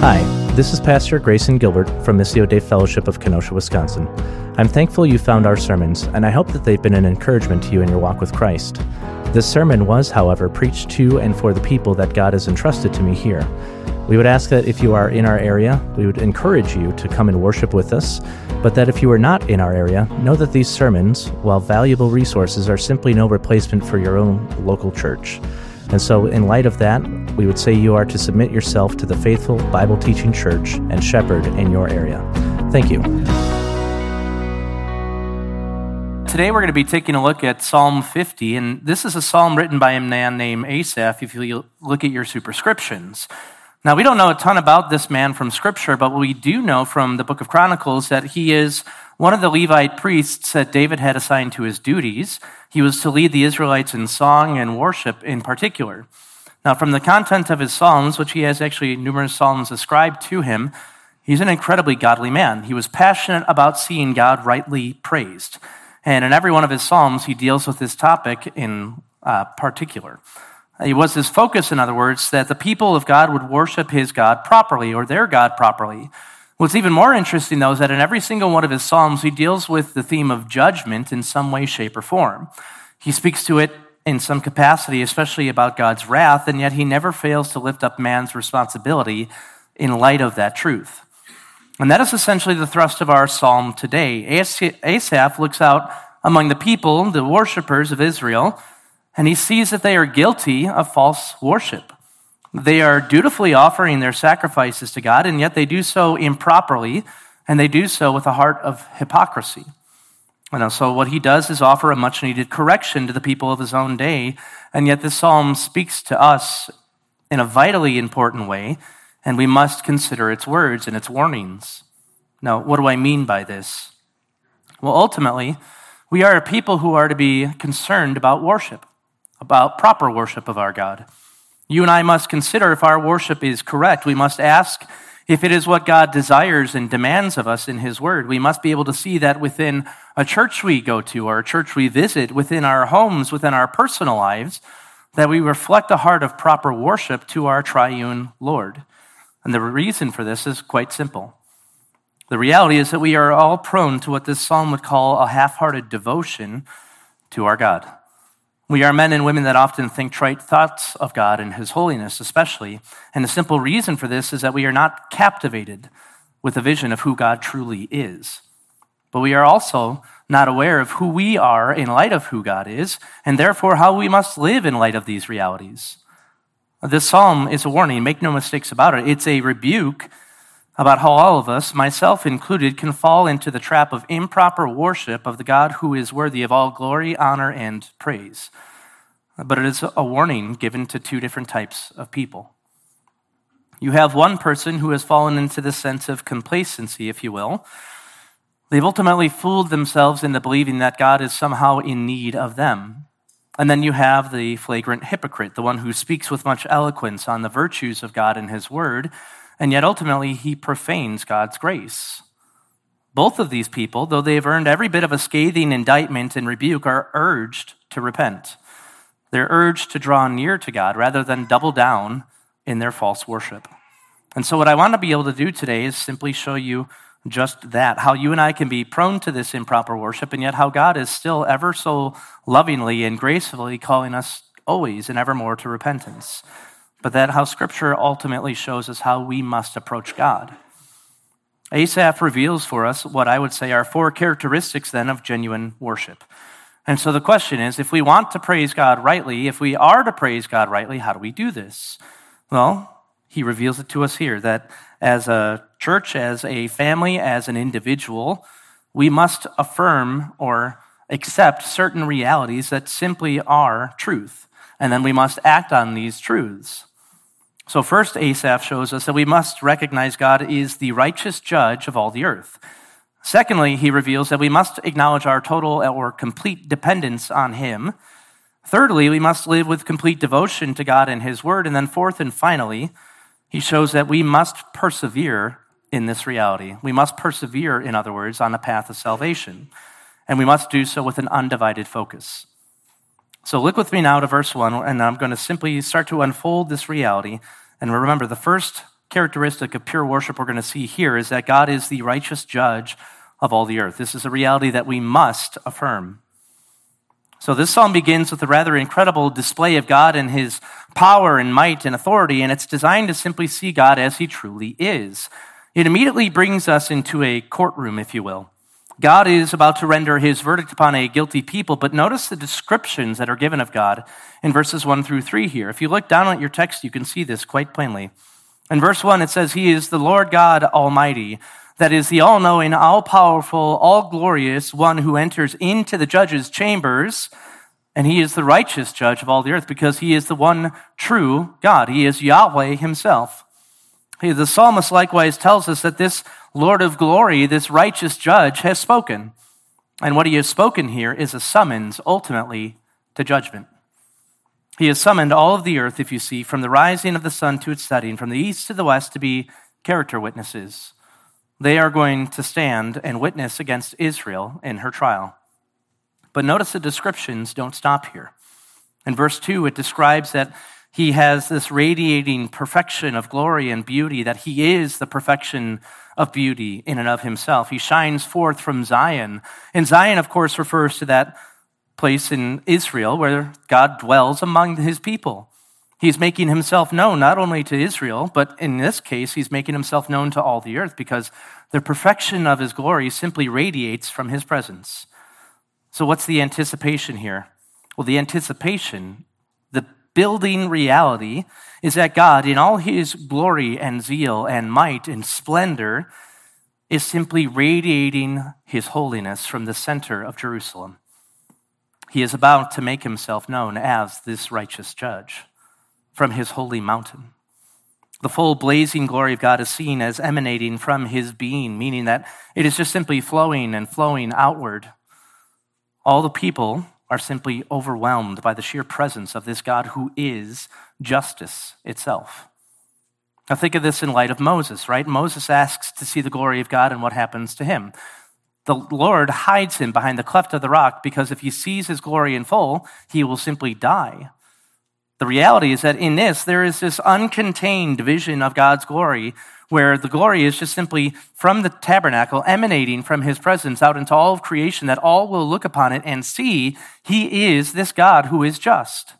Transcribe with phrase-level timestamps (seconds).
[0.00, 0.22] Hi,
[0.54, 4.06] this is Pastor Grayson Gilbert from Missio Dei Fellowship of Kenosha, Wisconsin.
[4.58, 7.70] I'm thankful you found our sermons, and I hope that they've been an encouragement to
[7.70, 8.80] you in your walk with Christ.
[9.32, 13.02] This sermon was, however, preached to and for the people that God has entrusted to
[13.02, 13.48] me here.
[14.06, 17.08] We would ask that if you are in our area, we would encourage you to
[17.08, 18.20] come and worship with us,
[18.62, 22.10] but that if you are not in our area, know that these sermons, while valuable
[22.10, 25.40] resources, are simply no replacement for your own local church.
[25.88, 27.02] And so, in light of that,
[27.36, 31.02] we would say you are to submit yourself to the faithful Bible teaching church and
[31.04, 32.18] shepherd in your area.
[32.72, 33.02] Thank you.
[36.26, 39.22] Today, we're going to be taking a look at Psalm 50, and this is a
[39.22, 43.28] psalm written by a man named Asaph, if you look at your superscriptions.
[43.84, 46.84] Now, we don't know a ton about this man from Scripture, but we do know
[46.84, 48.82] from the book of Chronicles that he is
[49.16, 52.40] one of the Levite priests that David had assigned to his duties.
[52.70, 56.06] He was to lead the Israelites in song and worship in particular.
[56.66, 60.40] Now, from the content of his Psalms, which he has actually numerous Psalms ascribed to
[60.40, 60.72] him,
[61.22, 62.64] he's an incredibly godly man.
[62.64, 65.58] He was passionate about seeing God rightly praised.
[66.04, 70.18] And in every one of his Psalms, he deals with this topic in uh, particular.
[70.84, 74.10] It was his focus, in other words, that the people of God would worship his
[74.10, 76.10] God properly or their God properly.
[76.56, 79.30] What's even more interesting, though, is that in every single one of his Psalms, he
[79.30, 82.48] deals with the theme of judgment in some way, shape, or form.
[82.98, 83.70] He speaks to it
[84.06, 87.98] in some capacity, especially about God's wrath, and yet he never fails to lift up
[87.98, 89.28] man's responsibility
[89.74, 91.00] in light of that truth.
[91.80, 94.24] And that is essentially the thrust of our psalm today.
[94.24, 95.90] Asaph looks out
[96.22, 98.58] among the people, the worshippers of Israel,
[99.16, 101.92] and he sees that they are guilty of false worship.
[102.54, 107.04] They are dutifully offering their sacrifices to God, and yet they do so improperly,
[107.48, 109.64] and they do so with a heart of hypocrisy.
[110.52, 113.58] And so, what he does is offer a much needed correction to the people of
[113.58, 114.36] his own day,
[114.72, 116.70] and yet this psalm speaks to us
[117.30, 118.78] in a vitally important way,
[119.24, 121.82] and we must consider its words and its warnings.
[122.40, 123.92] Now, what do I mean by this?
[124.80, 125.56] Well, ultimately,
[126.10, 128.86] we are a people who are to be concerned about worship,
[129.40, 131.06] about proper worship of our God.
[131.66, 134.06] You and I must consider if our worship is correct.
[134.06, 134.88] We must ask
[135.28, 138.28] if it is what God desires and demands of us in His Word.
[138.28, 141.44] We must be able to see that within a church we go to or a
[141.44, 144.60] church we visit, within our homes, within our personal lives,
[145.14, 148.82] that we reflect a heart of proper worship to our triune Lord.
[149.42, 151.36] And the reason for this is quite simple.
[152.28, 155.28] The reality is that we are all prone to what this psalm would call a
[155.28, 156.66] half hearted devotion
[157.30, 157.86] to our God.
[158.68, 162.18] We are men and women that often think trite thoughts of God and His holiness,
[162.18, 162.80] especially.
[163.14, 165.88] And the simple reason for this is that we are not captivated
[166.42, 168.40] with a vision of who God truly is.
[169.12, 172.66] But we are also not aware of who we are in light of who God
[172.66, 175.98] is, and therefore how we must live in light of these realities.
[176.82, 179.08] This psalm is a warning, make no mistakes about it.
[179.08, 180.08] It's a rebuke
[180.78, 185.26] about how all of us, myself included, can fall into the trap of improper worship
[185.26, 188.50] of the God who is worthy of all glory, honor, and praise.
[189.42, 192.54] But it is a warning given to two different types of people.
[193.80, 197.66] You have one person who has fallen into the sense of complacency, if you will.
[198.70, 203.06] They've ultimately fooled themselves into believing that God is somehow in need of them.
[203.58, 207.42] And then you have the flagrant hypocrite, the one who speaks with much eloquence on
[207.42, 209.10] the virtues of God and His Word,
[209.58, 212.22] and yet ultimately he profanes God's grace.
[213.14, 216.46] Both of these people, though they have earned every bit of a scathing indictment and
[216.46, 218.56] rebuke, are urged to repent.
[219.30, 222.24] They're urged to draw near to God rather than double down
[222.66, 223.68] in their false worship.
[224.34, 226.88] And so, what I want to be able to do today is simply show you
[227.26, 230.54] just that how you and I can be prone to this improper worship, and yet
[230.54, 232.14] how God is still ever so
[232.46, 236.42] lovingly and gracefully calling us always and evermore to repentance
[237.06, 240.52] but that how Scripture ultimately shows us how we must approach God.
[241.70, 246.24] Asaph reveals for us what I would say are four characteristics then of genuine worship.
[246.84, 250.02] And so the question is if we want to praise God rightly, if we are
[250.02, 251.96] to praise God rightly, how do we do this?
[252.50, 254.68] Well, he reveals it to us here that
[255.00, 258.44] as a church, as a family, as an individual,
[258.92, 264.48] we must affirm or accept certain realities that simply are truth.
[264.80, 266.85] And then we must act on these truths.
[267.68, 271.96] So, first, Asaph shows us that we must recognize God is the righteous judge of
[271.96, 272.60] all the earth.
[273.24, 277.94] Secondly, he reveals that we must acknowledge our total or complete dependence on him.
[278.64, 281.66] Thirdly, we must live with complete devotion to God and his word.
[281.66, 282.90] And then, fourth and finally,
[283.48, 285.58] he shows that we must persevere
[285.90, 286.76] in this reality.
[286.82, 289.70] We must persevere, in other words, on the path of salvation.
[290.28, 292.46] And we must do so with an undivided focus.
[293.46, 296.20] So look with me now to verse 1, and I'm going to simply start to
[296.22, 297.38] unfold this reality.
[297.80, 301.46] And remember, the first characteristic of pure worship we're going to see here is that
[301.46, 302.96] God is the righteous judge
[303.38, 303.98] of all the earth.
[303.98, 306.22] This is a reality that we must affirm.
[307.38, 310.60] So this psalm begins with a rather incredible display of God and his
[310.96, 314.74] power and might and authority, and it's designed to simply see God as he truly
[314.80, 315.30] is.
[315.72, 318.50] It immediately brings us into a courtroom, if you will.
[318.98, 323.18] God is about to render his verdict upon a guilty people, but notice the descriptions
[323.18, 324.04] that are given of God
[324.42, 325.68] in verses 1 through 3 here.
[325.68, 328.10] If you look down at your text, you can see this quite plainly.
[328.70, 331.38] In verse 1, it says, He is the Lord God Almighty,
[331.78, 336.48] that is the all knowing, all powerful, all glorious one who enters into the judge's
[336.48, 337.28] chambers,
[337.94, 340.72] and He is the righteous judge of all the earth because He is the one
[340.96, 341.90] true God.
[341.90, 343.44] He is Yahweh Himself.
[344.20, 346.24] The psalmist likewise tells us that this
[346.56, 349.32] Lord of glory, this righteous judge, has spoken.
[350.00, 352.78] And what he has spoken here is a summons ultimately
[353.14, 353.66] to judgment.
[354.78, 357.30] He has summoned all of the earth, if you see, from the rising of the
[357.30, 359.50] sun to its setting, from the east to the west, to be
[359.84, 360.94] character witnesses.
[361.60, 365.36] They are going to stand and witness against Israel in her trial.
[366.32, 368.32] But notice the descriptions don't stop here.
[369.04, 370.56] In verse 2, it describes that
[370.90, 375.80] he has this radiating perfection of glory and beauty, that he is the perfection
[376.16, 377.70] of beauty in and of himself.
[377.70, 379.42] He shines forth from Zion.
[379.74, 381.36] And Zion, of course, refers to that
[381.96, 385.50] place in Israel where God dwells among his people.
[385.98, 390.10] He's making himself known not only to Israel, but in this case, he's making himself
[390.10, 391.30] known to all the earth because
[391.72, 395.06] the perfection of his glory simply radiates from his presence.
[395.90, 397.48] So, what's the anticipation here?
[397.96, 399.24] Well, the anticipation
[400.16, 401.44] building reality
[401.82, 406.10] is that God, in all his glory and zeal and might and splendor,
[406.88, 410.96] is simply radiating his holiness from the center of Jerusalem.
[412.10, 415.42] He is about to make himself known as this righteous judge
[416.14, 417.34] from his holy mountain.
[418.22, 422.26] The full blazing glory of God is seen as emanating from his being, meaning that
[422.54, 424.88] it is just simply flowing and flowing outward.
[426.06, 430.68] All the people are simply overwhelmed by the sheer presence of this God who is
[431.00, 432.48] justice itself.
[433.48, 435.06] Now, think of this in light of Moses, right?
[435.06, 437.92] Moses asks to see the glory of God, and what happens to him?
[438.64, 442.00] The Lord hides him behind the cleft of the rock because if he sees his
[442.00, 444.30] glory in full, he will simply die.
[445.18, 449.34] The reality is that in this, there is this uncontained vision of God's glory
[449.68, 454.14] where the glory is just simply from the tabernacle, emanating from his presence out into
[454.14, 458.26] all of creation, that all will look upon it and see he is this God
[458.26, 459.14] who is just.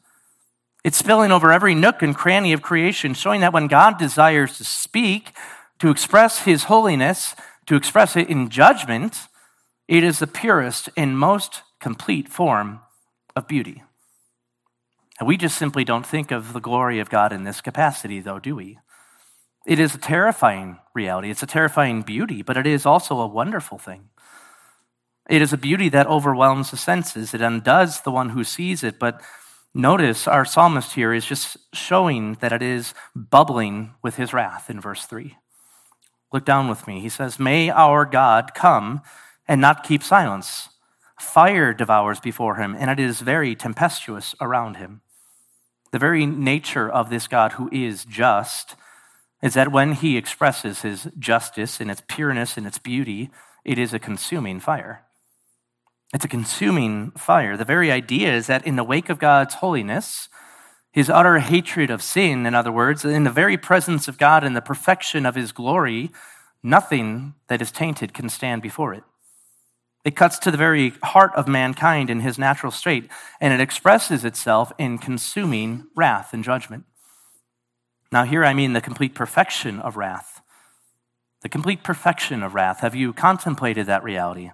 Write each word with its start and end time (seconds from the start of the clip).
It's 0.85 0.99
spilling 0.99 1.33
over 1.33 1.51
every 1.51 1.75
nook 1.75 2.01
and 2.01 2.15
cranny 2.15 2.53
of 2.53 2.63
creation, 2.63 3.13
showing 3.15 3.41
that 3.41 3.53
when 3.53 3.67
God 3.67 3.99
desires 3.99 4.57
to 4.59 4.65
speak, 4.65 5.33
to 5.81 5.91
express 5.91 6.43
his 6.43 6.65
holiness, 6.65 7.35
to 7.67 7.75
express 7.75 8.15
it 8.17 8.31
in 8.31 8.49
judgment, 8.49 9.27
it 9.89 10.05
is 10.05 10.21
the 10.21 10.29
purest 10.29 10.89
and 10.97 11.19
most 11.19 11.63
complete 11.81 12.29
form 12.29 12.81
of 13.35 13.49
beauty. 13.49 13.83
And 15.19 15.27
we 15.27 15.37
just 15.37 15.59
simply 15.59 15.83
don't 15.83 16.07
think 16.07 16.31
of 16.31 16.53
the 16.53 16.61
glory 16.61 17.01
of 17.01 17.11
God 17.11 17.33
in 17.33 17.45
this 17.45 17.61
capacity, 17.61 18.21
though, 18.21 18.39
do 18.39 18.55
we? 18.55 18.79
It 19.67 19.81
is 19.81 19.97
a 19.97 19.99
terrifying 19.99 20.79
reality. 20.95 21.29
It's 21.29 21.43
a 21.43 21.47
terrifying 21.47 22.03
beauty, 22.03 22.41
but 22.41 22.57
it 22.57 22.69
is 22.69 22.87
also 22.87 23.19
a 23.21 23.27
wonderful 23.27 23.79
thing. 23.79 24.11
It 25.29 25.43
is 25.43 25.53
a 25.53 25.59
beauty 25.59 25.89
that 25.89 26.07
overwhelms 26.07 26.71
the 26.71 26.77
senses. 26.77 27.35
It 27.35 27.41
undoes 27.41 28.01
the 28.01 28.13
one 28.13 28.31
who 28.31 28.45
sees 28.45 28.85
it. 28.85 29.01
But 29.01 29.21
notice 29.75 30.29
our 30.29 30.45
psalmist 30.45 30.93
here 30.93 31.13
is 31.13 31.27
just 31.27 31.57
showing 31.75 32.35
that 32.35 32.53
it 32.53 32.63
is 32.63 32.95
bubbling 33.17 33.95
with 34.03 34.15
his 34.15 34.33
wrath 34.33 34.71
in 34.71 34.81
verse 34.81 35.05
3. 35.05 35.37
Look 36.33 36.45
down 36.45 36.69
with 36.69 36.87
me. 36.87 37.01
He 37.01 37.09
says, 37.09 37.41
May 37.41 37.69
our 37.69 38.05
God 38.05 38.55
come 38.55 39.03
and 39.49 39.61
not 39.61 39.83
keep 39.83 40.05
silence. 40.05 40.69
Fire 41.19 41.75
devours 41.75 42.21
before 42.21 42.57
him, 42.57 42.77
and 42.79 42.89
it 42.89 43.01
is 43.01 43.21
very 43.21 43.57
tempestuous 43.57 44.35
around 44.41 44.77
him. 44.77 45.01
The 45.91 45.99
very 45.99 46.25
nature 46.25 46.89
of 46.89 47.11
this 47.11 47.27
God 47.27 47.53
who 47.53 47.69
is 47.73 48.05
just 48.05 48.77
is 49.43 49.55
that 49.55 49.73
when 49.73 49.93
he 49.93 50.17
expresses 50.17 50.83
his 50.83 51.09
justice 51.19 51.81
in 51.81 51.91
its 51.91 52.03
pureness 52.07 52.57
and 52.57 52.67
its 52.67 52.79
beauty, 52.79 53.31
it 53.65 53.79
is 53.79 53.93
a 53.93 53.99
consuming 53.99 54.61
fire. 54.61 55.03
It's 56.15 56.25
a 56.25 56.29
consuming 56.29 57.11
fire. 57.13 57.57
The 57.57 57.65
very 57.65 57.91
idea 57.91 58.35
is 58.35 58.47
that 58.47 58.67
in 58.67 58.77
the 58.77 58.85
wake 58.85 59.09
of 59.09 59.19
God's 59.19 59.55
holiness, 59.55 60.29
his 60.93 61.11
utter 61.11 61.39
hatred 61.41 61.91
of 61.91 62.03
sin, 62.03 62.47
in 62.47 62.55
other 62.55 62.73
words, 62.73 63.05
in 63.05 63.25
the 63.25 63.31
very 63.31 63.59
presence 63.59 64.09
of 64.09 64.17
God 64.17 64.45
and 64.45 64.57
the 64.57 64.63
perfection 64.63 65.27
of 65.27 65.35
his 65.35 65.53
glory, 65.53 66.11
nothing 66.63 67.35
that 67.49 67.61
is 67.61 67.71
tainted 67.71 68.15
can 68.15 68.31
stand 68.31 68.63
before 68.63 68.95
it. 68.95 69.05
It 70.07 70.17
cuts 70.17 70.39
to 70.39 70.51
the 70.51 70.57
very 70.57 70.91
heart 71.03 71.33
of 71.35 71.49
mankind 71.49 72.09
in 72.09 72.21
his 72.21 72.39
natural 72.39 72.71
state, 72.71 73.11
and 73.41 73.53
it 73.53 73.61
expresses 73.61 74.25
itself 74.25 74.73
in 74.79 74.99
consuming 74.99 75.89
wrath 75.97 76.33
and 76.33 76.45
judgment. 76.45 76.85
Now, 78.13 78.25
here 78.25 78.45
I 78.45 78.55
mean 78.55 78.73
the 78.73 78.81
complete 78.81 79.15
perfection 79.15 79.81
of 79.81 79.97
wrath. 79.97 80.41
The 81.43 81.49
complete 81.49 81.83
perfection 81.83 82.43
of 82.43 82.55
wrath. 82.55 82.81
Have 82.81 82.95
you 82.95 83.13
contemplated 83.13 83.87
that 83.87 84.05
reality? 84.05 84.51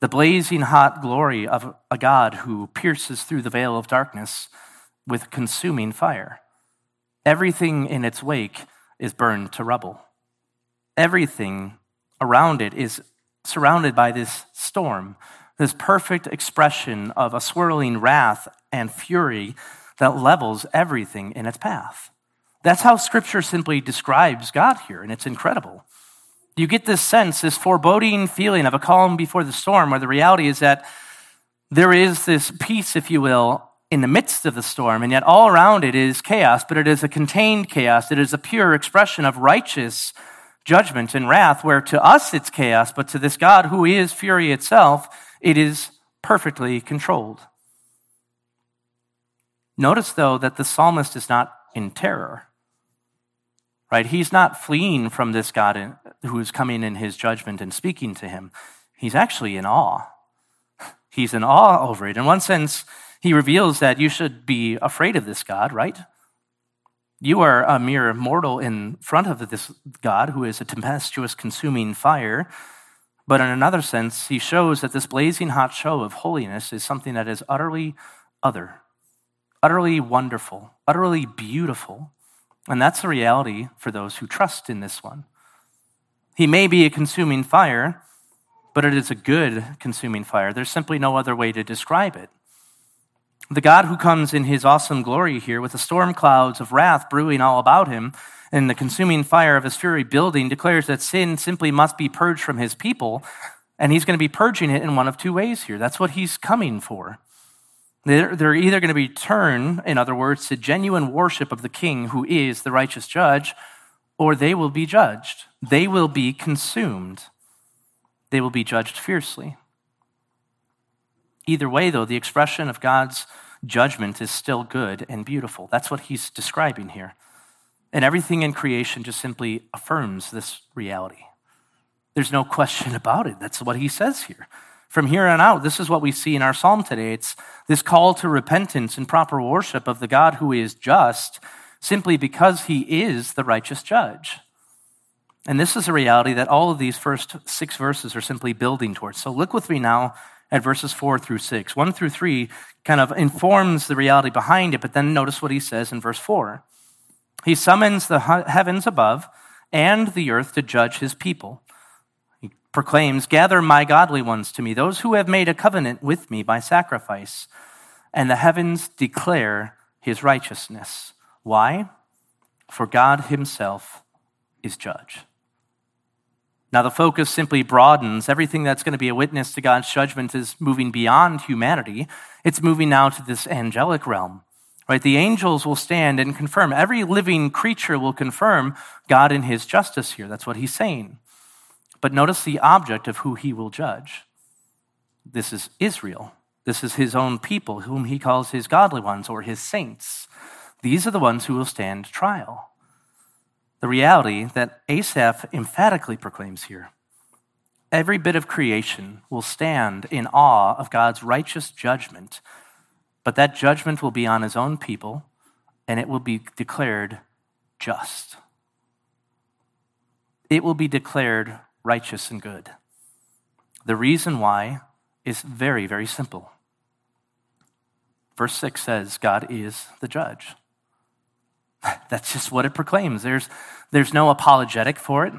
The 0.00 0.08
blazing 0.08 0.62
hot 0.62 1.00
glory 1.00 1.46
of 1.46 1.74
a 1.90 1.98
God 1.98 2.34
who 2.34 2.68
pierces 2.68 3.22
through 3.22 3.42
the 3.42 3.50
veil 3.50 3.76
of 3.76 3.86
darkness 3.86 4.48
with 5.06 5.30
consuming 5.30 5.92
fire. 5.92 6.40
Everything 7.24 7.86
in 7.86 8.04
its 8.04 8.22
wake 8.22 8.66
is 8.98 9.12
burned 9.12 9.52
to 9.52 9.64
rubble. 9.64 10.00
Everything 10.96 11.78
around 12.20 12.60
it 12.60 12.74
is 12.74 13.02
surrounded 13.44 13.94
by 13.94 14.12
this 14.12 14.44
storm, 14.52 15.16
this 15.58 15.74
perfect 15.78 16.26
expression 16.26 17.10
of 17.12 17.34
a 17.34 17.40
swirling 17.40 17.98
wrath 17.98 18.48
and 18.70 18.90
fury 18.90 19.54
that 19.98 20.16
levels 20.16 20.66
everything 20.72 21.32
in 21.32 21.46
its 21.46 21.58
path. 21.58 22.11
That's 22.62 22.82
how 22.82 22.96
scripture 22.96 23.42
simply 23.42 23.80
describes 23.80 24.50
God 24.50 24.76
here, 24.86 25.02
and 25.02 25.10
it's 25.10 25.26
incredible. 25.26 25.84
You 26.56 26.66
get 26.66 26.86
this 26.86 27.00
sense, 27.00 27.40
this 27.40 27.56
foreboding 27.56 28.28
feeling 28.28 28.66
of 28.66 28.74
a 28.74 28.78
calm 28.78 29.16
before 29.16 29.42
the 29.42 29.52
storm, 29.52 29.90
where 29.90 29.98
the 29.98 30.08
reality 30.08 30.46
is 30.46 30.60
that 30.60 30.84
there 31.70 31.92
is 31.92 32.24
this 32.24 32.52
peace, 32.60 32.94
if 32.94 33.10
you 33.10 33.20
will, 33.20 33.68
in 33.90 34.00
the 34.00 34.08
midst 34.08 34.46
of 34.46 34.54
the 34.54 34.62
storm, 34.62 35.02
and 35.02 35.10
yet 35.10 35.22
all 35.22 35.48
around 35.48 35.84
it 35.84 35.94
is 35.94 36.22
chaos, 36.22 36.64
but 36.64 36.78
it 36.78 36.86
is 36.86 37.02
a 37.02 37.08
contained 37.08 37.68
chaos. 37.68 38.12
It 38.12 38.18
is 38.18 38.32
a 38.32 38.38
pure 38.38 38.74
expression 38.74 39.24
of 39.24 39.38
righteous 39.38 40.12
judgment 40.64 41.14
and 41.14 41.28
wrath, 41.28 41.64
where 41.64 41.80
to 41.80 42.02
us 42.02 42.32
it's 42.32 42.48
chaos, 42.48 42.92
but 42.92 43.08
to 43.08 43.18
this 43.18 43.36
God 43.36 43.66
who 43.66 43.84
is 43.84 44.12
fury 44.12 44.52
itself, 44.52 45.08
it 45.40 45.58
is 45.58 45.90
perfectly 46.22 46.80
controlled. 46.80 47.40
Notice, 49.76 50.12
though, 50.12 50.38
that 50.38 50.56
the 50.56 50.64
psalmist 50.64 51.16
is 51.16 51.28
not 51.28 51.52
in 51.74 51.90
terror 51.90 52.46
right? 53.92 54.06
He's 54.06 54.32
not 54.32 54.58
fleeing 54.58 55.10
from 55.10 55.32
this 55.32 55.52
God 55.52 55.98
who 56.22 56.38
is 56.40 56.50
coming 56.50 56.82
in 56.82 56.94
his 56.94 57.14
judgment 57.14 57.60
and 57.60 57.74
speaking 57.74 58.14
to 58.16 58.26
him. 58.26 58.50
He's 58.96 59.14
actually 59.14 59.56
in 59.58 59.66
awe. 59.66 60.08
He's 61.10 61.34
in 61.34 61.44
awe 61.44 61.86
over 61.86 62.08
it. 62.08 62.16
In 62.16 62.24
one 62.24 62.40
sense, 62.40 62.86
he 63.20 63.34
reveals 63.34 63.80
that 63.80 64.00
you 64.00 64.08
should 64.08 64.46
be 64.46 64.78
afraid 64.80 65.14
of 65.14 65.26
this 65.26 65.44
God, 65.44 65.72
right? 65.72 65.98
You 67.20 67.40
are 67.40 67.64
a 67.64 67.78
mere 67.78 68.14
mortal 68.14 68.58
in 68.58 68.96
front 69.02 69.26
of 69.26 69.50
this 69.50 69.70
God 70.00 70.30
who 70.30 70.42
is 70.42 70.60
a 70.60 70.64
tempestuous, 70.64 71.34
consuming 71.34 71.92
fire. 71.92 72.48
But 73.28 73.42
in 73.42 73.46
another 73.48 73.82
sense, 73.82 74.28
he 74.28 74.38
shows 74.38 74.80
that 74.80 74.92
this 74.92 75.06
blazing 75.06 75.50
hot 75.50 75.74
show 75.74 76.00
of 76.00 76.14
holiness 76.14 76.72
is 76.72 76.82
something 76.82 77.14
that 77.14 77.28
is 77.28 77.44
utterly 77.48 77.94
other, 78.42 78.80
utterly 79.62 80.00
wonderful, 80.00 80.72
utterly 80.88 81.26
beautiful. 81.26 82.10
And 82.68 82.80
that's 82.80 83.02
the 83.02 83.08
reality 83.08 83.68
for 83.76 83.90
those 83.90 84.18
who 84.18 84.26
trust 84.26 84.70
in 84.70 84.80
this 84.80 85.02
one. 85.02 85.24
He 86.36 86.46
may 86.46 86.66
be 86.66 86.84
a 86.84 86.90
consuming 86.90 87.42
fire, 87.42 88.02
but 88.74 88.84
it 88.84 88.94
is 88.94 89.10
a 89.10 89.14
good 89.14 89.64
consuming 89.80 90.24
fire. 90.24 90.52
There's 90.52 90.70
simply 90.70 90.98
no 90.98 91.16
other 91.16 91.36
way 91.36 91.52
to 91.52 91.64
describe 91.64 92.16
it. 92.16 92.30
The 93.50 93.60
God 93.60 93.84
who 93.84 93.96
comes 93.96 94.32
in 94.32 94.44
his 94.44 94.64
awesome 94.64 95.02
glory 95.02 95.38
here 95.38 95.60
with 95.60 95.72
the 95.72 95.78
storm 95.78 96.14
clouds 96.14 96.60
of 96.60 96.72
wrath 96.72 97.10
brewing 97.10 97.40
all 97.40 97.58
about 97.58 97.88
him 97.88 98.14
and 98.52 98.68
the 98.68 98.74
consuming 98.74 99.24
fire 99.24 99.56
of 99.56 99.64
his 99.64 99.76
fury 99.76 100.04
building 100.04 100.48
declares 100.48 100.86
that 100.86 101.00
sin 101.00 101.38
simply 101.38 101.70
must 101.70 101.96
be 101.96 102.08
purged 102.08 102.42
from 102.42 102.58
his 102.58 102.74
people, 102.74 103.24
and 103.78 103.90
he's 103.90 104.04
going 104.04 104.14
to 104.14 104.22
be 104.22 104.28
purging 104.28 104.70
it 104.70 104.82
in 104.82 104.94
one 104.94 105.08
of 105.08 105.16
two 105.16 105.32
ways 105.32 105.64
here. 105.64 105.78
That's 105.78 105.98
what 105.98 106.10
he's 106.10 106.36
coming 106.36 106.78
for. 106.78 107.18
They're, 108.04 108.54
either 108.54 108.80
going 108.80 108.88
to 108.88 108.94
be 108.94 109.08
turned, 109.08 109.82
in 109.86 109.96
other 109.96 110.14
words, 110.14 110.48
to 110.48 110.56
genuine 110.56 111.12
worship 111.12 111.52
of 111.52 111.62
the 111.62 111.68
king 111.68 112.08
who 112.08 112.24
is 112.24 112.62
the 112.62 112.72
righteous 112.72 113.06
judge, 113.06 113.54
or 114.18 114.34
they 114.34 114.54
will 114.54 114.70
be 114.70 114.86
judged. 114.86 115.44
They 115.62 115.86
will 115.86 116.08
be 116.08 116.32
consumed. 116.32 117.24
They 118.30 118.40
will 118.40 118.50
be 118.50 118.64
judged 118.64 118.98
fiercely. 118.98 119.56
Either 121.46 121.68
way, 121.68 121.90
though, 121.90 122.04
the 122.04 122.16
expression 122.16 122.68
of 122.68 122.80
God's 122.80 123.26
judgment 123.64 124.20
is 124.20 124.30
still 124.30 124.64
good 124.64 125.06
and 125.08 125.24
beautiful. 125.24 125.68
That's 125.70 125.90
what 125.90 126.00
he's 126.00 126.30
describing 126.30 126.90
here. 126.90 127.14
And 127.92 128.04
everything 128.04 128.42
in 128.42 128.52
creation 128.52 129.04
just 129.04 129.20
simply 129.20 129.62
affirms 129.72 130.30
this 130.30 130.62
reality. 130.74 131.24
There's 132.14 132.32
no 132.32 132.44
question 132.44 132.94
about 133.02 133.26
it. 133.26 133.38
That's 133.40 133.62
what 133.62 133.76
he 133.76 133.88
says 133.88 134.24
here. 134.24 134.48
From 134.92 135.06
here 135.06 135.26
on 135.26 135.40
out, 135.40 135.62
this 135.62 135.80
is 135.80 135.88
what 135.88 136.02
we 136.02 136.12
see 136.12 136.36
in 136.36 136.42
our 136.42 136.52
psalm 136.52 136.84
today. 136.84 137.14
It's 137.14 137.34
this 137.66 137.80
call 137.80 138.12
to 138.12 138.28
repentance 138.28 138.98
and 138.98 139.08
proper 139.08 139.40
worship 139.40 139.88
of 139.88 140.00
the 140.00 140.06
God 140.06 140.34
who 140.34 140.52
is 140.52 140.74
just 140.74 141.40
simply 141.80 142.18
because 142.18 142.66
he 142.66 142.80
is 143.02 143.32
the 143.32 143.42
righteous 143.42 143.82
judge. 143.82 144.36
And 145.46 145.58
this 145.58 145.76
is 145.76 145.88
a 145.88 145.94
reality 145.94 146.34
that 146.34 146.48
all 146.48 146.70
of 146.70 146.78
these 146.78 146.98
first 146.98 147.36
six 147.48 147.78
verses 147.78 148.14
are 148.14 148.20
simply 148.20 148.52
building 148.52 148.92
towards. 148.92 149.18
So 149.18 149.30
look 149.30 149.54
with 149.54 149.70
me 149.70 149.78
now 149.78 150.12
at 150.50 150.62
verses 150.62 150.92
four 150.92 151.18
through 151.18 151.38
six. 151.38 151.74
One 151.74 151.94
through 151.94 152.10
three 152.10 152.50
kind 152.84 153.00
of 153.00 153.12
informs 153.12 153.86
the 153.86 153.96
reality 153.96 154.28
behind 154.28 154.74
it, 154.74 154.82
but 154.82 154.92
then 154.92 155.14
notice 155.14 155.40
what 155.40 155.52
he 155.52 155.58
says 155.58 155.90
in 155.90 156.02
verse 156.02 156.18
four. 156.18 156.64
He 157.46 157.54
summons 157.54 158.08
the 158.08 158.20
heavens 158.20 158.86
above 158.86 159.26
and 159.72 160.08
the 160.08 160.30
earth 160.30 160.52
to 160.52 160.60
judge 160.60 160.98
his 160.98 161.14
people 161.14 161.62
proclaims, 162.72 163.26
Gather 163.26 163.62
my 163.62 163.84
godly 163.84 164.22
ones 164.22 164.50
to 164.52 164.62
me, 164.62 164.74
those 164.74 165.00
who 165.00 165.14
have 165.14 165.28
made 165.28 165.48
a 165.48 165.54
covenant 165.54 166.02
with 166.02 166.30
me 166.30 166.42
by 166.42 166.58
sacrifice. 166.58 167.46
And 168.12 168.28
the 168.28 168.36
heavens 168.36 168.88
declare 168.88 169.76
his 170.00 170.22
righteousness. 170.22 171.12
Why? 171.42 171.88
For 172.70 172.86
God 172.86 173.26
himself 173.26 174.02
is 174.62 174.76
judge. 174.76 175.20
Now, 176.72 176.82
the 176.82 176.90
focus 176.90 177.28
simply 177.28 177.62
broadens. 177.62 178.30
Everything 178.30 178.62
that's 178.62 178.82
going 178.82 178.92
to 178.92 178.98
be 178.98 179.08
a 179.08 179.14
witness 179.14 179.52
to 179.52 179.60
God's 179.60 179.92
judgment 179.92 180.34
is 180.34 180.56
moving 180.58 180.90
beyond 180.90 181.42
humanity. 181.42 182.08
It's 182.44 182.62
moving 182.62 182.88
now 182.88 183.10
to 183.10 183.22
this 183.22 183.46
angelic 183.46 184.06
realm, 184.06 184.40
right? 184.88 185.02
The 185.02 185.18
angels 185.18 185.66
will 185.66 185.76
stand 185.76 186.18
and 186.18 186.34
confirm. 186.34 186.72
Every 186.72 187.04
living 187.04 187.50
creature 187.50 187.98
will 187.98 188.14
confirm 188.14 188.74
God 189.06 189.32
in 189.32 189.42
his 189.42 189.66
justice 189.66 190.12
here. 190.12 190.28
That's 190.28 190.46
what 190.46 190.56
he's 190.56 190.72
saying. 190.72 191.18
But 192.02 192.12
notice 192.12 192.44
the 192.44 192.58
object 192.58 193.08
of 193.08 193.18
who 193.18 193.34
he 193.34 193.54
will 193.54 193.70
judge. 193.70 194.24
This 195.24 195.54
is 195.54 195.70
Israel. 195.80 196.32
This 196.66 196.84
is 196.84 196.96
his 196.96 197.14
own 197.14 197.38
people, 197.38 197.80
whom 197.80 198.04
he 198.04 198.18
calls 198.18 198.50
his 198.50 198.68
godly 198.68 199.00
ones 199.00 199.30
or 199.30 199.40
his 199.40 199.60
saints. 199.60 200.28
These 200.82 201.06
are 201.06 201.10
the 201.10 201.18
ones 201.18 201.46
who 201.46 201.54
will 201.54 201.64
stand 201.64 202.04
trial. 202.04 202.72
The 203.80 203.88
reality 203.88 204.44
that 204.44 204.82
Asaph 204.88 205.46
emphatically 205.54 206.18
proclaims 206.18 206.64
here 206.64 206.90
every 207.92 208.16
bit 208.16 208.34
of 208.34 208.48
creation 208.48 209.20
will 209.28 209.42
stand 209.42 210.06
in 210.10 210.26
awe 210.28 210.74
of 210.76 210.90
God's 210.90 211.22
righteous 211.22 211.70
judgment, 211.70 212.40
but 213.22 213.36
that 213.36 213.54
judgment 213.54 214.02
will 214.02 214.10
be 214.10 214.26
on 214.26 214.42
his 214.42 214.56
own 214.56 214.78
people 214.78 215.24
and 215.86 216.00
it 216.00 216.08
will 216.08 216.20
be 216.20 216.40
declared 216.56 217.18
just. 217.78 218.36
It 220.48 220.64
will 220.64 220.74
be 220.74 220.88
declared 220.88 221.60
righteous 221.84 222.30
and 222.30 222.40
good. 222.40 222.70
The 223.84 223.96
reason 223.96 224.38
why 224.38 224.80
is 225.24 225.42
very, 225.42 225.86
very 225.86 226.06
simple. 226.06 226.50
Verse 228.36 228.54
6 228.54 228.82
says, 228.82 229.18
God 229.18 229.46
is 229.50 229.86
the 230.00 230.08
judge. 230.08 230.54
That's 232.10 232.32
just 232.32 232.52
what 232.52 232.64
it 232.64 232.74
proclaims. 232.74 233.22
There's, 233.22 233.48
there's 233.90 234.14
no 234.14 234.30
apologetic 234.30 234.98
for 234.98 235.26
it, 235.26 235.32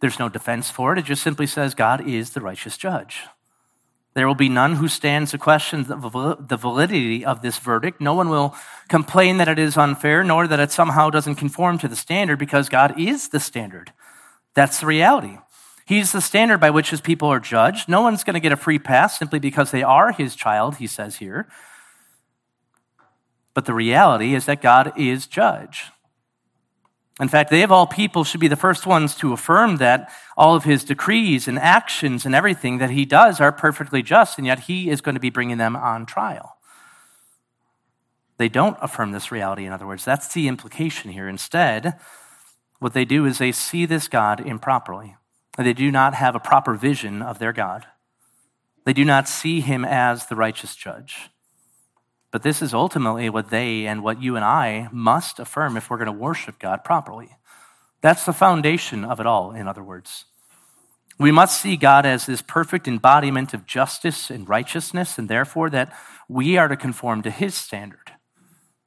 there's 0.00 0.18
no 0.18 0.28
defense 0.28 0.70
for 0.70 0.92
it. 0.92 0.98
It 0.98 1.06
just 1.06 1.22
simply 1.22 1.46
says, 1.46 1.74
God 1.74 2.06
is 2.06 2.30
the 2.30 2.40
righteous 2.40 2.76
judge. 2.76 3.22
There 4.14 4.26
will 4.26 4.34
be 4.34 4.48
none 4.48 4.76
who 4.76 4.88
stands 4.88 5.32
to 5.32 5.38
question 5.38 5.82
the 5.84 6.56
validity 6.56 7.22
of 7.22 7.42
this 7.42 7.58
verdict. 7.58 8.00
No 8.00 8.14
one 8.14 8.30
will 8.30 8.54
complain 8.88 9.36
that 9.36 9.48
it 9.48 9.58
is 9.58 9.76
unfair, 9.76 10.24
nor 10.24 10.46
that 10.46 10.58
it 10.60 10.72
somehow 10.72 11.10
doesn't 11.10 11.34
conform 11.34 11.76
to 11.78 11.88
the 11.88 11.96
standard, 11.96 12.38
because 12.38 12.70
God 12.70 12.98
is 12.98 13.28
the 13.28 13.40
standard. 13.40 13.92
That's 14.54 14.80
the 14.80 14.86
reality. 14.86 15.36
He's 15.86 16.10
the 16.10 16.20
standard 16.20 16.58
by 16.58 16.70
which 16.70 16.90
his 16.90 17.00
people 17.00 17.28
are 17.28 17.38
judged. 17.38 17.88
No 17.88 18.02
one's 18.02 18.24
going 18.24 18.34
to 18.34 18.40
get 18.40 18.50
a 18.50 18.56
free 18.56 18.78
pass 18.78 19.16
simply 19.16 19.38
because 19.38 19.70
they 19.70 19.84
are 19.84 20.10
his 20.10 20.34
child, 20.34 20.76
he 20.76 20.88
says 20.88 21.16
here. 21.16 21.46
But 23.54 23.66
the 23.66 23.72
reality 23.72 24.34
is 24.34 24.46
that 24.46 24.60
God 24.60 24.92
is 24.98 25.28
judge. 25.28 25.84
In 27.20 27.28
fact, 27.28 27.50
they 27.50 27.62
of 27.62 27.70
all 27.70 27.86
people 27.86 28.24
should 28.24 28.40
be 28.40 28.48
the 28.48 28.56
first 28.56 28.84
ones 28.84 29.14
to 29.16 29.32
affirm 29.32 29.76
that 29.76 30.10
all 30.36 30.56
of 30.56 30.64
his 30.64 30.82
decrees 30.82 31.46
and 31.46 31.58
actions 31.58 32.26
and 32.26 32.34
everything 32.34 32.78
that 32.78 32.90
he 32.90 33.06
does 33.06 33.40
are 33.40 33.52
perfectly 33.52 34.02
just, 34.02 34.38
and 34.38 34.46
yet 34.46 34.60
he 34.60 34.90
is 34.90 35.00
going 35.00 35.14
to 35.14 35.20
be 35.20 35.30
bringing 35.30 35.56
them 35.56 35.76
on 35.76 36.04
trial. 36.04 36.58
They 38.38 38.48
don't 38.48 38.76
affirm 38.82 39.12
this 39.12 39.32
reality, 39.32 39.64
in 39.64 39.72
other 39.72 39.86
words. 39.86 40.04
That's 40.04 40.34
the 40.34 40.48
implication 40.48 41.12
here. 41.12 41.28
Instead, 41.28 41.98
what 42.80 42.92
they 42.92 43.04
do 43.06 43.24
is 43.24 43.38
they 43.38 43.52
see 43.52 43.86
this 43.86 44.08
God 44.08 44.44
improperly. 44.44 45.16
They 45.56 45.72
do 45.72 45.90
not 45.90 46.14
have 46.14 46.34
a 46.34 46.40
proper 46.40 46.74
vision 46.74 47.22
of 47.22 47.38
their 47.38 47.52
God. 47.52 47.86
They 48.84 48.92
do 48.92 49.04
not 49.04 49.28
see 49.28 49.60
him 49.60 49.84
as 49.84 50.26
the 50.26 50.36
righteous 50.36 50.76
judge. 50.76 51.30
But 52.30 52.42
this 52.42 52.60
is 52.60 52.74
ultimately 52.74 53.30
what 53.30 53.50
they 53.50 53.86
and 53.86 54.02
what 54.02 54.20
you 54.20 54.36
and 54.36 54.44
I 54.44 54.88
must 54.92 55.38
affirm 55.38 55.76
if 55.76 55.88
we're 55.88 55.96
going 55.96 56.06
to 56.06 56.12
worship 56.12 56.58
God 56.58 56.84
properly. 56.84 57.30
That's 58.02 58.26
the 58.26 58.32
foundation 58.32 59.04
of 59.04 59.20
it 59.20 59.26
all, 59.26 59.52
in 59.52 59.66
other 59.66 59.82
words. 59.82 60.26
We 61.18 61.32
must 61.32 61.60
see 61.60 61.76
God 61.76 62.04
as 62.04 62.26
this 62.26 62.42
perfect 62.42 62.86
embodiment 62.86 63.54
of 63.54 63.66
justice 63.66 64.30
and 64.30 64.48
righteousness, 64.48 65.18
and 65.18 65.28
therefore 65.28 65.70
that 65.70 65.96
we 66.28 66.58
are 66.58 66.68
to 66.68 66.76
conform 66.76 67.22
to 67.22 67.30
his 67.30 67.54
standard. 67.54 68.12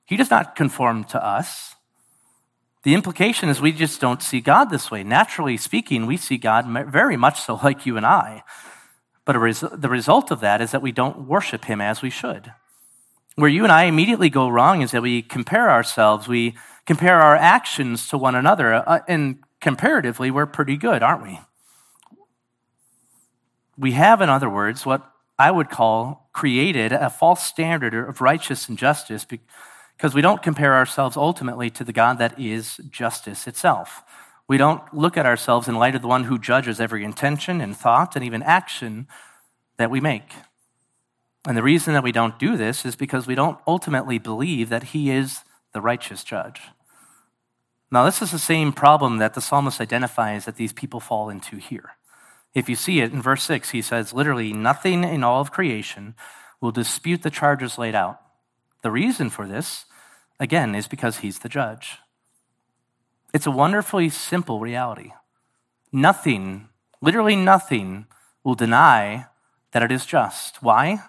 He 0.06 0.16
does 0.16 0.30
not 0.30 0.56
conform 0.56 1.04
to 1.06 1.24
us. 1.24 1.76
The 2.84 2.94
implication 2.94 3.50
is 3.50 3.60
we 3.60 3.72
just 3.72 4.00
don't 4.00 4.24
see 4.24 4.40
God 4.40 4.66
this 4.66 4.90
way. 4.90 5.04
Naturally 5.04 5.58
speaking, 5.58 6.06
we 6.06 6.18
see 6.18 6.38
God 6.38 6.66
very 6.90 7.18
much 7.18 7.42
so 7.42 7.56
like 7.64 7.86
you 7.86 7.98
and 7.98 8.06
I. 8.06 8.44
But 9.26 9.38
res- 9.38 9.64
the 9.72 9.90
result 9.90 10.32
of 10.32 10.40
that 10.40 10.62
is 10.62 10.72
that 10.72 10.82
we 10.82 10.92
don't 10.92 11.28
worship 11.28 11.66
Him 11.66 11.82
as 11.82 12.02
we 12.02 12.10
should. 12.10 12.54
Where 13.36 13.50
you 13.50 13.64
and 13.64 13.72
I 13.72 13.84
immediately 13.84 14.30
go 14.30 14.50
wrong 14.50 14.82
is 14.82 14.92
that 14.92 15.02
we 15.02 15.22
compare 15.22 15.70
ourselves, 15.70 16.28
we 16.28 16.58
compare 16.86 17.22
our 17.22 17.36
actions 17.36 18.08
to 18.10 18.18
one 18.18 18.36
another, 18.36 18.74
uh, 18.74 19.00
and 19.08 19.40
comparatively, 19.62 20.32
we're 20.32 20.46
pretty 20.46 20.78
good, 20.78 21.04
aren't 21.04 21.24
we? 21.24 21.40
We 23.78 23.92
have, 23.94 24.22
in 24.22 24.30
other 24.30 24.50
words, 24.50 24.86
what 24.86 25.10
I 25.38 25.52
would 25.52 25.70
call 25.70 26.30
created 26.34 26.92
a 26.92 27.10
false 27.10 27.44
standard 27.44 27.94
of 27.94 28.22
righteousness 28.22 28.68
and 28.68 28.78
justice 28.78 29.26
because 30.00 30.16
we 30.16 30.22
don't 30.22 30.42
compare 30.42 30.76
ourselves 30.76 31.18
ultimately 31.18 31.70
to 31.70 31.84
the 31.84 31.92
God 31.92 32.20
that 32.20 32.40
is 32.40 32.78
justice 32.90 33.48
itself. 33.48 34.02
We 34.48 34.56
don't 34.56 34.82
look 34.94 35.18
at 35.18 35.26
ourselves 35.26 35.68
in 35.68 35.76
light 35.76 35.94
of 35.94 36.02
the 36.02 36.08
one 36.08 36.24
who 36.24 36.40
judges 36.40 36.80
every 36.80 37.04
intention 37.04 37.60
and 37.60 37.76
thought 37.76 38.16
and 38.16 38.24
even 38.24 38.42
action 38.42 39.10
that 39.76 39.92
we 39.92 40.00
make. 40.00 40.32
And 41.46 41.58
the 41.58 41.64
reason 41.64 41.94
that 41.96 42.04
we 42.04 42.14
don't 42.14 42.40
do 42.40 42.56
this 42.56 42.86
is 42.86 42.96
because 42.96 43.28
we 43.28 43.36
don't 43.36 43.60
ultimately 43.68 44.20
believe 44.20 44.70
that 44.70 44.84
he 44.84 45.12
is 45.12 45.42
the 45.74 45.82
righteous 45.82 46.24
judge. 46.24 46.62
Now, 47.92 48.06
this 48.06 48.22
is 48.22 48.32
the 48.32 48.40
same 48.40 48.72
problem 48.72 49.18
that 49.18 49.34
the 49.34 49.42
psalmist 49.42 49.82
identifies 49.82 50.46
that 50.46 50.56
these 50.56 50.72
people 50.72 51.02
fall 51.02 51.30
into 51.30 51.58
here. 51.58 51.98
If 52.54 52.70
you 52.70 52.78
see 52.78 53.02
it 53.02 53.12
in 53.12 53.22
verse 53.22 53.44
6, 53.44 53.72
he 53.72 53.82
says, 53.82 54.14
literally, 54.14 54.54
nothing 54.54 55.04
in 55.04 55.26
all 55.26 55.42
of 55.42 55.52
creation 55.52 56.16
will 56.62 56.72
dispute 56.72 57.22
the 57.22 57.30
charges 57.30 57.78
laid 57.78 57.96
out. 57.96 58.22
The 58.82 58.92
reason 58.92 59.30
for 59.30 59.46
this, 59.46 59.84
again, 60.40 60.76
is 60.76 60.88
because 60.88 61.18
he's 61.18 61.40
the 61.40 61.50
judge. 61.50 61.98
It's 63.34 63.46
a 63.46 63.52
wonderfully 63.52 64.10
simple 64.10 64.60
reality. 64.60 65.12
Nothing, 65.92 66.70
literally 67.02 67.36
nothing, 67.36 68.08
will 68.44 68.56
deny 68.56 69.28
that 69.72 69.84
it 69.84 69.92
is 69.92 70.06
just. 70.06 70.64
Why? 70.64 71.04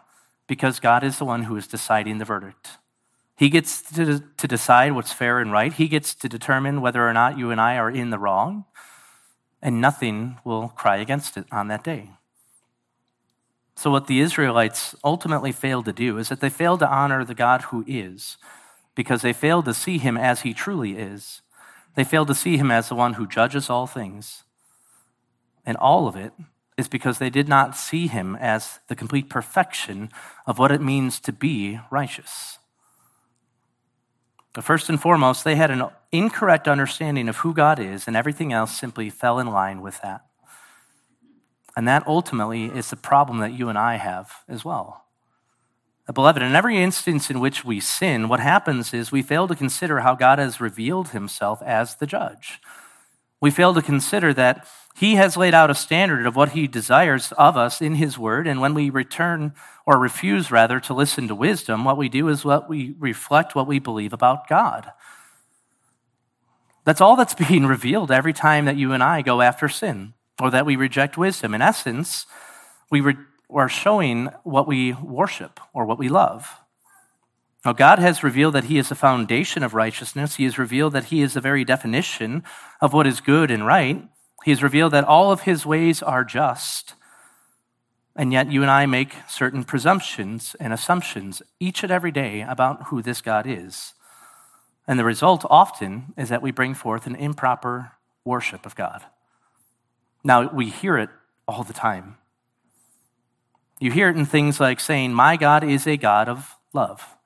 Because 0.47 0.81
God 0.81 1.05
is 1.05 1.19
the 1.19 1.25
one 1.25 1.45
who 1.45 1.57
is 1.57 1.67
deciding 1.67 2.19
the 2.19 2.25
verdict. 2.25 2.79
He 3.37 3.49
gets 3.49 3.81
to, 3.93 4.23
to 4.37 4.47
decide 4.47 4.93
what's 4.93 5.13
fair 5.13 5.39
and 5.39 5.51
right. 5.51 5.73
He 5.73 5.89
gets 5.89 6.15
to 6.17 6.29
determine 6.29 6.83
whether 6.83 7.09
or 7.09 7.15
not 7.15 7.39
you 7.39 7.51
and 7.51 7.61
I 7.61 7.79
are 7.79 7.91
in 7.91 8.11
the 8.11 8.19
wrong, 8.19 8.67
and 9.63 9.81
nothing 9.81 10.39
will 10.45 10.69
cry 10.69 10.99
against 10.99 11.39
it 11.39 11.47
on 11.51 11.69
that 11.69 11.83
day. 11.83 12.11
So, 13.77 13.91
what 13.91 14.09
the 14.09 14.21
Israelites 14.21 14.95
ultimately 15.03 15.53
failed 15.53 15.87
to 15.87 15.93
do 15.95 16.19
is 16.19 16.29
that 16.29 16.41
they 16.41 16.51
failed 16.51 16.81
to 16.81 16.91
honor 16.91 17.25
the 17.25 17.35
God 17.35 17.63
who 17.63 17.83
is, 17.87 18.37
because 19.01 19.23
they 19.23 19.33
failed 19.33 19.65
to 19.65 19.73
see 19.73 19.97
him 19.97 20.19
as 20.19 20.43
he 20.43 20.53
truly 20.53 20.99
is. 20.99 21.41
They 21.95 22.05
failed 22.05 22.29
to 22.29 22.35
see 22.35 22.59
him 22.59 22.71
as 22.71 22.91
the 22.91 22.95
one 22.95 23.15
who 23.15 23.27
judges 23.27 23.71
all 23.71 23.87
things. 23.87 24.45
And 25.65 25.79
all 25.79 26.07
of 26.07 26.17
it 26.17 26.35
is 26.77 26.87
because 26.87 27.19
they 27.19 27.31
did 27.31 27.49
not 27.49 27.75
see 27.75 28.09
him 28.09 28.37
as 28.37 28.79
the 28.89 28.95
complete 28.95 29.31
perfection 29.31 30.11
of 30.47 30.59
what 30.59 30.71
it 30.71 30.83
means 30.83 31.19
to 31.21 31.33
be 31.33 31.81
righteous. 31.91 32.59
But 34.53 34.65
first 34.65 34.91
and 34.91 35.01
foremost, 35.01 35.45
they 35.45 35.57
had 35.57 35.71
an 35.71 35.89
incorrect 36.13 36.69
understanding 36.69 37.27
of 37.27 37.39
who 37.39 37.55
God 37.55 37.79
is, 37.79 38.07
and 38.07 38.15
everything 38.15 38.53
else 38.53 38.79
simply 38.79 39.09
fell 39.09 39.39
in 39.39 39.47
line 39.47 39.81
with 39.81 39.99
that. 40.03 40.27
And 41.75 41.89
that 41.89 42.07
ultimately 42.07 42.67
is 42.67 42.91
the 42.91 42.97
problem 42.97 43.39
that 43.39 43.55
you 43.55 43.71
and 43.71 43.79
I 43.79 43.97
have 43.97 44.45
as 44.47 44.63
well. 44.63 45.07
Beloved, 46.13 46.43
in 46.43 46.57
every 46.57 46.83
instance 46.83 47.31
in 47.31 47.41
which 47.41 47.65
we 47.65 47.79
sin, 47.79 48.29
what 48.29 48.41
happens 48.41 48.93
is 48.93 49.13
we 49.13 49.23
fail 49.23 49.47
to 49.47 49.55
consider 49.55 50.01
how 50.01 50.15
God 50.15 50.39
has 50.39 50.61
revealed 50.61 51.11
himself 51.11 51.63
as 51.63 51.97
the 51.97 52.07
judge. 52.07 52.61
We 53.41 53.51
fail 53.51 53.75
to 53.75 53.83
consider 53.83 54.35
that 54.35 54.67
he 54.97 55.15
has 55.15 55.37
laid 55.37 55.55
out 55.55 55.71
a 55.71 55.75
standard 55.75 56.27
of 56.27 56.37
what 56.37 56.51
he 56.51 56.67
desires 56.67 57.33
of 57.33 57.57
us 57.57 57.81
in 57.81 57.95
his 57.95 58.19
word, 58.19 58.47
and 58.47 58.61
when 58.61 58.75
we 58.75 58.91
return 58.91 59.55
or 59.87 59.99
refuse 59.99 60.51
rather 60.51 60.81
to 60.81 60.95
listen 60.95 61.29
to 61.29 61.35
wisdom, 61.35 61.85
what 61.85 61.97
we 61.97 62.09
do 62.09 62.29
is 62.29 62.45
what 62.45 62.69
we 62.69 62.95
reflect 62.99 63.55
what 63.55 63.67
we 63.67 63.79
believe 63.79 64.13
about 64.13 64.49
God. 64.49 64.93
That's 66.85 67.01
all 67.01 67.17
that's 67.17 67.35
being 67.49 67.67
revealed 67.67 68.11
every 68.11 68.33
time 68.33 68.65
that 68.65 68.77
you 68.77 68.93
and 68.93 69.03
I 69.03 69.23
go 69.23 69.41
after 69.41 69.69
sin 69.69 70.15
or 70.41 70.51
that 70.51 70.67
we 70.67 70.77
reject 70.77 71.17
wisdom. 71.17 71.55
In 71.55 71.63
essence, 71.63 72.27
we 72.91 73.01
re- 73.01 73.17
are 73.53 73.69
showing 73.69 74.27
what 74.43 74.67
we 74.67 74.93
worship 74.93 75.61
or 75.73 75.85
what 75.85 75.99
we 75.99 76.09
love. 76.09 76.61
Now, 77.65 77.73
God 77.73 77.99
has 77.99 78.23
revealed 78.23 78.55
that 78.55 78.65
He 78.65 78.79
is 78.79 78.89
the 78.89 78.95
foundation 78.95 79.63
of 79.63 79.75
righteousness. 79.75 80.37
He 80.37 80.45
has 80.45 80.59
revealed 80.59 80.95
that 80.95 81.07
He 81.07 81.21
is 81.21 81.35
the 81.35 81.41
very 81.41 81.65
definition 81.65 82.43
of 82.81 82.93
what 82.93 83.07
is 83.07 83.21
good 83.21 83.51
and 83.51 83.67
right. 83.67 84.03
He 84.45 84.51
has 84.51 84.63
revealed 84.63 84.93
that 84.93 85.05
all 85.05 85.31
of 85.31 85.43
His 85.43 85.67
ways 85.67 86.03
are 86.03 86.25
just. 86.25 86.95
And 88.17 88.33
yet, 88.33 88.51
you 88.51 88.63
and 88.63 88.71
I 88.71 88.87
make 88.87 89.15
certain 89.29 89.65
presumptions 89.65 90.57
and 90.59 90.73
assumptions 90.73 91.43
each 91.59 91.83
and 91.83 91.93
every 91.93 92.11
day 92.11 92.41
about 92.41 92.89
who 92.89 93.03
this 93.03 93.21
God 93.21 93.47
is. 93.47 93.95
And 94.87 94.99
the 94.99 95.05
result 95.05 95.45
often 95.49 96.13
is 96.17 96.31
that 96.31 96.43
we 96.43 96.51
bring 96.51 96.75
forth 96.75 97.07
an 97.07 97.15
improper 97.15 97.93
worship 98.25 98.67
of 98.67 98.75
God. 98.75 99.05
Now, 100.25 100.51
we 100.51 100.71
hear 100.71 100.99
it 100.99 101.11
all 101.47 101.63
the 101.63 101.73
time. 101.73 102.17
You 103.81 103.91
hear 103.91 104.11
it 104.11 104.17
in 104.17 104.27
things 104.27 104.61
like 104.61 104.79
saying, 104.79 105.15
My 105.15 105.39
God 105.39 105.65
is 105.65 105.87
a 105.87 105.97
God 105.97 106.29
of 106.29 106.57
love. 106.75 107.17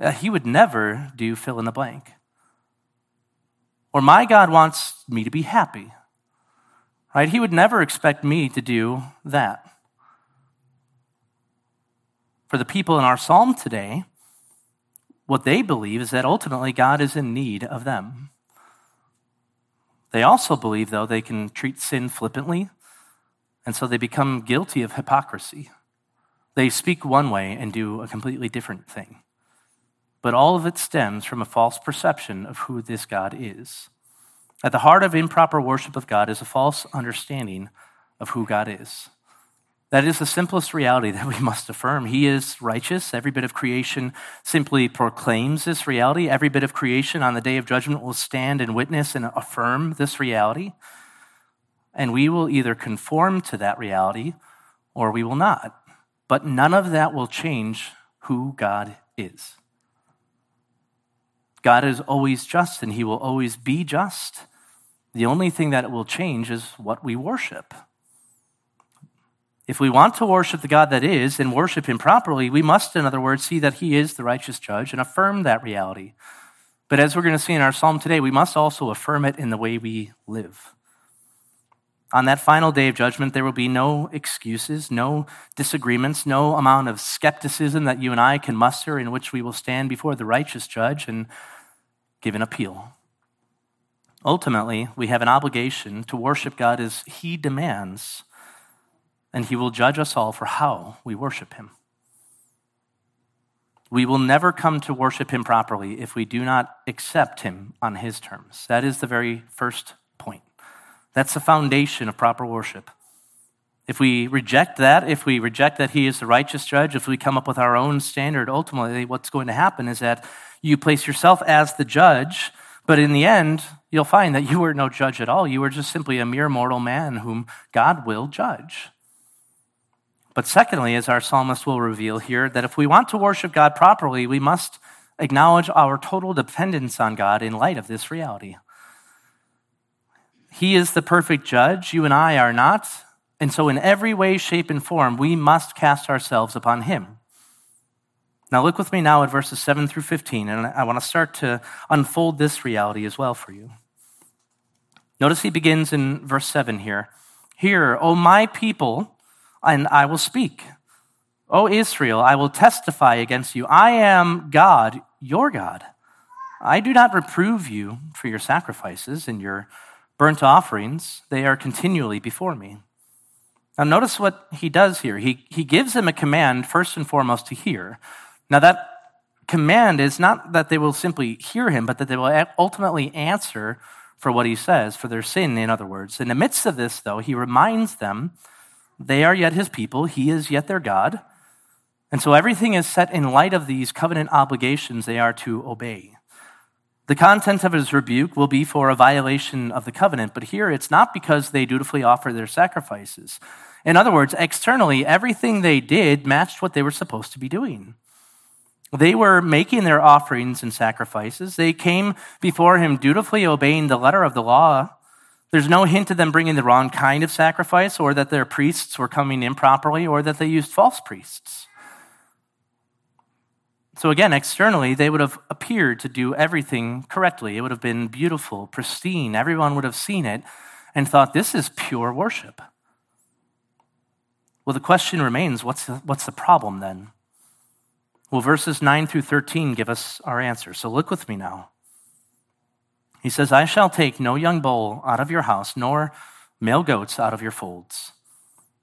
Uh, 0.00 0.10
he 0.10 0.28
would 0.28 0.44
never 0.44 1.12
do 1.14 1.36
fill 1.36 1.60
in 1.60 1.64
the 1.64 1.72
blank. 1.72 2.10
Or, 3.92 4.02
My 4.02 4.26
God 4.26 4.50
wants 4.50 5.04
me 5.08 5.22
to 5.22 5.30
be 5.30 5.42
happy. 5.42 5.92
Right? 7.14 7.28
He 7.28 7.38
would 7.38 7.52
never 7.52 7.80
expect 7.80 8.24
me 8.24 8.48
to 8.48 8.60
do 8.60 9.04
that. 9.24 9.64
For 12.48 12.58
the 12.58 12.64
people 12.64 12.98
in 12.98 13.04
our 13.04 13.16
psalm 13.16 13.54
today, 13.54 14.04
what 15.26 15.44
they 15.44 15.62
believe 15.62 16.00
is 16.00 16.10
that 16.10 16.24
ultimately 16.24 16.72
God 16.72 17.00
is 17.00 17.14
in 17.14 17.32
need 17.32 17.62
of 17.62 17.84
them. 17.84 18.30
They 20.10 20.22
also 20.22 20.56
believe, 20.56 20.90
though, 20.90 21.06
they 21.06 21.22
can 21.22 21.48
treat 21.48 21.80
sin 21.80 22.08
flippantly, 22.08 22.70
and 23.66 23.74
so 23.74 23.86
they 23.86 23.96
become 23.96 24.42
guilty 24.42 24.82
of 24.82 24.92
hypocrisy. 24.92 25.70
They 26.54 26.68
speak 26.70 27.04
one 27.04 27.30
way 27.30 27.52
and 27.52 27.72
do 27.72 28.02
a 28.02 28.08
completely 28.08 28.48
different 28.48 28.86
thing. 28.86 29.22
But 30.22 30.34
all 30.34 30.56
of 30.56 30.66
it 30.66 30.78
stems 30.78 31.24
from 31.24 31.42
a 31.42 31.46
false 31.46 31.78
perception 31.78 32.46
of 32.46 32.58
who 32.58 32.80
this 32.80 33.06
God 33.06 33.36
is. 33.38 33.90
At 34.62 34.72
the 34.72 34.78
heart 34.78 35.02
of 35.02 35.14
improper 35.14 35.60
worship 35.60 35.96
of 35.96 36.06
God 36.06 36.30
is 36.30 36.40
a 36.40 36.46
false 36.46 36.86
understanding 36.94 37.68
of 38.18 38.30
who 38.30 38.46
God 38.46 38.68
is. 38.68 39.10
That 39.90 40.04
is 40.04 40.18
the 40.18 40.26
simplest 40.26 40.72
reality 40.72 41.10
that 41.10 41.26
we 41.26 41.38
must 41.40 41.68
affirm. 41.68 42.06
He 42.06 42.26
is 42.26 42.60
righteous. 42.62 43.12
Every 43.12 43.30
bit 43.30 43.44
of 43.44 43.54
creation 43.54 44.12
simply 44.42 44.88
proclaims 44.88 45.64
this 45.64 45.86
reality. 45.86 46.28
Every 46.28 46.48
bit 46.48 46.62
of 46.62 46.72
creation 46.72 47.22
on 47.22 47.34
the 47.34 47.40
day 47.40 47.58
of 47.58 47.66
judgment 47.66 48.02
will 48.02 48.14
stand 48.14 48.60
and 48.60 48.74
witness 48.74 49.14
and 49.14 49.26
affirm 49.36 49.94
this 49.98 50.18
reality. 50.18 50.72
And 51.94 52.12
we 52.12 52.28
will 52.28 52.48
either 52.48 52.74
conform 52.74 53.40
to 53.42 53.56
that 53.58 53.78
reality 53.78 54.34
or 54.94 55.10
we 55.10 55.22
will 55.22 55.36
not. 55.36 55.80
But 56.28 56.44
none 56.44 56.74
of 56.74 56.90
that 56.90 57.14
will 57.14 57.26
change 57.26 57.90
who 58.20 58.54
God 58.56 58.96
is. 59.16 59.54
God 61.62 61.84
is 61.84 62.00
always 62.00 62.44
just 62.44 62.82
and 62.82 62.92
he 62.92 63.04
will 63.04 63.18
always 63.18 63.56
be 63.56 63.84
just. 63.84 64.40
The 65.14 65.26
only 65.26 65.50
thing 65.50 65.70
that 65.70 65.90
will 65.90 66.04
change 66.04 66.50
is 66.50 66.72
what 66.76 67.04
we 67.04 67.16
worship. 67.16 67.72
If 69.66 69.80
we 69.80 69.88
want 69.88 70.14
to 70.16 70.26
worship 70.26 70.60
the 70.60 70.68
God 70.68 70.90
that 70.90 71.02
is 71.02 71.40
and 71.40 71.52
worship 71.52 71.86
him 71.86 71.96
properly, 71.96 72.50
we 72.50 72.60
must, 72.60 72.96
in 72.96 73.06
other 73.06 73.20
words, 73.20 73.44
see 73.44 73.58
that 73.60 73.74
he 73.74 73.96
is 73.96 74.14
the 74.14 74.24
righteous 74.24 74.58
judge 74.58 74.92
and 74.92 75.00
affirm 75.00 75.42
that 75.44 75.62
reality. 75.62 76.12
But 76.90 77.00
as 77.00 77.16
we're 77.16 77.22
going 77.22 77.34
to 77.34 77.38
see 77.38 77.54
in 77.54 77.62
our 77.62 77.72
psalm 77.72 77.98
today, 77.98 78.20
we 78.20 78.30
must 78.30 78.56
also 78.58 78.90
affirm 78.90 79.24
it 79.24 79.38
in 79.38 79.48
the 79.48 79.56
way 79.56 79.78
we 79.78 80.12
live. 80.26 80.73
On 82.12 82.26
that 82.26 82.40
final 82.40 82.70
day 82.70 82.88
of 82.88 82.94
judgment, 82.94 83.34
there 83.34 83.44
will 83.44 83.52
be 83.52 83.66
no 83.66 84.08
excuses, 84.12 84.90
no 84.90 85.26
disagreements, 85.56 86.26
no 86.26 86.54
amount 86.56 86.88
of 86.88 87.00
skepticism 87.00 87.84
that 87.84 88.00
you 88.00 88.12
and 88.12 88.20
I 88.20 88.38
can 88.38 88.54
muster 88.54 88.98
in 88.98 89.10
which 89.10 89.32
we 89.32 89.42
will 89.42 89.52
stand 89.52 89.88
before 89.88 90.14
the 90.14 90.24
righteous 90.24 90.68
judge 90.68 91.08
and 91.08 91.26
give 92.20 92.34
an 92.34 92.42
appeal. 92.42 92.92
Ultimately, 94.24 94.88
we 94.96 95.08
have 95.08 95.22
an 95.22 95.28
obligation 95.28 96.04
to 96.04 96.16
worship 96.16 96.56
God 96.56 96.78
as 96.78 97.02
He 97.06 97.36
demands 97.36 98.22
and 99.34 99.44
he 99.44 99.56
will 99.56 99.70
judge 99.70 99.98
us 99.98 100.16
all 100.16 100.30
for 100.30 100.46
how 100.46 100.98
we 101.04 101.14
worship 101.14 101.54
him. 101.54 101.72
We 103.90 104.06
will 104.06 104.18
never 104.18 104.52
come 104.52 104.80
to 104.82 104.94
worship 104.94 105.32
him 105.32 105.42
properly 105.42 106.00
if 106.00 106.14
we 106.14 106.24
do 106.24 106.44
not 106.44 106.76
accept 106.86 107.40
him 107.40 107.74
on 107.82 107.96
his 107.96 108.20
terms. 108.20 108.64
That 108.68 108.84
is 108.84 108.98
the 108.98 109.08
very 109.08 109.42
first 109.50 109.94
point. 110.18 110.42
That's 111.14 111.34
the 111.34 111.40
foundation 111.40 112.08
of 112.08 112.16
proper 112.16 112.44
worship. 112.44 112.90
If 113.86 114.00
we 114.00 114.26
reject 114.26 114.78
that, 114.78 115.08
if 115.08 115.26
we 115.26 115.38
reject 115.38 115.78
that 115.78 115.90
he 115.90 116.06
is 116.06 116.18
the 116.18 116.26
righteous 116.26 116.64
judge, 116.64 116.96
if 116.96 117.06
we 117.06 117.16
come 117.16 117.36
up 117.36 117.46
with 117.46 117.58
our 117.58 117.76
own 117.76 118.00
standard, 118.00 118.48
ultimately 118.48 119.04
what's 119.04 119.30
going 119.30 119.46
to 119.46 119.52
happen 119.52 119.88
is 119.88 119.98
that 119.98 120.24
you 120.62 120.76
place 120.76 121.06
yourself 121.06 121.42
as 121.42 121.74
the 121.74 121.84
judge, 121.84 122.50
but 122.86 122.98
in 122.98 123.12
the 123.12 123.24
end, 123.24 123.62
you'll 123.90 124.04
find 124.04 124.34
that 124.34 124.50
you 124.50 124.60
were 124.60 124.74
no 124.74 124.88
judge 124.88 125.20
at 125.20 125.28
all. 125.28 125.46
You 125.46 125.60
were 125.60 125.68
just 125.68 125.92
simply 125.92 126.18
a 126.18 126.26
mere 126.26 126.48
mortal 126.48 126.80
man 126.80 127.16
whom 127.16 127.46
God 127.72 128.06
will 128.06 128.26
judge. 128.26 128.88
But 130.34 130.46
secondly, 130.46 130.96
as 130.96 131.08
our 131.08 131.20
psalmist 131.20 131.66
will 131.66 131.80
reveal 131.80 132.18
here, 132.18 132.48
that 132.48 132.64
if 132.64 132.76
we 132.76 132.86
want 132.86 133.08
to 133.10 133.18
worship 133.18 133.52
God 133.52 133.76
properly, 133.76 134.26
we 134.26 134.40
must 134.40 134.78
acknowledge 135.18 135.70
our 135.74 135.96
total 135.96 136.34
dependence 136.34 136.98
on 136.98 137.14
God 137.14 137.42
in 137.42 137.52
light 137.52 137.78
of 137.78 137.86
this 137.86 138.10
reality. 138.10 138.56
He 140.58 140.76
is 140.76 140.92
the 140.92 141.02
perfect 141.02 141.44
judge, 141.44 141.92
you 141.92 142.04
and 142.04 142.14
I 142.14 142.38
are 142.38 142.52
not. 142.52 142.86
And 143.40 143.52
so, 143.52 143.68
in 143.68 143.76
every 143.76 144.14
way, 144.14 144.38
shape, 144.38 144.70
and 144.70 144.82
form, 144.82 145.16
we 145.16 145.34
must 145.34 145.74
cast 145.74 146.08
ourselves 146.08 146.54
upon 146.54 146.82
Him. 146.82 147.18
Now, 148.52 148.62
look 148.62 148.78
with 148.78 148.92
me 148.92 149.00
now 149.00 149.24
at 149.24 149.32
verses 149.32 149.58
7 149.58 149.88
through 149.88 150.04
15, 150.04 150.48
and 150.48 150.66
I 150.66 150.84
want 150.84 151.00
to 151.00 151.06
start 151.06 151.34
to 151.34 151.60
unfold 151.90 152.38
this 152.38 152.64
reality 152.64 153.04
as 153.04 153.18
well 153.18 153.34
for 153.34 153.50
you. 153.50 153.70
Notice 155.20 155.42
he 155.42 155.50
begins 155.50 155.92
in 155.92 156.24
verse 156.24 156.46
7 156.46 156.78
here. 156.78 157.08
Hear, 157.56 157.98
O 158.00 158.14
my 158.14 158.46
people, 158.46 159.16
and 159.62 159.88
I 159.88 160.06
will 160.06 160.18
speak. 160.18 160.62
O 161.48 161.68
Israel, 161.68 162.20
I 162.20 162.36
will 162.36 162.48
testify 162.48 163.16
against 163.16 163.56
you. 163.56 163.66
I 163.66 163.90
am 163.90 164.50
God, 164.50 165.00
your 165.20 165.50
God. 165.50 165.82
I 166.60 166.78
do 166.78 166.92
not 166.92 167.12
reprove 167.12 167.68
you 167.68 167.98
for 168.14 168.28
your 168.28 168.38
sacrifices 168.38 169.26
and 169.26 169.40
your 169.40 169.68
burnt 170.18 170.42
offerings, 170.42 171.22
they 171.30 171.44
are 171.44 171.56
continually 171.56 172.20
before 172.20 172.54
me. 172.54 172.78
Now, 173.76 173.84
notice 173.84 174.20
what 174.20 174.46
he 174.52 174.68
does 174.68 175.00
here. 175.00 175.18
He, 175.18 175.44
he 175.50 175.64
gives 175.64 175.94
them 175.94 176.06
a 176.06 176.12
command, 176.12 176.66
first 176.66 176.96
and 176.96 177.06
foremost, 177.06 177.46
to 177.48 177.54
hear. 177.54 177.98
Now, 178.48 178.60
that 178.60 178.88
command 179.48 180.00
is 180.00 180.20
not 180.20 180.52
that 180.52 180.68
they 180.68 180.78
will 180.78 180.92
simply 180.92 181.34
hear 181.34 181.70
him, 181.70 181.84
but 181.86 181.98
that 181.98 182.08
they 182.08 182.16
will 182.16 182.46
ultimately 182.58 183.12
answer 183.14 183.80
for 184.16 184.30
what 184.30 184.46
he 184.46 184.54
says, 184.54 184.96
for 184.96 185.08
their 185.08 185.22
sin, 185.22 185.58
in 185.58 185.70
other 185.70 185.84
words. 185.84 186.20
In 186.20 186.28
the 186.28 186.34
midst 186.34 186.66
of 186.66 186.76
this, 186.76 187.00
though, 187.00 187.18
he 187.18 187.34
reminds 187.34 187.96
them 187.96 188.32
they 188.98 189.24
are 189.24 189.34
yet 189.34 189.52
his 189.52 189.68
people, 189.68 190.04
he 190.04 190.30
is 190.30 190.50
yet 190.50 190.68
their 190.68 190.80
God. 190.80 191.20
And 192.12 192.22
so 192.22 192.32
everything 192.32 192.74
is 192.74 192.86
set 192.86 193.12
in 193.12 193.32
light 193.32 193.52
of 193.52 193.66
these 193.66 193.90
covenant 193.90 194.30
obligations 194.30 195.04
they 195.04 195.18
are 195.18 195.32
to 195.32 195.68
obey. 195.68 196.14
The 197.06 197.14
content 197.14 197.64
of 197.64 197.72
his 197.72 197.92
rebuke 197.92 198.34
will 198.34 198.46
be 198.46 198.64
for 198.64 198.88
a 198.88 198.94
violation 198.94 199.70
of 199.70 199.84
the 199.84 199.92
covenant, 199.92 200.32
but 200.32 200.44
here 200.44 200.70
it's 200.70 200.90
not 200.90 201.12
because 201.12 201.50
they 201.50 201.66
dutifully 201.66 202.02
offer 202.02 202.32
their 202.32 202.46
sacrifices. 202.46 203.38
In 203.84 203.96
other 203.96 204.10
words, 204.10 204.34
externally, 204.38 205.04
everything 205.04 205.60
they 205.60 205.80
did 205.80 206.26
matched 206.26 206.62
what 206.62 206.72
they 206.72 206.82
were 206.82 206.90
supposed 206.90 207.32
to 207.32 207.38
be 207.38 207.48
doing. 207.48 207.94
They 208.96 209.14
were 209.14 209.42
making 209.42 209.84
their 209.84 210.00
offerings 210.00 210.62
and 210.62 210.72
sacrifices. 210.72 211.56
They 211.56 211.74
came 211.74 212.14
before 212.40 212.78
him 212.78 212.96
dutifully 212.96 213.44
obeying 213.44 213.88
the 213.88 213.98
letter 213.98 214.22
of 214.22 214.32
the 214.32 214.42
law. 214.42 214.90
There's 215.50 215.68
no 215.68 215.84
hint 215.84 216.10
of 216.10 216.16
them 216.16 216.32
bringing 216.32 216.54
the 216.54 216.62
wrong 216.62 216.88
kind 216.88 217.22
of 217.22 217.30
sacrifice 217.30 218.00
or 218.00 218.14
that 218.14 218.30
their 218.30 218.44
priests 218.44 218.98
were 218.98 219.08
coming 219.08 219.42
improperly 219.42 220.06
or 220.06 220.22
that 220.22 220.38
they 220.38 220.46
used 220.46 220.70
false 220.70 221.00
priests. 221.00 221.66
So, 223.96 224.10
again, 224.10 224.32
externally, 224.32 224.94
they 224.94 225.08
would 225.08 225.20
have 225.20 225.38
appeared 225.48 226.00
to 226.00 226.08
do 226.08 226.34
everything 226.34 227.04
correctly. 227.08 227.56
It 227.56 227.60
would 227.60 227.70
have 227.70 227.80
been 227.80 228.08
beautiful, 228.08 228.66
pristine. 228.66 229.36
Everyone 229.36 229.74
would 229.76 229.84
have 229.84 229.94
seen 229.94 230.26
it 230.26 230.42
and 230.94 231.08
thought, 231.08 231.32
this 231.32 231.54
is 231.54 231.70
pure 231.76 232.12
worship. 232.12 232.60
Well, 234.64 234.74
the 234.74 234.80
question 234.80 235.22
remains 235.22 235.62
what's 235.62 235.84
the, 235.84 235.94
what's 236.04 236.26
the 236.26 236.32
problem 236.32 236.80
then? 236.80 237.08
Well, 238.30 238.40
verses 238.40 238.82
9 238.82 239.06
through 239.06 239.22
13 239.22 239.74
give 239.74 239.88
us 239.88 240.20
our 240.24 240.40
answer. 240.40 240.74
So, 240.74 240.88
look 240.88 241.10
with 241.10 241.28
me 241.28 241.36
now. 241.36 241.70
He 243.22 243.30
says, 243.30 243.52
I 243.52 243.64
shall 243.64 243.88
take 243.88 244.18
no 244.18 244.34
young 244.34 244.60
bull 244.60 245.02
out 245.06 245.20
of 245.20 245.30
your 245.30 245.42
house, 245.42 245.76
nor 245.76 246.12
male 246.60 246.82
goats 246.82 247.20
out 247.20 247.32
of 247.32 247.40
your 247.40 247.52
folds, 247.52 248.12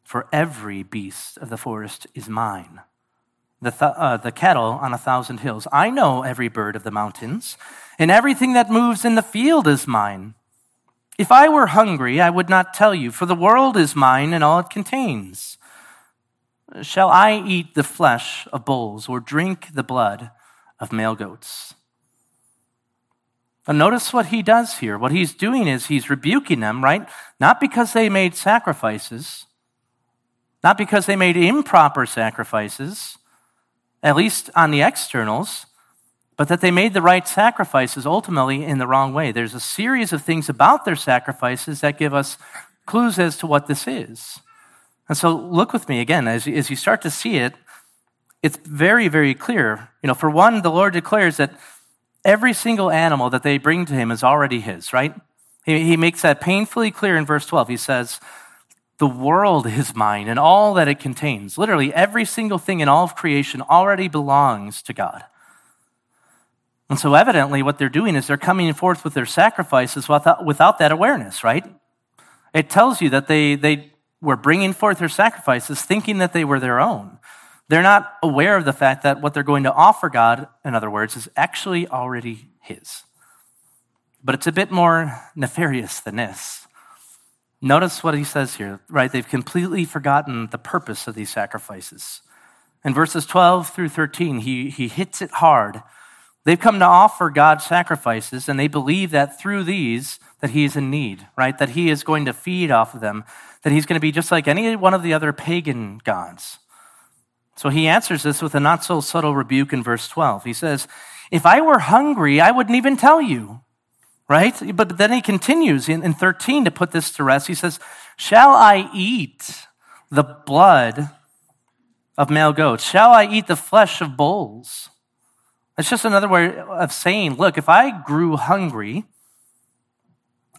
for 0.04 0.28
every 0.32 0.84
beast 0.84 1.38
of 1.38 1.50
the 1.50 1.58
forest 1.58 2.08
is 2.16 2.30
mine 2.30 2.82
the, 3.62 3.72
th- 3.72 3.94
uh, 3.96 4.18
the 4.18 4.32
cattle 4.32 4.80
on 4.82 4.94
a 4.94 4.98
thousand 4.98 5.42
hills. 5.42 5.68
I 5.72 5.90
know 5.90 6.24
every 6.24 6.48
bird 6.48 6.76
of 6.76 6.84
the 6.84 6.92
mountains, 6.92 7.58
and 8.00 8.10
everything 8.10 8.54
that 8.54 8.72
moves 8.72 9.06
in 9.06 9.16
the 9.16 9.22
field 9.22 9.68
is 9.68 9.88
mine. 9.88 10.34
If 11.18 11.32
I 11.32 11.50
were 11.50 11.68
hungry, 11.68 12.20
I 12.20 12.30
would 12.30 12.50
not 12.50 12.74
tell 12.74 12.96
you, 12.96 13.12
for 13.12 13.26
the 13.26 13.36
world 13.36 13.78
is 13.78 13.96
mine 13.96 14.34
and 14.34 14.44
all 14.44 14.60
it 14.60 14.70
contains. 14.70 15.58
Shall 16.82 17.10
I 17.10 17.44
eat 17.46 17.76
the 17.76 17.84
flesh 17.84 18.48
of 18.52 18.66
bulls 18.66 19.08
or 19.08 19.20
drink 19.20 19.68
the 19.74 19.84
blood 19.84 20.32
of 20.80 20.92
male 20.92 21.16
goats? 21.16 21.76
notice 23.68 24.12
what 24.12 24.28
he 24.28 24.42
does 24.42 24.80
here. 24.80 24.98
What 24.98 25.12
he's 25.12 25.34
doing 25.34 25.68
is 25.68 25.86
he's 25.86 26.10
rebuking 26.10 26.60
them, 26.60 26.84
right? 26.84 27.08
Not 27.40 27.60
because 27.60 27.94
they 27.94 28.10
made 28.10 28.36
sacrifices, 28.36 29.46
not 30.64 30.78
because 30.78 31.06
they 31.06 31.16
made 31.16 31.38
improper 31.38 32.06
sacrifices, 32.06 33.18
at 34.04 34.16
least 34.16 34.50
on 34.56 34.72
the 34.72 34.82
externals, 34.82 35.66
but 36.38 36.48
that 36.48 36.62
they 36.62 36.72
made 36.72 36.94
the 36.94 37.02
right 37.02 37.28
sacrifices 37.28 38.06
ultimately 38.06 38.64
in 38.64 38.80
the 38.80 38.88
wrong 38.88 39.14
way. 39.14 39.32
There's 39.32 39.54
a 39.54 39.60
series 39.60 40.12
of 40.12 40.24
things 40.24 40.50
about 40.50 40.86
their 40.86 40.96
sacrifices 40.96 41.82
that 41.82 42.00
give 42.00 42.14
us 42.14 42.38
clues 42.86 43.20
as 43.20 43.38
to 43.38 43.48
what 43.48 43.68
this 43.68 43.88
is. 43.88 44.40
And 45.08 45.18
so 45.18 45.36
look 45.36 45.74
with 45.74 45.88
me 45.90 46.00
again, 46.00 46.28
as, 46.28 46.48
as 46.48 46.70
you 46.70 46.76
start 46.76 47.02
to 47.04 47.12
see 47.12 47.38
it, 47.38 47.54
it's 48.42 48.58
very, 48.66 49.08
very 49.08 49.36
clear. 49.36 49.90
You 50.02 50.08
know, 50.08 50.14
for 50.14 50.30
one, 50.30 50.62
the 50.62 50.72
Lord 50.72 50.94
declares 50.94 51.38
that 51.38 51.54
every 52.26 52.54
single 52.54 52.90
animal 52.90 53.30
that 53.30 53.44
they 53.44 53.58
bring 53.58 53.86
to 53.86 53.94
him 53.94 54.10
is 54.10 54.24
already 54.24 54.62
his, 54.62 54.94
right? 54.94 55.14
He, 55.66 55.84
he 55.84 55.98
makes 55.98 56.22
that 56.24 56.42
painfully 56.42 56.92
clear 56.92 57.18
in 57.18 57.26
verse 57.26 57.46
12. 57.46 57.68
He 57.68 57.78
says, 57.78 58.20
the 59.02 59.08
world 59.08 59.66
is 59.66 59.96
mine 59.96 60.28
and 60.28 60.38
all 60.38 60.76
that 60.76 60.88
it 60.88 61.00
contains. 61.00 61.58
Literally, 61.58 61.92
every 61.92 62.24
single 62.24 62.60
thing 62.60 62.82
in 62.82 62.88
all 62.88 63.04
of 63.04 63.16
creation 63.16 63.60
already 63.64 64.08
belongs 64.08 64.84
to 64.84 64.94
God. 64.94 65.24
And 66.88 67.00
so, 67.00 67.16
evidently, 67.16 67.64
what 67.64 67.80
they're 67.80 67.90
doing 67.90 68.16
is 68.16 68.28
they're 68.28 68.38
coming 68.38 68.72
forth 68.74 69.04
with 69.04 69.16
their 69.16 69.26
sacrifices 69.26 70.08
without, 70.08 70.46
without 70.46 70.78
that 70.78 70.92
awareness, 70.92 71.44
right? 71.44 71.66
It 72.54 72.70
tells 72.70 73.02
you 73.02 73.10
that 73.10 73.28
they, 73.28 73.56
they 73.56 73.92
were 74.22 74.36
bringing 74.36 74.72
forth 74.72 75.00
their 75.00 75.10
sacrifices 75.10 75.82
thinking 75.82 76.20
that 76.20 76.32
they 76.32 76.46
were 76.46 76.60
their 76.60 76.80
own. 76.80 77.18
They're 77.70 77.82
not 77.82 78.14
aware 78.22 78.56
of 78.56 78.66
the 78.66 78.74
fact 78.74 79.02
that 79.02 79.20
what 79.20 79.34
they're 79.34 79.42
going 79.42 79.64
to 79.64 79.74
offer 79.74 80.10
God, 80.10 80.48
in 80.64 80.76
other 80.76 80.92
words, 80.92 81.18
is 81.18 81.28
actually 81.36 81.88
already 81.88 82.50
His. 82.62 83.02
But 84.24 84.36
it's 84.36 84.46
a 84.46 84.52
bit 84.52 84.70
more 84.70 85.20
nefarious 85.36 86.00
than 86.02 86.18
this. 86.18 86.68
Notice 87.62 88.04
what 88.04 88.16
he 88.16 88.24
says 88.24 88.56
here, 88.56 88.80
right? 88.90 89.12
They've 89.12 89.28
completely 89.28 89.86
forgotten 89.86 90.48
the 90.48 90.58
purpose 90.58 91.08
of 91.08 91.14
these 91.14 91.30
sacrifices. 91.30 92.22
In 92.84 92.94
verses 92.94 93.28
12 93.28 93.70
through 93.70 93.90
13, 93.90 94.40
he, 94.40 94.70
he 94.72 94.88
hits 94.88 95.22
it 95.22 95.30
hard. 95.32 95.84
They've 96.44 96.60
come 96.60 96.80
to 96.80 96.86
offer 96.86 97.30
God 97.30 97.62
sacrifices, 97.62 98.50
and 98.50 98.60
they 98.60 98.68
believe 98.68 99.12
that 99.12 99.40
through 99.40 99.64
these, 99.64 100.20
that 100.40 100.50
he 100.50 100.66
is 100.66 100.76
in 100.76 100.90
need, 100.90 101.28
right? 101.38 101.56
That 101.60 101.70
he 101.70 101.92
is 101.92 102.02
going 102.02 102.26
to 102.26 102.34
feed 102.34 102.72
off 102.72 102.96
of 102.96 103.02
them, 103.02 103.24
that 103.62 103.72
he's 103.72 103.86
going 103.86 103.98
to 103.98 104.02
be 104.02 104.12
just 104.12 104.32
like 104.32 104.48
any 104.48 104.76
one 104.76 104.96
of 104.96 105.04
the 105.04 105.14
other 105.14 105.32
pagan 105.32 106.02
gods. 106.04 106.58
So 107.56 107.70
he 107.70 107.88
answers 107.88 108.24
this 108.24 108.42
with 108.42 108.56
a 108.56 108.60
not 108.60 108.84
so 108.84 109.02
subtle 109.02 109.36
rebuke 109.36 109.72
in 109.72 109.84
verse 109.84 110.08
12. 110.08 110.46
He 110.46 110.54
says, 110.54 110.88
If 111.30 111.46
I 111.46 111.62
were 111.62 111.78
hungry, 111.78 112.42
I 112.42 112.50
wouldn't 112.50 112.76
even 112.76 112.98
tell 112.98 113.22
you 113.22 113.62
right? 114.32 114.76
But 114.76 114.98
then 114.98 115.12
he 115.12 115.22
continues 115.22 115.90
in, 115.90 116.04
in 116.04 116.14
13 116.14 116.64
to 116.64 116.72
put 116.72 116.92
this 116.92 117.12
to 117.12 117.24
rest. 117.24 117.48
He 117.48 117.54
says, 117.54 117.80
Shall 118.16 118.52
I 118.52 118.90
eat 118.94 119.68
the 120.10 120.24
blood 120.24 121.10
of 122.18 122.30
male 122.30 122.54
goats? 122.54 122.90
Shall 122.90 123.12
I 123.12 123.26
eat 123.26 123.48
the 123.48 123.58
flesh 123.58 124.00
of 124.00 124.16
bulls? 124.16 124.90
It's 125.78 125.90
just 125.90 126.06
another 126.06 126.30
way 126.30 126.58
of 126.58 126.94
saying, 126.94 127.36
look, 127.36 127.58
if 127.58 127.68
I 127.68 128.02
grew 128.04 128.38
hungry, 128.38 129.04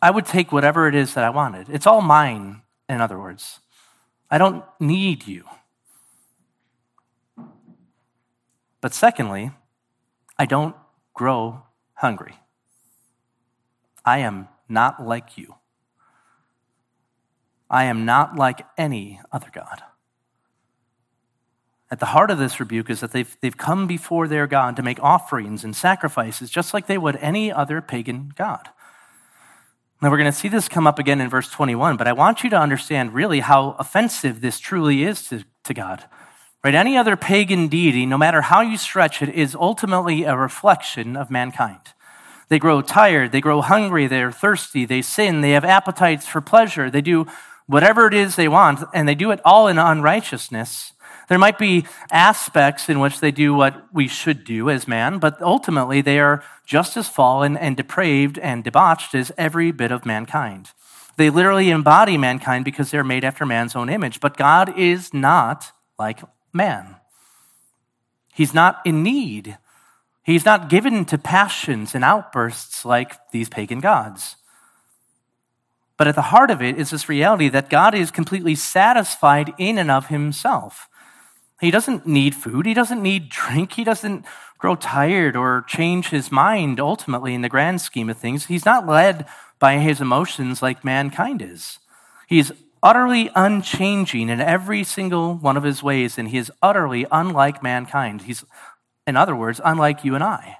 I 0.02 0.10
would 0.10 0.26
take 0.26 0.52
whatever 0.52 0.86
it 0.86 0.94
is 0.94 1.14
that 1.14 1.24
I 1.24 1.30
wanted. 1.30 1.68
It's 1.70 1.86
all 1.86 2.02
mine, 2.02 2.60
in 2.90 3.00
other 3.00 3.18
words. 3.18 3.60
I 4.30 4.36
don't 4.36 4.64
need 4.80 5.26
you. 5.26 5.44
But 8.82 8.92
secondly, 8.92 9.52
I 10.38 10.44
don't 10.44 10.76
grow 11.14 11.62
hungry. 11.94 12.34
I 14.04 14.18
am 14.18 14.48
not 14.68 15.04
like 15.04 15.38
you. 15.38 15.54
I 17.70 17.84
am 17.84 18.04
not 18.04 18.36
like 18.36 18.66
any 18.76 19.20
other 19.32 19.48
God. 19.52 19.82
At 21.90 22.00
the 22.00 22.06
heart 22.06 22.30
of 22.30 22.38
this 22.38 22.58
rebuke 22.58 22.90
is 22.90 23.00
that 23.00 23.12
they've, 23.12 23.36
they've 23.40 23.56
come 23.56 23.86
before 23.86 24.26
their 24.26 24.46
God 24.46 24.76
to 24.76 24.82
make 24.82 25.02
offerings 25.02 25.62
and 25.62 25.76
sacrifices 25.76 26.50
just 26.50 26.72
like 26.72 26.86
they 26.86 26.98
would 26.98 27.16
any 27.16 27.52
other 27.52 27.80
pagan 27.80 28.32
God. 28.34 28.68
Now, 30.00 30.10
we're 30.10 30.16
going 30.16 30.32
to 30.32 30.36
see 30.36 30.48
this 30.48 30.68
come 30.68 30.86
up 30.86 30.98
again 30.98 31.20
in 31.20 31.28
verse 31.28 31.48
21, 31.48 31.96
but 31.96 32.08
I 32.08 32.12
want 32.12 32.42
you 32.42 32.50
to 32.50 32.58
understand 32.58 33.14
really 33.14 33.40
how 33.40 33.76
offensive 33.78 34.40
this 34.40 34.58
truly 34.58 35.04
is 35.04 35.28
to, 35.28 35.44
to 35.64 35.74
God. 35.74 36.04
Right? 36.64 36.74
Any 36.74 36.96
other 36.96 37.16
pagan 37.16 37.68
deity, 37.68 38.04
no 38.04 38.18
matter 38.18 38.40
how 38.40 38.62
you 38.62 38.76
stretch 38.76 39.22
it, 39.22 39.28
is 39.28 39.54
ultimately 39.54 40.24
a 40.24 40.36
reflection 40.36 41.16
of 41.16 41.30
mankind. 41.30 41.80
They 42.52 42.58
grow 42.58 42.82
tired, 42.82 43.32
they 43.32 43.40
grow 43.40 43.62
hungry, 43.62 44.06
they're 44.06 44.30
thirsty, 44.30 44.84
they 44.84 45.00
sin, 45.00 45.40
they 45.40 45.52
have 45.52 45.64
appetites 45.64 46.26
for 46.26 46.42
pleasure, 46.42 46.90
they 46.90 47.00
do 47.00 47.26
whatever 47.64 48.06
it 48.06 48.12
is 48.12 48.36
they 48.36 48.46
want, 48.46 48.84
and 48.92 49.08
they 49.08 49.14
do 49.14 49.30
it 49.30 49.40
all 49.42 49.68
in 49.68 49.78
unrighteousness. 49.78 50.92
There 51.30 51.38
might 51.38 51.56
be 51.56 51.86
aspects 52.10 52.90
in 52.90 53.00
which 53.00 53.20
they 53.20 53.30
do 53.30 53.54
what 53.54 53.86
we 53.90 54.06
should 54.06 54.44
do 54.44 54.68
as 54.68 54.86
man, 54.86 55.18
but 55.18 55.40
ultimately 55.40 56.02
they 56.02 56.18
are 56.18 56.44
just 56.66 56.94
as 56.98 57.08
fallen 57.08 57.56
and 57.56 57.74
depraved 57.74 58.38
and 58.38 58.62
debauched 58.62 59.14
as 59.14 59.32
every 59.38 59.72
bit 59.72 59.90
of 59.90 60.04
mankind. 60.04 60.72
They 61.16 61.30
literally 61.30 61.70
embody 61.70 62.18
mankind 62.18 62.66
because 62.66 62.90
they're 62.90 63.02
made 63.02 63.24
after 63.24 63.46
man's 63.46 63.74
own 63.74 63.88
image, 63.88 64.20
but 64.20 64.36
God 64.36 64.78
is 64.78 65.14
not 65.14 65.72
like 65.98 66.20
man. 66.52 66.96
He's 68.34 68.52
not 68.52 68.82
in 68.84 69.02
need 69.02 69.56
He's 70.22 70.44
not 70.44 70.68
given 70.68 71.04
to 71.06 71.18
passions 71.18 71.94
and 71.94 72.04
outbursts 72.04 72.84
like 72.84 73.30
these 73.30 73.48
pagan 73.48 73.80
gods. 73.80 74.36
But 75.96 76.08
at 76.08 76.14
the 76.14 76.22
heart 76.22 76.50
of 76.50 76.62
it 76.62 76.78
is 76.78 76.90
this 76.90 77.08
reality 77.08 77.48
that 77.48 77.70
God 77.70 77.94
is 77.94 78.10
completely 78.10 78.54
satisfied 78.54 79.52
in 79.58 79.78
and 79.78 79.90
of 79.90 80.06
himself. 80.06 80.88
He 81.60 81.70
doesn't 81.70 82.06
need 82.06 82.34
food. 82.34 82.66
He 82.66 82.74
doesn't 82.74 83.02
need 83.02 83.28
drink. 83.28 83.72
He 83.72 83.84
doesn't 83.84 84.24
grow 84.58 84.74
tired 84.74 85.36
or 85.36 85.64
change 85.68 86.08
his 86.08 86.32
mind 86.32 86.80
ultimately 86.80 87.34
in 87.34 87.42
the 87.42 87.48
grand 87.48 87.80
scheme 87.80 88.10
of 88.10 88.18
things. 88.18 88.46
He's 88.46 88.64
not 88.64 88.86
led 88.86 89.26
by 89.58 89.78
his 89.78 90.00
emotions 90.00 90.60
like 90.62 90.84
mankind 90.84 91.40
is. 91.40 91.78
He's 92.26 92.50
utterly 92.82 93.30
unchanging 93.36 94.28
in 94.28 94.40
every 94.40 94.82
single 94.82 95.34
one 95.34 95.56
of 95.56 95.62
his 95.62 95.82
ways, 95.84 96.18
and 96.18 96.28
he 96.28 96.38
is 96.38 96.50
utterly 96.60 97.06
unlike 97.12 97.62
mankind. 97.62 98.22
He's, 98.22 98.44
in 99.06 99.16
other 99.16 99.36
words, 99.36 99.60
unlike 99.64 100.04
you 100.04 100.14
and 100.14 100.24
I. 100.24 100.58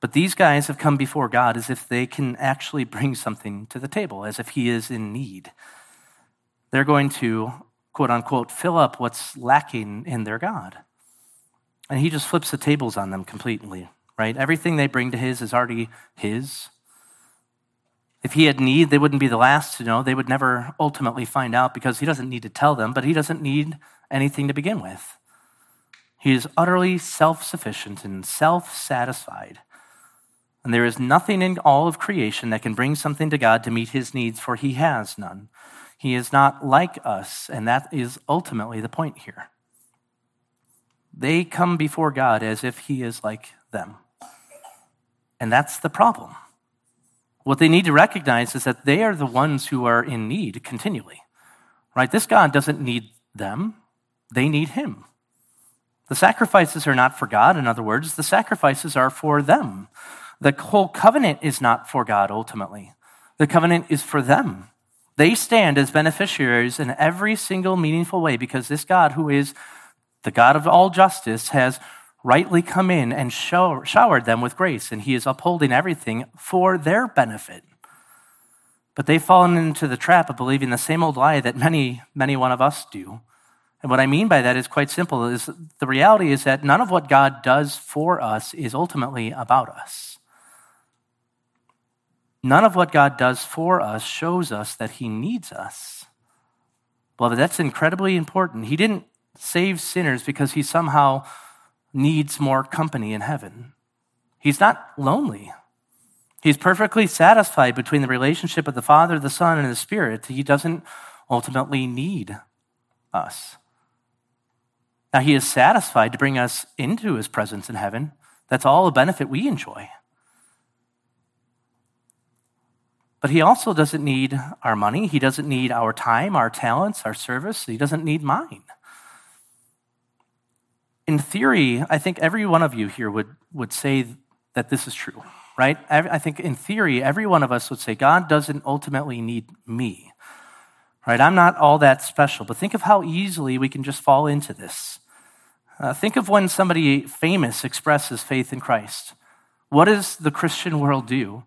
But 0.00 0.12
these 0.12 0.34
guys 0.34 0.66
have 0.66 0.78
come 0.78 0.96
before 0.96 1.28
God 1.28 1.56
as 1.56 1.70
if 1.70 1.88
they 1.88 2.06
can 2.06 2.36
actually 2.36 2.84
bring 2.84 3.14
something 3.14 3.66
to 3.68 3.78
the 3.78 3.88
table, 3.88 4.24
as 4.24 4.38
if 4.38 4.50
he 4.50 4.68
is 4.68 4.90
in 4.90 5.12
need. 5.12 5.52
They're 6.70 6.84
going 6.84 7.08
to 7.10 7.52
quote 7.94 8.10
unquote, 8.10 8.50
fill 8.50 8.76
up 8.76 9.00
what's 9.00 9.36
lacking 9.36 10.04
in 10.06 10.24
their 10.24 10.38
God. 10.38 10.78
And 11.88 12.00
he 12.00 12.10
just 12.10 12.26
flips 12.26 12.50
the 12.50 12.58
tables 12.58 12.96
on 12.96 13.10
them 13.10 13.24
completely, 13.24 13.88
right? 14.18 14.36
Everything 14.36 14.76
they 14.76 14.88
bring 14.88 15.10
to 15.12 15.16
his 15.16 15.40
is 15.40 15.54
already 15.54 15.88
his. 16.14 16.68
If 18.22 18.32
he 18.32 18.44
had 18.44 18.58
need, 18.58 18.90
they 18.90 18.98
wouldn't 18.98 19.20
be 19.20 19.28
the 19.28 19.36
last 19.36 19.76
to 19.76 19.84
know. 19.84 20.02
They 20.02 20.14
would 20.14 20.28
never 20.28 20.74
ultimately 20.80 21.24
find 21.24 21.54
out 21.54 21.72
because 21.72 22.00
he 22.00 22.06
doesn't 22.06 22.28
need 22.28 22.42
to 22.42 22.48
tell 22.48 22.74
them, 22.74 22.92
but 22.92 23.04
he 23.04 23.12
doesn't 23.12 23.42
need 23.42 23.78
anything 24.10 24.48
to 24.48 24.54
begin 24.54 24.80
with. 24.80 25.16
He 26.24 26.32
is 26.32 26.48
utterly 26.56 26.96
self 26.96 27.42
sufficient 27.42 28.02
and 28.02 28.24
self 28.24 28.74
satisfied. 28.74 29.58
And 30.64 30.72
there 30.72 30.86
is 30.86 30.98
nothing 30.98 31.42
in 31.42 31.58
all 31.58 31.86
of 31.86 31.98
creation 31.98 32.48
that 32.48 32.62
can 32.62 32.72
bring 32.72 32.94
something 32.94 33.28
to 33.28 33.36
God 33.36 33.62
to 33.64 33.70
meet 33.70 33.90
his 33.90 34.14
needs, 34.14 34.40
for 34.40 34.56
he 34.56 34.72
has 34.72 35.18
none. 35.18 35.50
He 35.98 36.14
is 36.14 36.32
not 36.32 36.64
like 36.64 36.98
us, 37.04 37.50
and 37.52 37.68
that 37.68 37.88
is 37.92 38.18
ultimately 38.26 38.80
the 38.80 38.88
point 38.88 39.18
here. 39.18 39.50
They 41.12 41.44
come 41.44 41.76
before 41.76 42.10
God 42.10 42.42
as 42.42 42.64
if 42.64 42.78
He 42.78 43.02
is 43.02 43.22
like 43.22 43.50
them. 43.70 43.96
And 45.38 45.52
that's 45.52 45.78
the 45.78 45.90
problem. 45.90 46.34
What 47.42 47.58
they 47.58 47.68
need 47.68 47.84
to 47.84 47.92
recognize 47.92 48.54
is 48.54 48.64
that 48.64 48.86
they 48.86 49.02
are 49.02 49.14
the 49.14 49.26
ones 49.26 49.66
who 49.66 49.84
are 49.84 50.02
in 50.02 50.26
need 50.26 50.64
continually. 50.64 51.20
Right? 51.94 52.10
This 52.10 52.24
God 52.24 52.50
doesn't 52.50 52.80
need 52.80 53.10
them, 53.34 53.74
they 54.34 54.48
need 54.48 54.70
Him. 54.70 55.04
The 56.08 56.14
sacrifices 56.14 56.86
are 56.86 56.94
not 56.94 57.18
for 57.18 57.26
God, 57.26 57.56
in 57.56 57.66
other 57.66 57.82
words, 57.82 58.14
the 58.14 58.22
sacrifices 58.22 58.96
are 58.96 59.10
for 59.10 59.40
them. 59.40 59.88
The 60.40 60.52
whole 60.52 60.88
covenant 60.88 61.38
is 61.42 61.60
not 61.60 61.88
for 61.88 62.04
God 62.04 62.30
ultimately, 62.30 62.92
the 63.38 63.46
covenant 63.46 63.86
is 63.88 64.02
for 64.02 64.22
them. 64.22 64.68
They 65.16 65.34
stand 65.34 65.78
as 65.78 65.90
beneficiaries 65.92 66.80
in 66.80 66.94
every 66.98 67.36
single 67.36 67.76
meaningful 67.76 68.20
way 68.20 68.36
because 68.36 68.68
this 68.68 68.84
God, 68.84 69.12
who 69.12 69.28
is 69.28 69.54
the 70.24 70.32
God 70.32 70.56
of 70.56 70.66
all 70.66 70.90
justice, 70.90 71.50
has 71.50 71.78
rightly 72.24 72.62
come 72.62 72.90
in 72.90 73.12
and 73.12 73.32
showered 73.32 74.24
them 74.24 74.40
with 74.40 74.56
grace, 74.56 74.90
and 74.90 75.02
he 75.02 75.14
is 75.14 75.26
upholding 75.26 75.72
everything 75.72 76.24
for 76.36 76.76
their 76.76 77.06
benefit. 77.06 77.62
But 78.96 79.06
they've 79.06 79.22
fallen 79.22 79.56
into 79.56 79.86
the 79.86 79.96
trap 79.96 80.30
of 80.30 80.36
believing 80.36 80.70
the 80.70 80.78
same 80.78 81.02
old 81.02 81.16
lie 81.16 81.40
that 81.40 81.56
many, 81.56 82.02
many 82.14 82.36
one 82.36 82.52
of 82.52 82.60
us 82.60 82.86
do. 82.90 83.20
And 83.84 83.90
what 83.90 84.00
I 84.00 84.06
mean 84.06 84.28
by 84.28 84.40
that 84.40 84.56
is 84.56 84.66
quite 84.66 84.88
simple 84.88 85.26
is 85.26 85.50
the 85.78 85.86
reality 85.86 86.32
is 86.32 86.44
that 86.44 86.64
none 86.64 86.80
of 86.80 86.90
what 86.90 87.06
God 87.06 87.42
does 87.42 87.76
for 87.76 88.18
us 88.18 88.54
is 88.54 88.74
ultimately 88.74 89.30
about 89.30 89.68
us. 89.68 90.18
None 92.42 92.64
of 92.64 92.76
what 92.76 92.92
God 92.92 93.18
does 93.18 93.44
for 93.44 93.82
us 93.82 94.02
shows 94.02 94.50
us 94.50 94.74
that 94.76 94.92
He 94.92 95.08
needs 95.10 95.52
us. 95.52 96.06
Beloved, 97.18 97.38
that's 97.38 97.60
incredibly 97.60 98.16
important. 98.16 98.68
He 98.68 98.76
didn't 98.76 99.04
save 99.36 99.82
sinners 99.82 100.22
because 100.22 100.52
He 100.52 100.62
somehow 100.62 101.26
needs 101.92 102.40
more 102.40 102.64
company 102.64 103.12
in 103.12 103.20
heaven. 103.20 103.74
He's 104.38 104.60
not 104.60 104.92
lonely. 104.96 105.52
He's 106.40 106.56
perfectly 106.56 107.06
satisfied 107.06 107.74
between 107.74 108.00
the 108.00 108.08
relationship 108.08 108.66
of 108.66 108.74
the 108.74 108.80
Father, 108.80 109.18
the 109.18 109.28
Son, 109.28 109.58
and 109.58 109.70
the 109.70 109.76
Spirit. 109.76 110.24
He 110.24 110.42
doesn't 110.42 110.84
ultimately 111.28 111.86
need 111.86 112.38
us. 113.12 113.58
Now, 115.14 115.20
He 115.20 115.34
is 115.34 115.50
satisfied 115.50 116.12
to 116.12 116.18
bring 116.18 116.36
us 116.36 116.66
into 116.76 117.14
His 117.14 117.28
presence 117.28 117.70
in 117.70 117.76
heaven. 117.76 118.12
That's 118.50 118.66
all 118.66 118.86
a 118.86 118.92
benefit 118.92 119.30
we 119.30 119.48
enjoy. 119.48 119.88
But 123.20 123.30
he 123.30 123.40
also 123.40 123.72
doesn't 123.72 124.04
need 124.04 124.38
our 124.62 124.76
money. 124.76 125.06
He 125.06 125.18
doesn't 125.18 125.48
need 125.48 125.72
our 125.72 125.94
time, 125.94 126.36
our 126.36 126.50
talents, 126.50 127.04
our 127.06 127.14
service. 127.14 127.64
He 127.64 127.78
doesn't 127.78 128.04
need 128.04 128.22
mine. 128.22 128.64
In 131.06 131.18
theory, 131.18 131.82
I 131.88 131.96
think 131.96 132.18
every 132.18 132.44
one 132.44 132.62
of 132.62 132.74
you 132.74 132.88
here 132.88 133.10
would, 133.10 133.34
would 133.50 133.72
say 133.72 134.08
that 134.52 134.68
this 134.68 134.86
is 134.86 134.94
true, 134.94 135.22
right? 135.56 135.78
I 135.88 136.18
think 136.18 136.38
in 136.38 136.54
theory, 136.54 137.02
every 137.02 137.26
one 137.26 137.42
of 137.42 137.50
us 137.50 137.70
would 137.70 137.78
say, 137.78 137.94
God 137.94 138.28
doesn't 138.28 138.62
ultimately 138.66 139.22
need 139.22 139.46
me, 139.66 140.12
right? 141.06 141.18
I'm 141.18 141.34
not 141.34 141.56
all 141.56 141.78
that 141.78 142.02
special. 142.02 142.44
But 142.44 142.58
think 142.58 142.74
of 142.74 142.82
how 142.82 143.02
easily 143.02 143.56
we 143.56 143.70
can 143.70 143.82
just 143.82 144.02
fall 144.02 144.26
into 144.26 144.52
this. 144.52 144.98
Uh, 145.78 145.92
think 145.92 146.16
of 146.16 146.28
when 146.28 146.48
somebody 146.48 147.02
famous 147.02 147.64
expresses 147.64 148.22
faith 148.22 148.52
in 148.52 148.60
Christ. 148.60 149.14
What 149.70 149.86
does 149.86 150.16
the 150.16 150.30
Christian 150.30 150.78
world 150.78 151.06
do? 151.06 151.44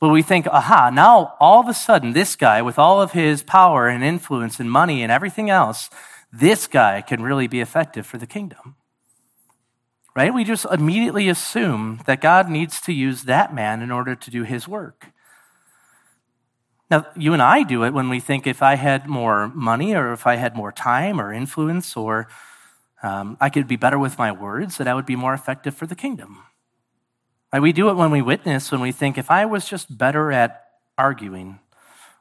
Well, 0.00 0.10
we 0.10 0.22
think, 0.22 0.46
aha, 0.48 0.90
now 0.90 1.36
all 1.40 1.60
of 1.60 1.68
a 1.68 1.74
sudden, 1.74 2.12
this 2.12 2.36
guy, 2.36 2.60
with 2.60 2.78
all 2.78 3.00
of 3.00 3.12
his 3.12 3.42
power 3.42 3.88
and 3.88 4.02
influence 4.04 4.58
and 4.60 4.70
money 4.70 5.02
and 5.02 5.10
everything 5.12 5.48
else, 5.48 5.88
this 6.32 6.66
guy 6.66 7.00
can 7.02 7.22
really 7.22 7.46
be 7.46 7.60
effective 7.60 8.06
for 8.06 8.18
the 8.18 8.26
kingdom. 8.26 8.76
Right? 10.14 10.34
We 10.34 10.44
just 10.44 10.66
immediately 10.70 11.28
assume 11.28 12.00
that 12.06 12.20
God 12.20 12.50
needs 12.50 12.80
to 12.82 12.92
use 12.92 13.22
that 13.22 13.54
man 13.54 13.80
in 13.80 13.90
order 13.90 14.14
to 14.14 14.30
do 14.30 14.42
his 14.42 14.68
work. 14.68 15.06
Now, 16.90 17.06
you 17.16 17.32
and 17.32 17.40
I 17.40 17.62
do 17.62 17.84
it 17.84 17.94
when 17.94 18.10
we 18.10 18.20
think 18.20 18.46
if 18.46 18.60
I 18.60 18.74
had 18.74 19.08
more 19.08 19.48
money 19.48 19.94
or 19.94 20.12
if 20.12 20.26
I 20.26 20.36
had 20.36 20.54
more 20.54 20.72
time 20.72 21.18
or 21.18 21.32
influence 21.32 21.96
or 21.96 22.28
um, 23.02 23.36
I 23.40 23.50
could 23.50 23.66
be 23.66 23.76
better 23.76 23.98
with 23.98 24.18
my 24.18 24.32
words, 24.32 24.78
that 24.78 24.88
I 24.88 24.94
would 24.94 25.06
be 25.06 25.16
more 25.16 25.34
effective 25.34 25.74
for 25.74 25.86
the 25.86 25.96
kingdom. 25.96 26.38
We 27.52 27.72
do 27.72 27.90
it 27.90 27.94
when 27.94 28.10
we 28.10 28.22
witness, 28.22 28.72
when 28.72 28.80
we 28.80 28.92
think, 28.92 29.18
if 29.18 29.30
I 29.30 29.44
was 29.44 29.68
just 29.68 29.98
better 29.98 30.32
at 30.32 30.64
arguing, 30.96 31.58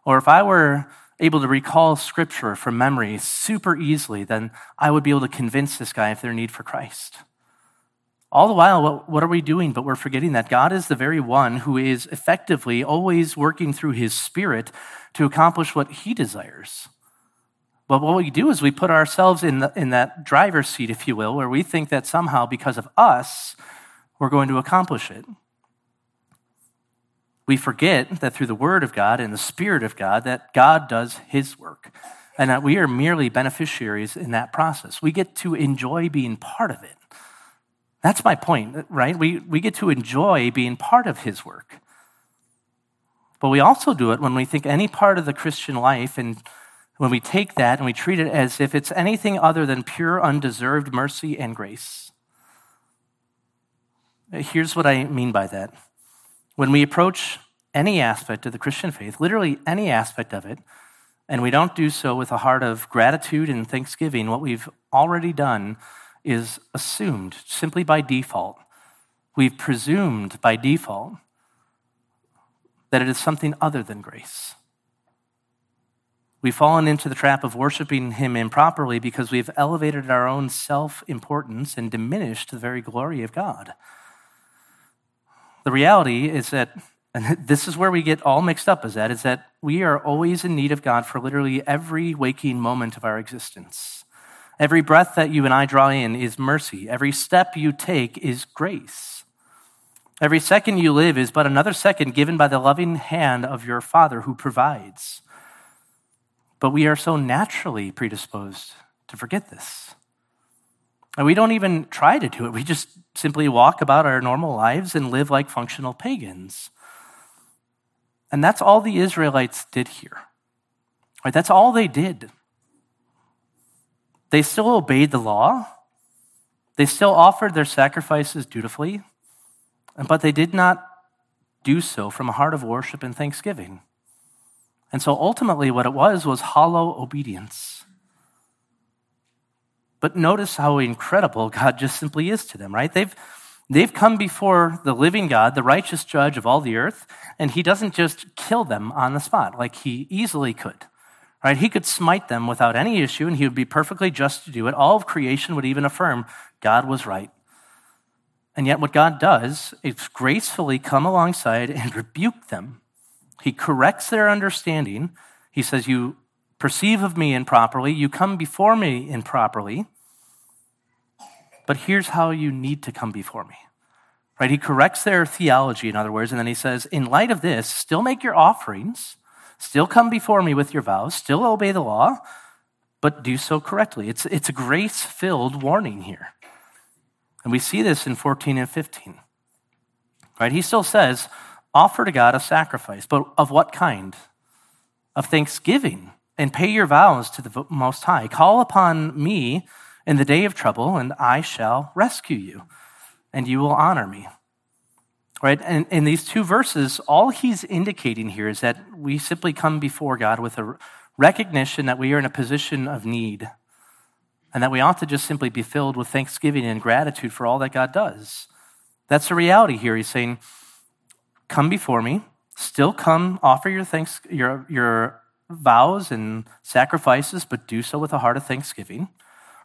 or 0.04 0.18
if 0.18 0.28
I 0.28 0.44
were 0.44 0.88
able 1.22 1.40
to 1.40 1.48
recall 1.48 1.96
scripture 1.96 2.56
from 2.56 2.78
memory 2.78 3.18
super 3.18 3.78
easily, 3.78 4.24
then 4.24 4.52
I 4.78 4.92
would 4.92 5.04
be 5.04 5.12
able 5.12 5.22
to 5.22 5.28
convince 5.28 5.78
this 5.78 5.94
guy 5.94 6.10
of 6.10 6.20
their 6.20 6.34
need 6.34 6.52
for 6.52 6.64
Christ. 6.64 7.18
All 8.32 8.48
the 8.48 8.54
while, 8.54 8.82
what, 8.82 9.10
what, 9.10 9.24
are 9.24 9.28
we 9.28 9.42
doing? 9.42 9.72
But 9.72 9.84
we're 9.84 9.96
forgetting 9.96 10.32
that 10.34 10.50
God 10.50 10.72
is 10.72 10.88
the 10.88 10.96
very 10.96 11.20
one 11.20 11.58
who 11.58 11.78
is 11.78 12.08
effectively 12.12 12.84
always 12.84 13.38
working 13.38 13.72
through 13.72 13.92
his 13.92 14.14
spirit 14.14 14.72
to 15.14 15.26
accomplish 15.26 15.76
what 15.76 15.92
he 15.92 16.14
desires. 16.14 16.88
But 17.92 18.02
what 18.02 18.16
we 18.16 18.30
do 18.30 18.50
is 18.50 18.62
we 18.62 18.72
put 18.72 18.90
ourselves 18.90 19.44
in, 19.44 19.60
the, 19.60 19.74
in 19.76 19.90
that 19.90 20.24
driver's 20.24 20.70
seat, 20.70 20.90
if 20.90 21.10
you 21.10 21.16
will, 21.18 21.36
where 21.36 21.50
we 21.50 21.62
think 21.62 21.90
that 21.90 22.08
somehow 22.08 22.46
because 22.46 22.78
of 22.78 22.88
us, 22.96 23.58
we're 24.18 24.30
going 24.30 24.48
to 24.48 24.58
accomplish 24.58 25.12
it. 25.12 25.26
We 27.48 27.58
forget 27.58 28.22
that 28.22 28.34
through 28.34 28.48
the 28.48 28.56
Word 28.56 28.86
of 28.86 28.94
God 28.94 29.20
and 29.20 29.34
the 29.34 29.38
Spirit 29.38 29.84
of 29.84 29.98
God, 29.98 30.24
that 30.24 30.54
God 30.54 30.88
does 30.88 31.18
His 31.28 31.60
work 31.60 31.94
and 32.38 32.50
that 32.50 32.64
we 32.64 32.78
are 32.78 32.88
merely 32.88 33.28
beneficiaries 33.28 34.16
in 34.16 34.32
that 34.32 34.54
process. 34.54 35.02
We 35.02 35.12
get 35.12 35.36
to 35.36 35.54
enjoy 35.54 36.08
being 36.08 36.38
part 36.38 36.72
of 36.72 36.82
it. 36.84 36.96
That's 38.02 38.24
my 38.24 38.36
point, 38.36 38.86
right? 38.88 39.20
We, 39.20 39.40
we 39.40 39.60
get 39.60 39.76
to 39.76 39.90
enjoy 39.90 40.50
being 40.50 40.78
part 40.78 41.08
of 41.08 41.24
His 41.24 41.44
work. 41.44 41.82
But 43.42 43.50
we 43.50 43.60
also 43.60 43.94
do 43.94 44.14
it 44.14 44.22
when 44.22 44.34
we 44.34 44.46
think 44.46 44.66
any 44.66 44.88
part 44.88 45.18
of 45.18 45.26
the 45.26 45.34
Christian 45.34 45.76
life 45.76 46.18
and 46.18 46.42
when 47.02 47.10
we 47.10 47.20
take 47.20 47.56
that 47.56 47.80
and 47.80 47.86
we 47.88 47.94
treat 47.94 48.20
it 48.20 48.28
as 48.28 48.62
if 48.62 48.76
it's 48.76 48.92
anything 48.92 49.40
other 49.40 49.66
than 49.66 49.82
pure, 49.82 50.24
undeserved 50.24 50.94
mercy 50.94 51.36
and 51.36 51.56
grace. 51.56 52.12
Here's 54.32 54.76
what 54.76 54.86
I 54.86 55.06
mean 55.06 55.32
by 55.32 55.48
that. 55.48 55.74
When 56.58 56.72
we 56.72 56.84
approach 56.84 57.40
any 57.74 58.00
aspect 58.00 58.46
of 58.46 58.52
the 58.52 58.60
Christian 58.60 58.92
faith, 58.92 59.20
literally 59.20 59.58
any 59.66 59.90
aspect 59.90 60.32
of 60.32 60.46
it, 60.46 60.60
and 61.28 61.42
we 61.42 61.50
don't 61.50 61.74
do 61.74 61.90
so 61.90 62.14
with 62.14 62.32
a 62.32 62.38
heart 62.38 62.62
of 62.62 62.88
gratitude 62.90 63.50
and 63.50 63.68
thanksgiving, 63.68 64.30
what 64.30 64.40
we've 64.40 64.70
already 64.94 65.34
done 65.34 65.78
is 66.24 66.60
assumed 66.72 67.36
simply 67.48 67.84
by 67.84 68.02
default. 68.02 68.60
We've 69.36 69.58
presumed 69.58 70.40
by 70.40 70.56
default 70.56 71.16
that 72.92 73.02
it 73.02 73.08
is 73.08 73.18
something 73.18 73.56
other 73.60 73.82
than 73.82 74.02
grace. 74.02 74.54
We've 76.42 76.56
fallen 76.56 76.88
into 76.88 77.08
the 77.08 77.16
trap 77.16 77.44
of 77.44 77.56
worshiping 77.56 78.14
Him 78.14 78.36
improperly 78.36 78.98
because 78.98 79.30
we've 79.30 79.50
elevated 79.56 80.10
our 80.10 80.28
own 80.28 80.50
self 80.50 81.04
importance 81.08 81.78
and 81.78 81.92
diminished 81.92 82.50
the 82.50 82.58
very 82.58 82.82
glory 82.82 83.22
of 83.22 83.32
God. 83.32 83.74
The 85.64 85.72
reality 85.72 86.30
is 86.30 86.50
that, 86.50 86.76
and 87.14 87.38
this 87.48 87.68
is 87.68 87.78
where 87.78 87.92
we 87.92 88.02
get 88.02 88.24
all 88.24 88.42
mixed 88.42 88.68
up, 88.68 88.84
is 88.84 88.96
that, 88.96 89.12
is 89.12 89.22
that 89.22 89.52
we 89.62 89.84
are 89.84 90.04
always 90.04 90.44
in 90.44 90.56
need 90.56 90.72
of 90.72 90.82
God 90.82 91.06
for 91.06 91.20
literally 91.20 91.66
every 91.68 92.16
waking 92.16 92.60
moment 92.60 92.98
of 92.98 93.06
our 93.06 93.20
existence. 93.20 94.04
Every 94.60 94.82
breath 94.82 95.14
that 95.16 95.32
you 95.32 95.46
and 95.46 95.54
I 95.54 95.66
draw 95.66 95.90
in 95.90 96.16
is 96.16 96.40
mercy. 96.40 96.90
Every 96.90 97.12
step 97.12 97.56
you 97.56 97.72
take 97.72 98.18
is 98.18 98.46
grace. 98.46 99.24
Every 100.20 100.40
second 100.40 100.78
you 100.78 100.94
live 100.94 101.18
is 101.18 101.32
but 101.32 101.48
another 101.48 101.74
second 101.74 102.14
given 102.14 102.38
by 102.38 102.48
the 102.48 102.60
loving 102.60 102.96
hand 102.96 103.44
of 103.46 103.66
your 103.66 103.82
Father 103.82 104.22
who 104.22 104.36
provides. 104.36 105.22
But 106.62 106.70
we 106.70 106.88
are 106.88 106.96
so 106.96 107.18
naturally 107.18 107.92
predisposed 107.92 108.72
to 109.10 109.18
forget 109.18 109.50
this. 109.50 109.96
And 111.18 111.26
we 111.26 111.34
don't 111.34 111.52
even 111.52 111.88
try 111.90 112.20
to 112.20 112.30
do 112.30 112.46
it. 112.46 112.54
We 112.54 112.64
just 112.64 112.88
simply 113.16 113.50
walk 113.50 113.82
about 113.82 114.06
our 114.06 114.22
normal 114.22 114.56
lives 114.56 114.96
and 114.96 115.12
live 115.12 115.30
like 115.30 115.50
functional 115.50 115.94
pagans. 115.94 116.70
And 118.32 118.42
that's 118.42 118.62
all 118.62 118.80
the 118.80 119.00
Israelites 119.00 119.66
did 119.72 119.90
here. 119.90 120.20
Right? 121.26 121.34
That's 121.34 121.50
all 121.50 121.72
they 121.74 121.88
did. 121.88 122.30
They 124.30 124.44
still 124.44 124.70
obeyed 124.70 125.12
the 125.12 125.20
law. 125.20 125.68
They 126.78 126.86
still 126.86 127.12
offered 127.14 127.54
their 127.54 127.66
sacrifices 127.66 128.46
dutifully, 128.46 129.02
but 130.08 130.22
they 130.22 130.32
did 130.32 130.54
not 130.54 130.88
do 131.64 131.82
so 131.82 132.10
from 132.10 132.30
a 132.30 132.32
heart 132.32 132.54
of 132.54 132.64
worship 132.64 133.04
and 133.04 133.16
thanksgiving. 133.16 133.82
And 134.92 135.02
so 135.02 135.14
ultimately, 135.14 135.72
what 135.72 135.86
it 135.86 135.94
was 135.94 136.26
was 136.26 136.42
hollow 136.42 137.02
obedience. 137.02 137.86
But 140.00 140.16
notice 140.16 140.58
how 140.58 140.80
incredible 140.80 141.50
God 141.50 141.78
just 141.78 142.00
simply 142.00 142.30
is 142.30 142.46
to 142.48 142.58
them, 142.58 142.74
right? 142.74 142.92
They've, 142.92 143.16
they've 143.70 143.94
come 143.94 144.18
before 144.18 144.82
the 144.84 144.94
living 144.94 145.28
God, 145.28 145.56
the 145.56 145.64
righteous 145.64 146.04
judge 146.04 146.38
of 146.38 146.46
all 146.46 146.60
the 146.60 146.76
earth, 146.76 147.06
and 147.40 147.52
he 147.52 147.64
doesn't 147.64 147.94
just 147.94 148.36
kill 148.36 148.66
them 148.66 148.92
on 148.94 149.14
the 149.14 149.20
spot 149.20 149.58
like 149.58 149.76
he 149.76 150.08
easily 150.10 150.54
could. 150.54 150.88
Right? 151.44 151.58
He 151.58 151.70
could 151.70 151.86
smite 151.86 152.28
them 152.28 152.46
without 152.46 152.76
any 152.76 153.02
issue, 153.02 153.28
and 153.28 153.38
he 153.38 153.46
would 153.46 153.56
be 153.56 153.66
perfectly 153.66 154.12
just 154.12 154.46
to 154.46 154.52
do 154.52 154.68
it. 154.68 154.76
All 154.76 154.96
of 154.96 155.08
creation 155.08 155.56
would 155.56 155.66
even 155.66 155.86
affirm 155.86 156.26
God 156.60 156.88
was 156.88 157.06
right. 157.06 157.32
And 158.56 158.68
yet, 158.68 158.80
what 158.80 158.94
God 158.94 159.20
does 159.20 159.74
is 159.82 160.08
gracefully 160.10 160.78
come 160.78 161.06
alongside 161.06 161.70
and 161.70 161.96
rebuke 161.96 162.50
them. 162.50 162.81
He 163.42 163.52
corrects 163.52 164.10
their 164.10 164.30
understanding. 164.30 165.12
He 165.52 165.62
says, 165.62 165.88
You 165.88 166.18
perceive 166.60 167.02
of 167.02 167.18
me 167.18 167.34
improperly, 167.34 167.92
you 167.92 168.10
come 168.10 168.38
before 168.38 168.76
me 168.76 169.10
improperly, 169.10 169.86
but 171.68 171.78
here's 171.78 172.10
how 172.10 172.32
you 172.32 172.52
need 172.52 172.84
to 172.84 172.92
come 172.92 173.12
before 173.12 173.44
me. 173.44 173.56
Right? 174.40 174.52
He 174.52 174.58
corrects 174.58 175.04
their 175.04 175.26
theology, 175.26 175.90
in 175.90 175.96
other 175.96 176.12
words, 176.12 176.32
and 176.32 176.40
then 176.40 176.48
he 176.48 176.54
says, 176.54 176.86
In 176.88 177.06
light 177.06 177.32
of 177.32 177.42
this, 177.42 177.68
still 177.68 178.02
make 178.02 178.24
your 178.24 178.36
offerings 178.36 179.18
Still 179.62 179.86
come 179.86 180.10
before 180.10 180.42
me 180.42 180.56
with 180.56 180.74
your 180.74 180.82
vows, 180.82 181.14
still 181.14 181.46
obey 181.46 181.72
the 181.72 181.84
law, 181.84 182.18
but 183.00 183.22
do 183.24 183.38
so 183.38 183.60
correctly. 183.60 184.10
It's, 184.10 184.26
it's 184.26 184.50
a 184.50 184.54
grace 184.54 185.04
filled 185.04 185.62
warning 185.62 186.02
here. 186.02 186.30
And 187.44 187.52
we 187.52 187.60
see 187.60 187.84
this 187.84 188.08
in 188.08 188.16
14 188.16 188.58
and 188.58 188.68
15. 188.68 189.20
Right? 190.40 190.52
He 190.52 190.64
still 190.64 190.82
says, 190.82 191.30
offer 191.74 192.06
to 192.06 192.12
God 192.12 192.36
a 192.36 192.40
sacrifice, 192.40 193.06
but 193.06 193.26
of 193.38 193.52
what 193.52 193.72
kind? 193.72 194.16
Of 195.16 195.26
thanksgiving, 195.26 196.12
and 196.38 196.54
pay 196.54 196.70
your 196.70 196.86
vows 196.86 197.30
to 197.32 197.42
the 197.42 197.66
Most 197.70 198.06
High. 198.06 198.28
Call 198.28 198.62
upon 198.62 199.22
me 199.22 199.68
in 200.08 200.18
the 200.18 200.26
day 200.26 200.46
of 200.46 200.56
trouble, 200.56 200.98
and 200.98 201.14
I 201.20 201.42
shall 201.42 201.92
rescue 201.96 202.38
you, 202.38 202.64
and 203.34 203.48
you 203.48 203.60
will 203.60 203.74
honor 203.74 204.08
me 204.08 204.28
right? 205.42 205.60
And 205.64 205.86
in 205.90 206.04
these 206.04 206.24
two 206.24 206.44
verses, 206.44 207.00
all 207.02 207.30
he's 207.30 207.64
indicating 207.64 208.30
here 208.30 208.48
is 208.48 208.60
that 208.60 208.78
we 208.96 209.18
simply 209.18 209.54
come 209.54 209.80
before 209.80 210.18
God 210.18 210.40
with 210.40 210.58
a 210.58 210.78
recognition 211.18 211.88
that 211.88 211.98
we 211.98 212.14
are 212.14 212.20
in 212.20 212.26
a 212.26 212.30
position 212.30 212.88
of 212.88 213.06
need 213.06 213.50
and 214.54 214.62
that 214.62 214.72
we 214.72 214.82
ought 214.82 214.98
to 215.00 215.06
just 215.06 215.26
simply 215.26 215.50
be 215.50 215.64
filled 215.64 215.96
with 215.96 216.08
thanksgiving 216.08 216.66
and 216.66 216.82
gratitude 216.82 217.34
for 217.34 217.46
all 217.46 217.60
that 217.60 217.72
God 217.72 217.92
does. 217.92 218.48
That's 219.08 219.30
the 219.30 219.36
reality 219.36 219.78
here. 219.78 219.96
He's 219.96 220.08
saying, 220.08 220.40
Come 221.52 221.70
before 221.70 222.02
me, 222.02 222.24
still 222.56 222.94
come, 222.94 223.38
offer 223.44 223.70
your, 223.70 223.84
thanks, 223.84 224.22
your, 224.30 224.66
your 224.70 225.22
vows 225.50 226.10
and 226.10 226.46
sacrifices, 226.64 227.44
but 227.44 227.68
do 227.68 227.82
so 227.82 228.00
with 228.00 228.14
a 228.14 228.20
heart 228.20 228.38
of 228.38 228.46
thanksgiving. 228.46 229.10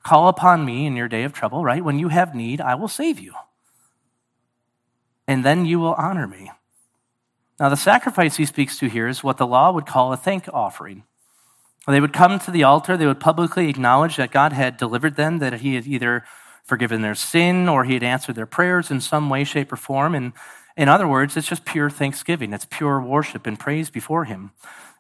Call 0.02 0.26
upon 0.26 0.64
me 0.64 0.84
in 0.84 0.96
your 0.96 1.06
day 1.06 1.22
of 1.22 1.32
trouble, 1.32 1.64
right? 1.64 1.84
When 1.84 2.00
you 2.00 2.08
have 2.08 2.34
need, 2.34 2.60
I 2.60 2.74
will 2.74 2.88
save 2.88 3.20
you 3.20 3.34
and 5.28 5.44
then 5.44 5.64
you 5.64 5.78
will 5.78 5.94
honor 5.94 6.26
me. 6.26 6.50
Now, 7.60 7.68
the 7.68 7.76
sacrifice 7.76 8.36
he 8.36 8.46
speaks 8.46 8.78
to 8.78 8.88
here 8.88 9.06
is 9.08 9.24
what 9.24 9.38
the 9.38 9.46
law 9.46 9.70
would 9.70 9.86
call 9.86 10.12
a 10.12 10.16
thank 10.16 10.48
offering. 10.52 11.04
They 11.86 12.00
would 12.00 12.12
come 12.12 12.40
to 12.40 12.50
the 12.50 12.64
altar, 12.64 12.96
they 12.96 13.06
would 13.06 13.20
publicly 13.20 13.68
acknowledge 13.68 14.16
that 14.16 14.32
God 14.32 14.52
had 14.52 14.76
delivered 14.76 15.14
them, 15.14 15.38
that 15.38 15.60
he 15.60 15.76
had 15.76 15.86
either 15.86 16.24
forgiven 16.64 17.00
their 17.00 17.14
sin 17.14 17.68
or 17.68 17.84
he 17.84 17.94
had 17.94 18.02
answered 18.02 18.34
their 18.34 18.44
prayers 18.44 18.90
in 18.90 19.00
some 19.00 19.30
way, 19.30 19.44
shape, 19.44 19.72
or 19.72 19.76
form. 19.76 20.14
And 20.14 20.32
in 20.76 20.88
other 20.88 21.08
words, 21.08 21.36
it's 21.36 21.48
just 21.48 21.64
pure 21.64 21.88
thanksgiving, 21.88 22.52
it's 22.52 22.66
pure 22.66 23.00
worship 23.00 23.46
and 23.46 23.58
praise 23.58 23.88
before 23.88 24.24
him. 24.24 24.50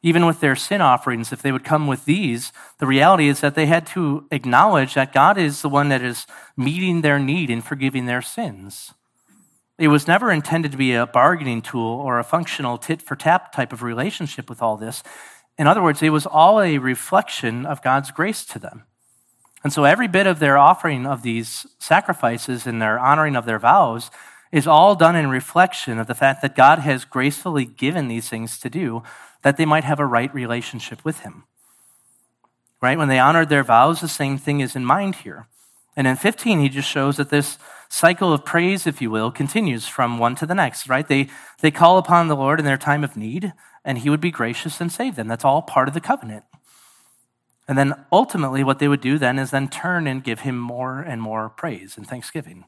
Even 0.02 0.24
with 0.24 0.40
their 0.40 0.56
sin 0.56 0.80
offerings, 0.80 1.32
if 1.32 1.42
they 1.42 1.52
would 1.52 1.64
come 1.64 1.86
with 1.86 2.04
these, 2.04 2.52
the 2.78 2.86
reality 2.86 3.28
is 3.28 3.40
that 3.40 3.54
they 3.54 3.66
had 3.66 3.86
to 3.88 4.26
acknowledge 4.30 4.94
that 4.94 5.12
God 5.12 5.36
is 5.36 5.62
the 5.62 5.68
one 5.68 5.88
that 5.88 6.02
is 6.02 6.26
meeting 6.56 7.00
their 7.00 7.18
need 7.18 7.50
and 7.50 7.64
forgiving 7.64 8.06
their 8.06 8.22
sins. 8.22 8.94
It 9.78 9.88
was 9.88 10.06
never 10.06 10.30
intended 10.30 10.72
to 10.72 10.78
be 10.78 10.94
a 10.94 11.06
bargaining 11.06 11.60
tool 11.60 12.00
or 12.00 12.18
a 12.18 12.24
functional 12.24 12.78
tit 12.78 13.02
for 13.02 13.14
tat 13.14 13.52
type 13.52 13.72
of 13.72 13.82
relationship 13.82 14.48
with 14.48 14.62
all 14.62 14.76
this. 14.76 15.02
In 15.58 15.66
other 15.66 15.82
words, 15.82 16.02
it 16.02 16.10
was 16.10 16.26
all 16.26 16.60
a 16.60 16.78
reflection 16.78 17.66
of 17.66 17.82
God's 17.82 18.10
grace 18.10 18.44
to 18.46 18.58
them. 18.58 18.84
And 19.64 19.72
so 19.72 19.84
every 19.84 20.08
bit 20.08 20.26
of 20.26 20.38
their 20.38 20.56
offering 20.56 21.06
of 21.06 21.22
these 21.22 21.66
sacrifices 21.78 22.66
and 22.66 22.80
their 22.80 22.98
honoring 22.98 23.36
of 23.36 23.44
their 23.44 23.58
vows 23.58 24.10
is 24.52 24.66
all 24.66 24.94
done 24.94 25.16
in 25.16 25.28
reflection 25.28 25.98
of 25.98 26.06
the 26.06 26.14
fact 26.14 26.42
that 26.42 26.56
God 26.56 26.80
has 26.80 27.04
gracefully 27.04 27.64
given 27.64 28.08
these 28.08 28.28
things 28.28 28.58
to 28.60 28.70
do 28.70 29.02
that 29.42 29.56
they 29.56 29.66
might 29.66 29.84
have 29.84 30.00
a 30.00 30.06
right 30.06 30.32
relationship 30.34 31.04
with 31.04 31.20
Him. 31.20 31.44
Right? 32.80 32.98
When 32.98 33.08
they 33.08 33.18
honored 33.18 33.48
their 33.48 33.64
vows, 33.64 34.00
the 34.00 34.08
same 34.08 34.38
thing 34.38 34.60
is 34.60 34.76
in 34.76 34.84
mind 34.84 35.16
here. 35.16 35.48
And 35.96 36.06
in 36.06 36.16
15, 36.16 36.60
he 36.60 36.68
just 36.68 36.88
shows 36.88 37.16
that 37.16 37.30
this 37.30 37.58
cycle 37.88 38.32
of 38.32 38.44
praise, 38.44 38.86
if 38.86 39.00
you 39.00 39.10
will, 39.10 39.30
continues 39.30 39.86
from 39.88 40.18
one 40.18 40.34
to 40.36 40.46
the 40.46 40.54
next, 40.54 40.88
right? 40.88 41.06
They, 41.06 41.28
they 41.60 41.70
call 41.70 41.96
upon 41.96 42.28
the 42.28 42.36
Lord 42.36 42.58
in 42.58 42.66
their 42.66 42.76
time 42.76 43.02
of 43.02 43.16
need, 43.16 43.54
and 43.84 43.98
he 43.98 44.10
would 44.10 44.20
be 44.20 44.30
gracious 44.30 44.80
and 44.80 44.92
save 44.92 45.16
them. 45.16 45.28
That's 45.28 45.44
all 45.44 45.62
part 45.62 45.88
of 45.88 45.94
the 45.94 46.00
covenant. 46.00 46.44
And 47.66 47.78
then 47.78 47.94
ultimately, 48.12 48.62
what 48.62 48.78
they 48.78 48.88
would 48.88 49.00
do 49.00 49.18
then 49.18 49.38
is 49.38 49.50
then 49.50 49.68
turn 49.68 50.06
and 50.06 50.22
give 50.22 50.40
him 50.40 50.58
more 50.58 51.00
and 51.00 51.20
more 51.20 51.48
praise 51.48 51.96
and 51.96 52.06
thanksgiving. 52.06 52.64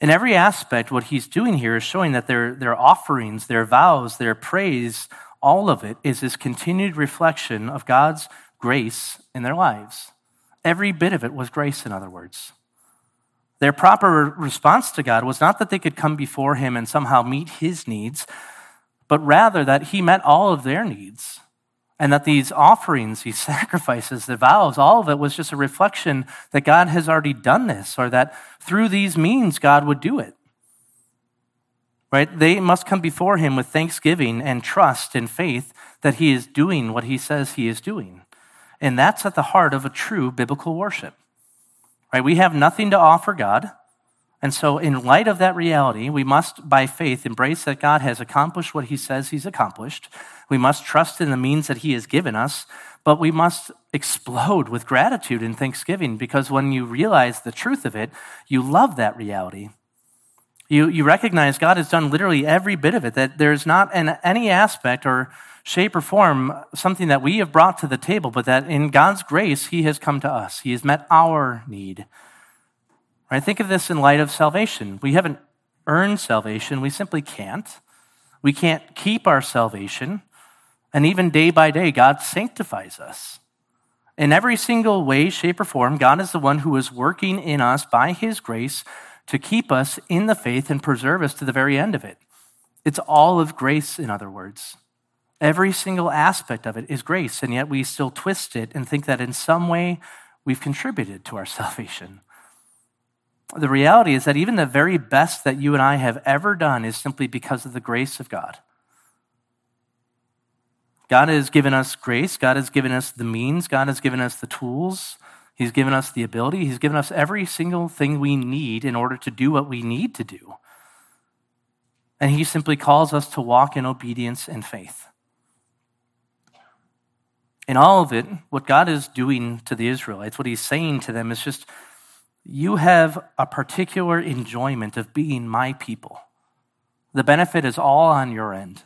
In 0.00 0.08
every 0.08 0.34
aspect, 0.34 0.90
what 0.90 1.04
he's 1.04 1.28
doing 1.28 1.58
here 1.58 1.76
is 1.76 1.82
showing 1.82 2.12
that 2.12 2.26
their, 2.26 2.54
their 2.54 2.74
offerings, 2.74 3.46
their 3.46 3.66
vows, 3.66 4.16
their 4.16 4.34
praise, 4.34 5.08
all 5.42 5.68
of 5.68 5.84
it 5.84 5.98
is 6.02 6.20
this 6.20 6.36
continued 6.36 6.96
reflection 6.96 7.68
of 7.68 7.84
God's 7.84 8.28
grace 8.58 9.20
in 9.34 9.42
their 9.42 9.54
lives. 9.54 10.12
Every 10.64 10.92
bit 10.92 11.12
of 11.12 11.22
it 11.22 11.34
was 11.34 11.50
grace, 11.50 11.84
in 11.84 11.92
other 11.92 12.08
words. 12.08 12.52
Their 13.58 13.72
proper 13.74 14.34
response 14.38 14.90
to 14.92 15.02
God 15.02 15.24
was 15.24 15.40
not 15.40 15.58
that 15.58 15.68
they 15.68 15.78
could 15.78 15.96
come 15.96 16.16
before 16.16 16.54
Him 16.54 16.76
and 16.76 16.88
somehow 16.88 17.22
meet 17.22 17.48
His 17.48 17.86
needs, 17.86 18.26
but 19.06 19.24
rather 19.24 19.64
that 19.66 19.88
He 19.88 20.00
met 20.00 20.24
all 20.24 20.50
of 20.50 20.62
their 20.62 20.84
needs. 20.84 21.40
And 22.00 22.12
that 22.14 22.24
these 22.24 22.50
offerings, 22.50 23.22
these 23.22 23.38
sacrifices, 23.52 24.26
the 24.26 24.36
vows, 24.36 24.78
all 24.78 25.00
of 25.00 25.08
it 25.08 25.18
was 25.18 25.36
just 25.36 25.52
a 25.52 25.56
reflection 25.56 26.24
that 26.50 26.62
God 26.62 26.88
has 26.88 27.08
already 27.08 27.34
done 27.34 27.68
this, 27.68 27.96
or 27.98 28.10
that 28.10 28.34
through 28.60 28.88
these 28.88 29.16
means 29.16 29.60
God 29.60 29.86
would 29.86 30.00
do 30.00 30.18
it. 30.18 30.34
Right? 32.10 32.38
They 32.38 32.58
must 32.58 32.86
come 32.86 33.00
before 33.00 33.36
Him 33.36 33.54
with 33.54 33.66
thanksgiving 33.66 34.42
and 34.42 34.64
trust 34.64 35.14
and 35.14 35.30
faith 35.30 35.72
that 36.00 36.16
He 36.16 36.32
is 36.32 36.48
doing 36.48 36.92
what 36.92 37.04
He 37.04 37.18
says 37.18 37.52
He 37.52 37.68
is 37.68 37.80
doing. 37.80 38.22
And 38.80 38.98
that's 38.98 39.24
at 39.26 39.34
the 39.34 39.42
heart 39.42 39.74
of 39.74 39.84
a 39.84 39.90
true 39.90 40.32
biblical 40.32 40.74
worship. 40.74 41.14
Right? 42.12 42.24
We 42.24 42.36
have 42.36 42.54
nothing 42.54 42.90
to 42.90 42.98
offer 42.98 43.34
God. 43.34 43.70
And 44.42 44.54
so, 44.54 44.78
in 44.78 45.04
light 45.04 45.28
of 45.28 45.38
that 45.38 45.54
reality, 45.54 46.08
we 46.08 46.24
must, 46.24 46.66
by 46.66 46.86
faith, 46.86 47.26
embrace 47.26 47.64
that 47.64 47.78
God 47.78 48.00
has 48.00 48.20
accomplished 48.20 48.74
what 48.74 48.86
he 48.86 48.96
says 48.96 49.28
he's 49.28 49.44
accomplished. 49.44 50.08
We 50.48 50.56
must 50.56 50.84
trust 50.84 51.20
in 51.20 51.30
the 51.30 51.36
means 51.36 51.66
that 51.66 51.78
he 51.78 51.92
has 51.92 52.06
given 52.06 52.34
us, 52.34 52.64
but 53.04 53.20
we 53.20 53.30
must 53.30 53.70
explode 53.92 54.68
with 54.68 54.86
gratitude 54.86 55.42
and 55.42 55.58
thanksgiving 55.58 56.16
because 56.16 56.50
when 56.50 56.72
you 56.72 56.86
realize 56.86 57.40
the 57.40 57.52
truth 57.52 57.84
of 57.84 57.94
it, 57.94 58.10
you 58.48 58.62
love 58.62 58.96
that 58.96 59.16
reality. 59.16 59.70
You, 60.68 60.88
you 60.88 61.04
recognize 61.04 61.58
God 61.58 61.76
has 61.76 61.90
done 61.90 62.10
literally 62.10 62.46
every 62.46 62.76
bit 62.76 62.94
of 62.94 63.04
it, 63.04 63.14
that 63.14 63.38
there's 63.38 63.66
not 63.66 63.94
in 63.94 64.10
any 64.22 64.48
aspect 64.48 65.04
or 65.04 65.30
shape 65.64 65.94
or 65.94 66.00
form 66.00 66.54
something 66.74 67.08
that 67.08 67.22
we 67.22 67.38
have 67.38 67.52
brought 67.52 67.76
to 67.78 67.86
the 67.86 67.96
table, 67.98 68.30
but 68.30 68.44
that 68.46 68.70
in 68.70 68.90
God's 68.90 69.22
grace, 69.22 69.66
He 69.66 69.82
has 69.82 69.98
come 69.98 70.20
to 70.20 70.30
us. 70.30 70.60
He 70.60 70.72
has 70.72 70.84
met 70.84 71.06
our 71.10 71.64
need. 71.66 72.06
Right? 73.30 73.42
Think 73.42 73.60
of 73.60 73.68
this 73.68 73.90
in 73.90 74.00
light 74.00 74.20
of 74.20 74.30
salvation. 74.30 74.98
We 75.02 75.12
haven't 75.12 75.38
earned 75.86 76.20
salvation, 76.20 76.80
we 76.80 76.90
simply 76.90 77.22
can't. 77.22 77.68
We 78.42 78.52
can't 78.52 78.94
keep 78.94 79.26
our 79.26 79.42
salvation. 79.42 80.22
And 80.92 81.04
even 81.06 81.30
day 81.30 81.50
by 81.50 81.70
day, 81.70 81.92
God 81.92 82.20
sanctifies 82.20 82.98
us. 82.98 83.38
In 84.16 84.32
every 84.32 84.56
single 84.56 85.04
way, 85.04 85.30
shape, 85.30 85.60
or 85.60 85.64
form, 85.64 85.96
God 85.96 86.20
is 86.20 86.32
the 86.32 86.38
one 86.38 86.58
who 86.60 86.76
is 86.76 86.92
working 86.92 87.40
in 87.40 87.60
us 87.60 87.84
by 87.84 88.12
his 88.12 88.40
grace 88.40 88.84
to 89.26 89.38
keep 89.38 89.70
us 89.70 89.98
in 90.08 90.26
the 90.26 90.34
faith 90.34 90.70
and 90.70 90.82
preserve 90.82 91.22
us 91.22 91.34
to 91.34 91.44
the 91.44 91.52
very 91.52 91.78
end 91.78 91.94
of 91.94 92.04
it. 92.04 92.18
It's 92.84 92.98
all 92.98 93.40
of 93.40 93.56
grace, 93.56 93.98
in 93.98 94.10
other 94.10 94.30
words. 94.30 94.76
Every 95.40 95.72
single 95.72 96.10
aspect 96.10 96.66
of 96.66 96.76
it 96.76 96.86
is 96.88 97.02
grace, 97.02 97.42
and 97.42 97.54
yet 97.54 97.68
we 97.68 97.84
still 97.84 98.10
twist 98.10 98.56
it 98.56 98.70
and 98.74 98.88
think 98.88 99.06
that 99.06 99.20
in 99.20 99.32
some 99.32 99.68
way 99.68 100.00
we've 100.44 100.60
contributed 100.60 101.24
to 101.26 101.36
our 101.36 101.46
salvation. 101.58 102.20
The 103.56 103.68
reality 103.68 104.14
is 104.14 104.24
that 104.24 104.36
even 104.36 104.56
the 104.56 104.66
very 104.66 104.98
best 104.98 105.44
that 105.44 105.60
you 105.60 105.74
and 105.74 105.82
I 105.82 105.96
have 105.96 106.22
ever 106.24 106.54
done 106.54 106.84
is 106.84 106.96
simply 106.96 107.26
because 107.26 107.64
of 107.66 107.72
the 107.72 107.80
grace 107.80 108.20
of 108.20 108.28
God. 108.28 108.58
God 111.08 111.28
has 111.28 111.50
given 111.50 111.74
us 111.74 111.96
grace. 111.96 112.36
God 112.36 112.56
has 112.56 112.70
given 112.70 112.92
us 112.92 113.10
the 113.10 113.24
means. 113.24 113.66
God 113.66 113.88
has 113.88 114.00
given 114.00 114.20
us 114.20 114.36
the 114.36 114.46
tools. 114.46 115.18
He's 115.56 115.72
given 115.72 115.92
us 115.92 116.12
the 116.12 116.22
ability. 116.22 116.64
He's 116.64 116.78
given 116.78 116.96
us 116.96 117.10
every 117.10 117.44
single 117.44 117.88
thing 117.88 118.20
we 118.20 118.36
need 118.36 118.84
in 118.84 118.94
order 118.94 119.16
to 119.16 119.30
do 119.30 119.50
what 119.50 119.68
we 119.68 119.82
need 119.82 120.14
to 120.14 120.24
do. 120.24 120.54
And 122.20 122.30
He 122.30 122.44
simply 122.44 122.76
calls 122.76 123.12
us 123.12 123.28
to 123.30 123.40
walk 123.40 123.76
in 123.76 123.84
obedience 123.84 124.48
and 124.48 124.64
faith. 124.64 125.06
In 127.66 127.76
all 127.76 128.02
of 128.02 128.12
it, 128.12 128.26
what 128.48 128.66
God 128.66 128.88
is 128.88 129.08
doing 129.08 129.60
to 129.64 129.74
the 129.74 129.88
Israelites, 129.88 130.38
what 130.38 130.46
He's 130.46 130.60
saying 130.60 131.00
to 131.00 131.12
them 131.12 131.32
is 131.32 131.42
just, 131.42 131.66
you 132.52 132.76
have 132.76 133.24
a 133.38 133.46
particular 133.46 134.18
enjoyment 134.18 134.96
of 134.96 135.14
being 135.14 135.46
my 135.46 135.72
people. 135.74 136.20
The 137.14 137.22
benefit 137.22 137.64
is 137.64 137.78
all 137.78 138.08
on 138.08 138.32
your 138.32 138.52
end. 138.52 138.82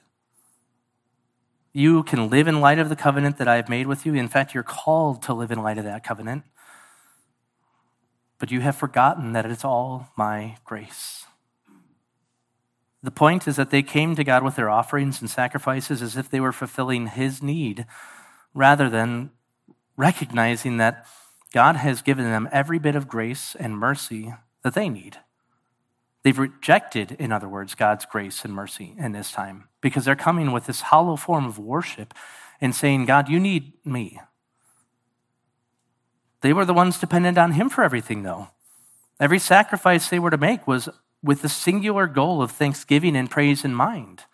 You 1.72 2.02
can 2.02 2.28
live 2.28 2.46
in 2.46 2.60
light 2.60 2.78
of 2.78 2.90
the 2.90 2.96
covenant 2.96 3.38
that 3.38 3.48
I 3.48 3.56
have 3.56 3.70
made 3.70 3.86
with 3.86 4.04
you. 4.04 4.12
In 4.14 4.28
fact, 4.28 4.52
you're 4.52 4.62
called 4.62 5.22
to 5.22 5.32
live 5.32 5.50
in 5.50 5.62
light 5.62 5.78
of 5.78 5.84
that 5.84 6.04
covenant. 6.04 6.44
But 8.38 8.50
you 8.50 8.60
have 8.60 8.76
forgotten 8.76 9.32
that 9.32 9.46
it's 9.46 9.64
all 9.64 10.08
my 10.14 10.56
grace. 10.64 11.24
The 13.02 13.10
point 13.10 13.48
is 13.48 13.56
that 13.56 13.70
they 13.70 13.82
came 13.82 14.14
to 14.14 14.24
God 14.24 14.42
with 14.42 14.56
their 14.56 14.68
offerings 14.68 15.22
and 15.22 15.30
sacrifices 15.30 16.02
as 16.02 16.18
if 16.18 16.28
they 16.28 16.40
were 16.40 16.52
fulfilling 16.52 17.06
his 17.06 17.42
need, 17.42 17.86
rather 18.52 18.90
than 18.90 19.30
recognizing 19.96 20.76
that 20.76 21.06
God 21.54 21.76
has 21.76 22.02
given 22.02 22.24
them 22.24 22.48
every 22.50 22.80
bit 22.80 22.96
of 22.96 23.06
grace 23.06 23.54
and 23.54 23.78
mercy 23.78 24.34
that 24.64 24.74
they 24.74 24.88
need. 24.88 25.18
They've 26.24 26.36
rejected, 26.36 27.12
in 27.12 27.30
other 27.30 27.48
words, 27.48 27.76
God's 27.76 28.04
grace 28.06 28.44
and 28.44 28.52
mercy 28.52 28.96
in 28.98 29.12
this 29.12 29.30
time 29.30 29.68
because 29.80 30.04
they're 30.04 30.16
coming 30.16 30.50
with 30.50 30.66
this 30.66 30.80
hollow 30.80 31.14
form 31.14 31.46
of 31.46 31.56
worship 31.56 32.12
and 32.60 32.74
saying, 32.74 33.04
God, 33.04 33.28
you 33.28 33.38
need 33.38 33.74
me. 33.84 34.18
They 36.40 36.52
were 36.52 36.64
the 36.64 36.74
ones 36.74 36.98
dependent 36.98 37.38
on 37.38 37.52
Him 37.52 37.68
for 37.68 37.84
everything, 37.84 38.24
though. 38.24 38.48
Every 39.20 39.38
sacrifice 39.38 40.08
they 40.08 40.18
were 40.18 40.30
to 40.30 40.36
make 40.36 40.66
was 40.66 40.88
with 41.22 41.42
the 41.42 41.48
singular 41.48 42.08
goal 42.08 42.42
of 42.42 42.50
thanksgiving 42.50 43.14
and 43.14 43.30
praise 43.30 43.64
in 43.64 43.76
mind. 43.76 44.24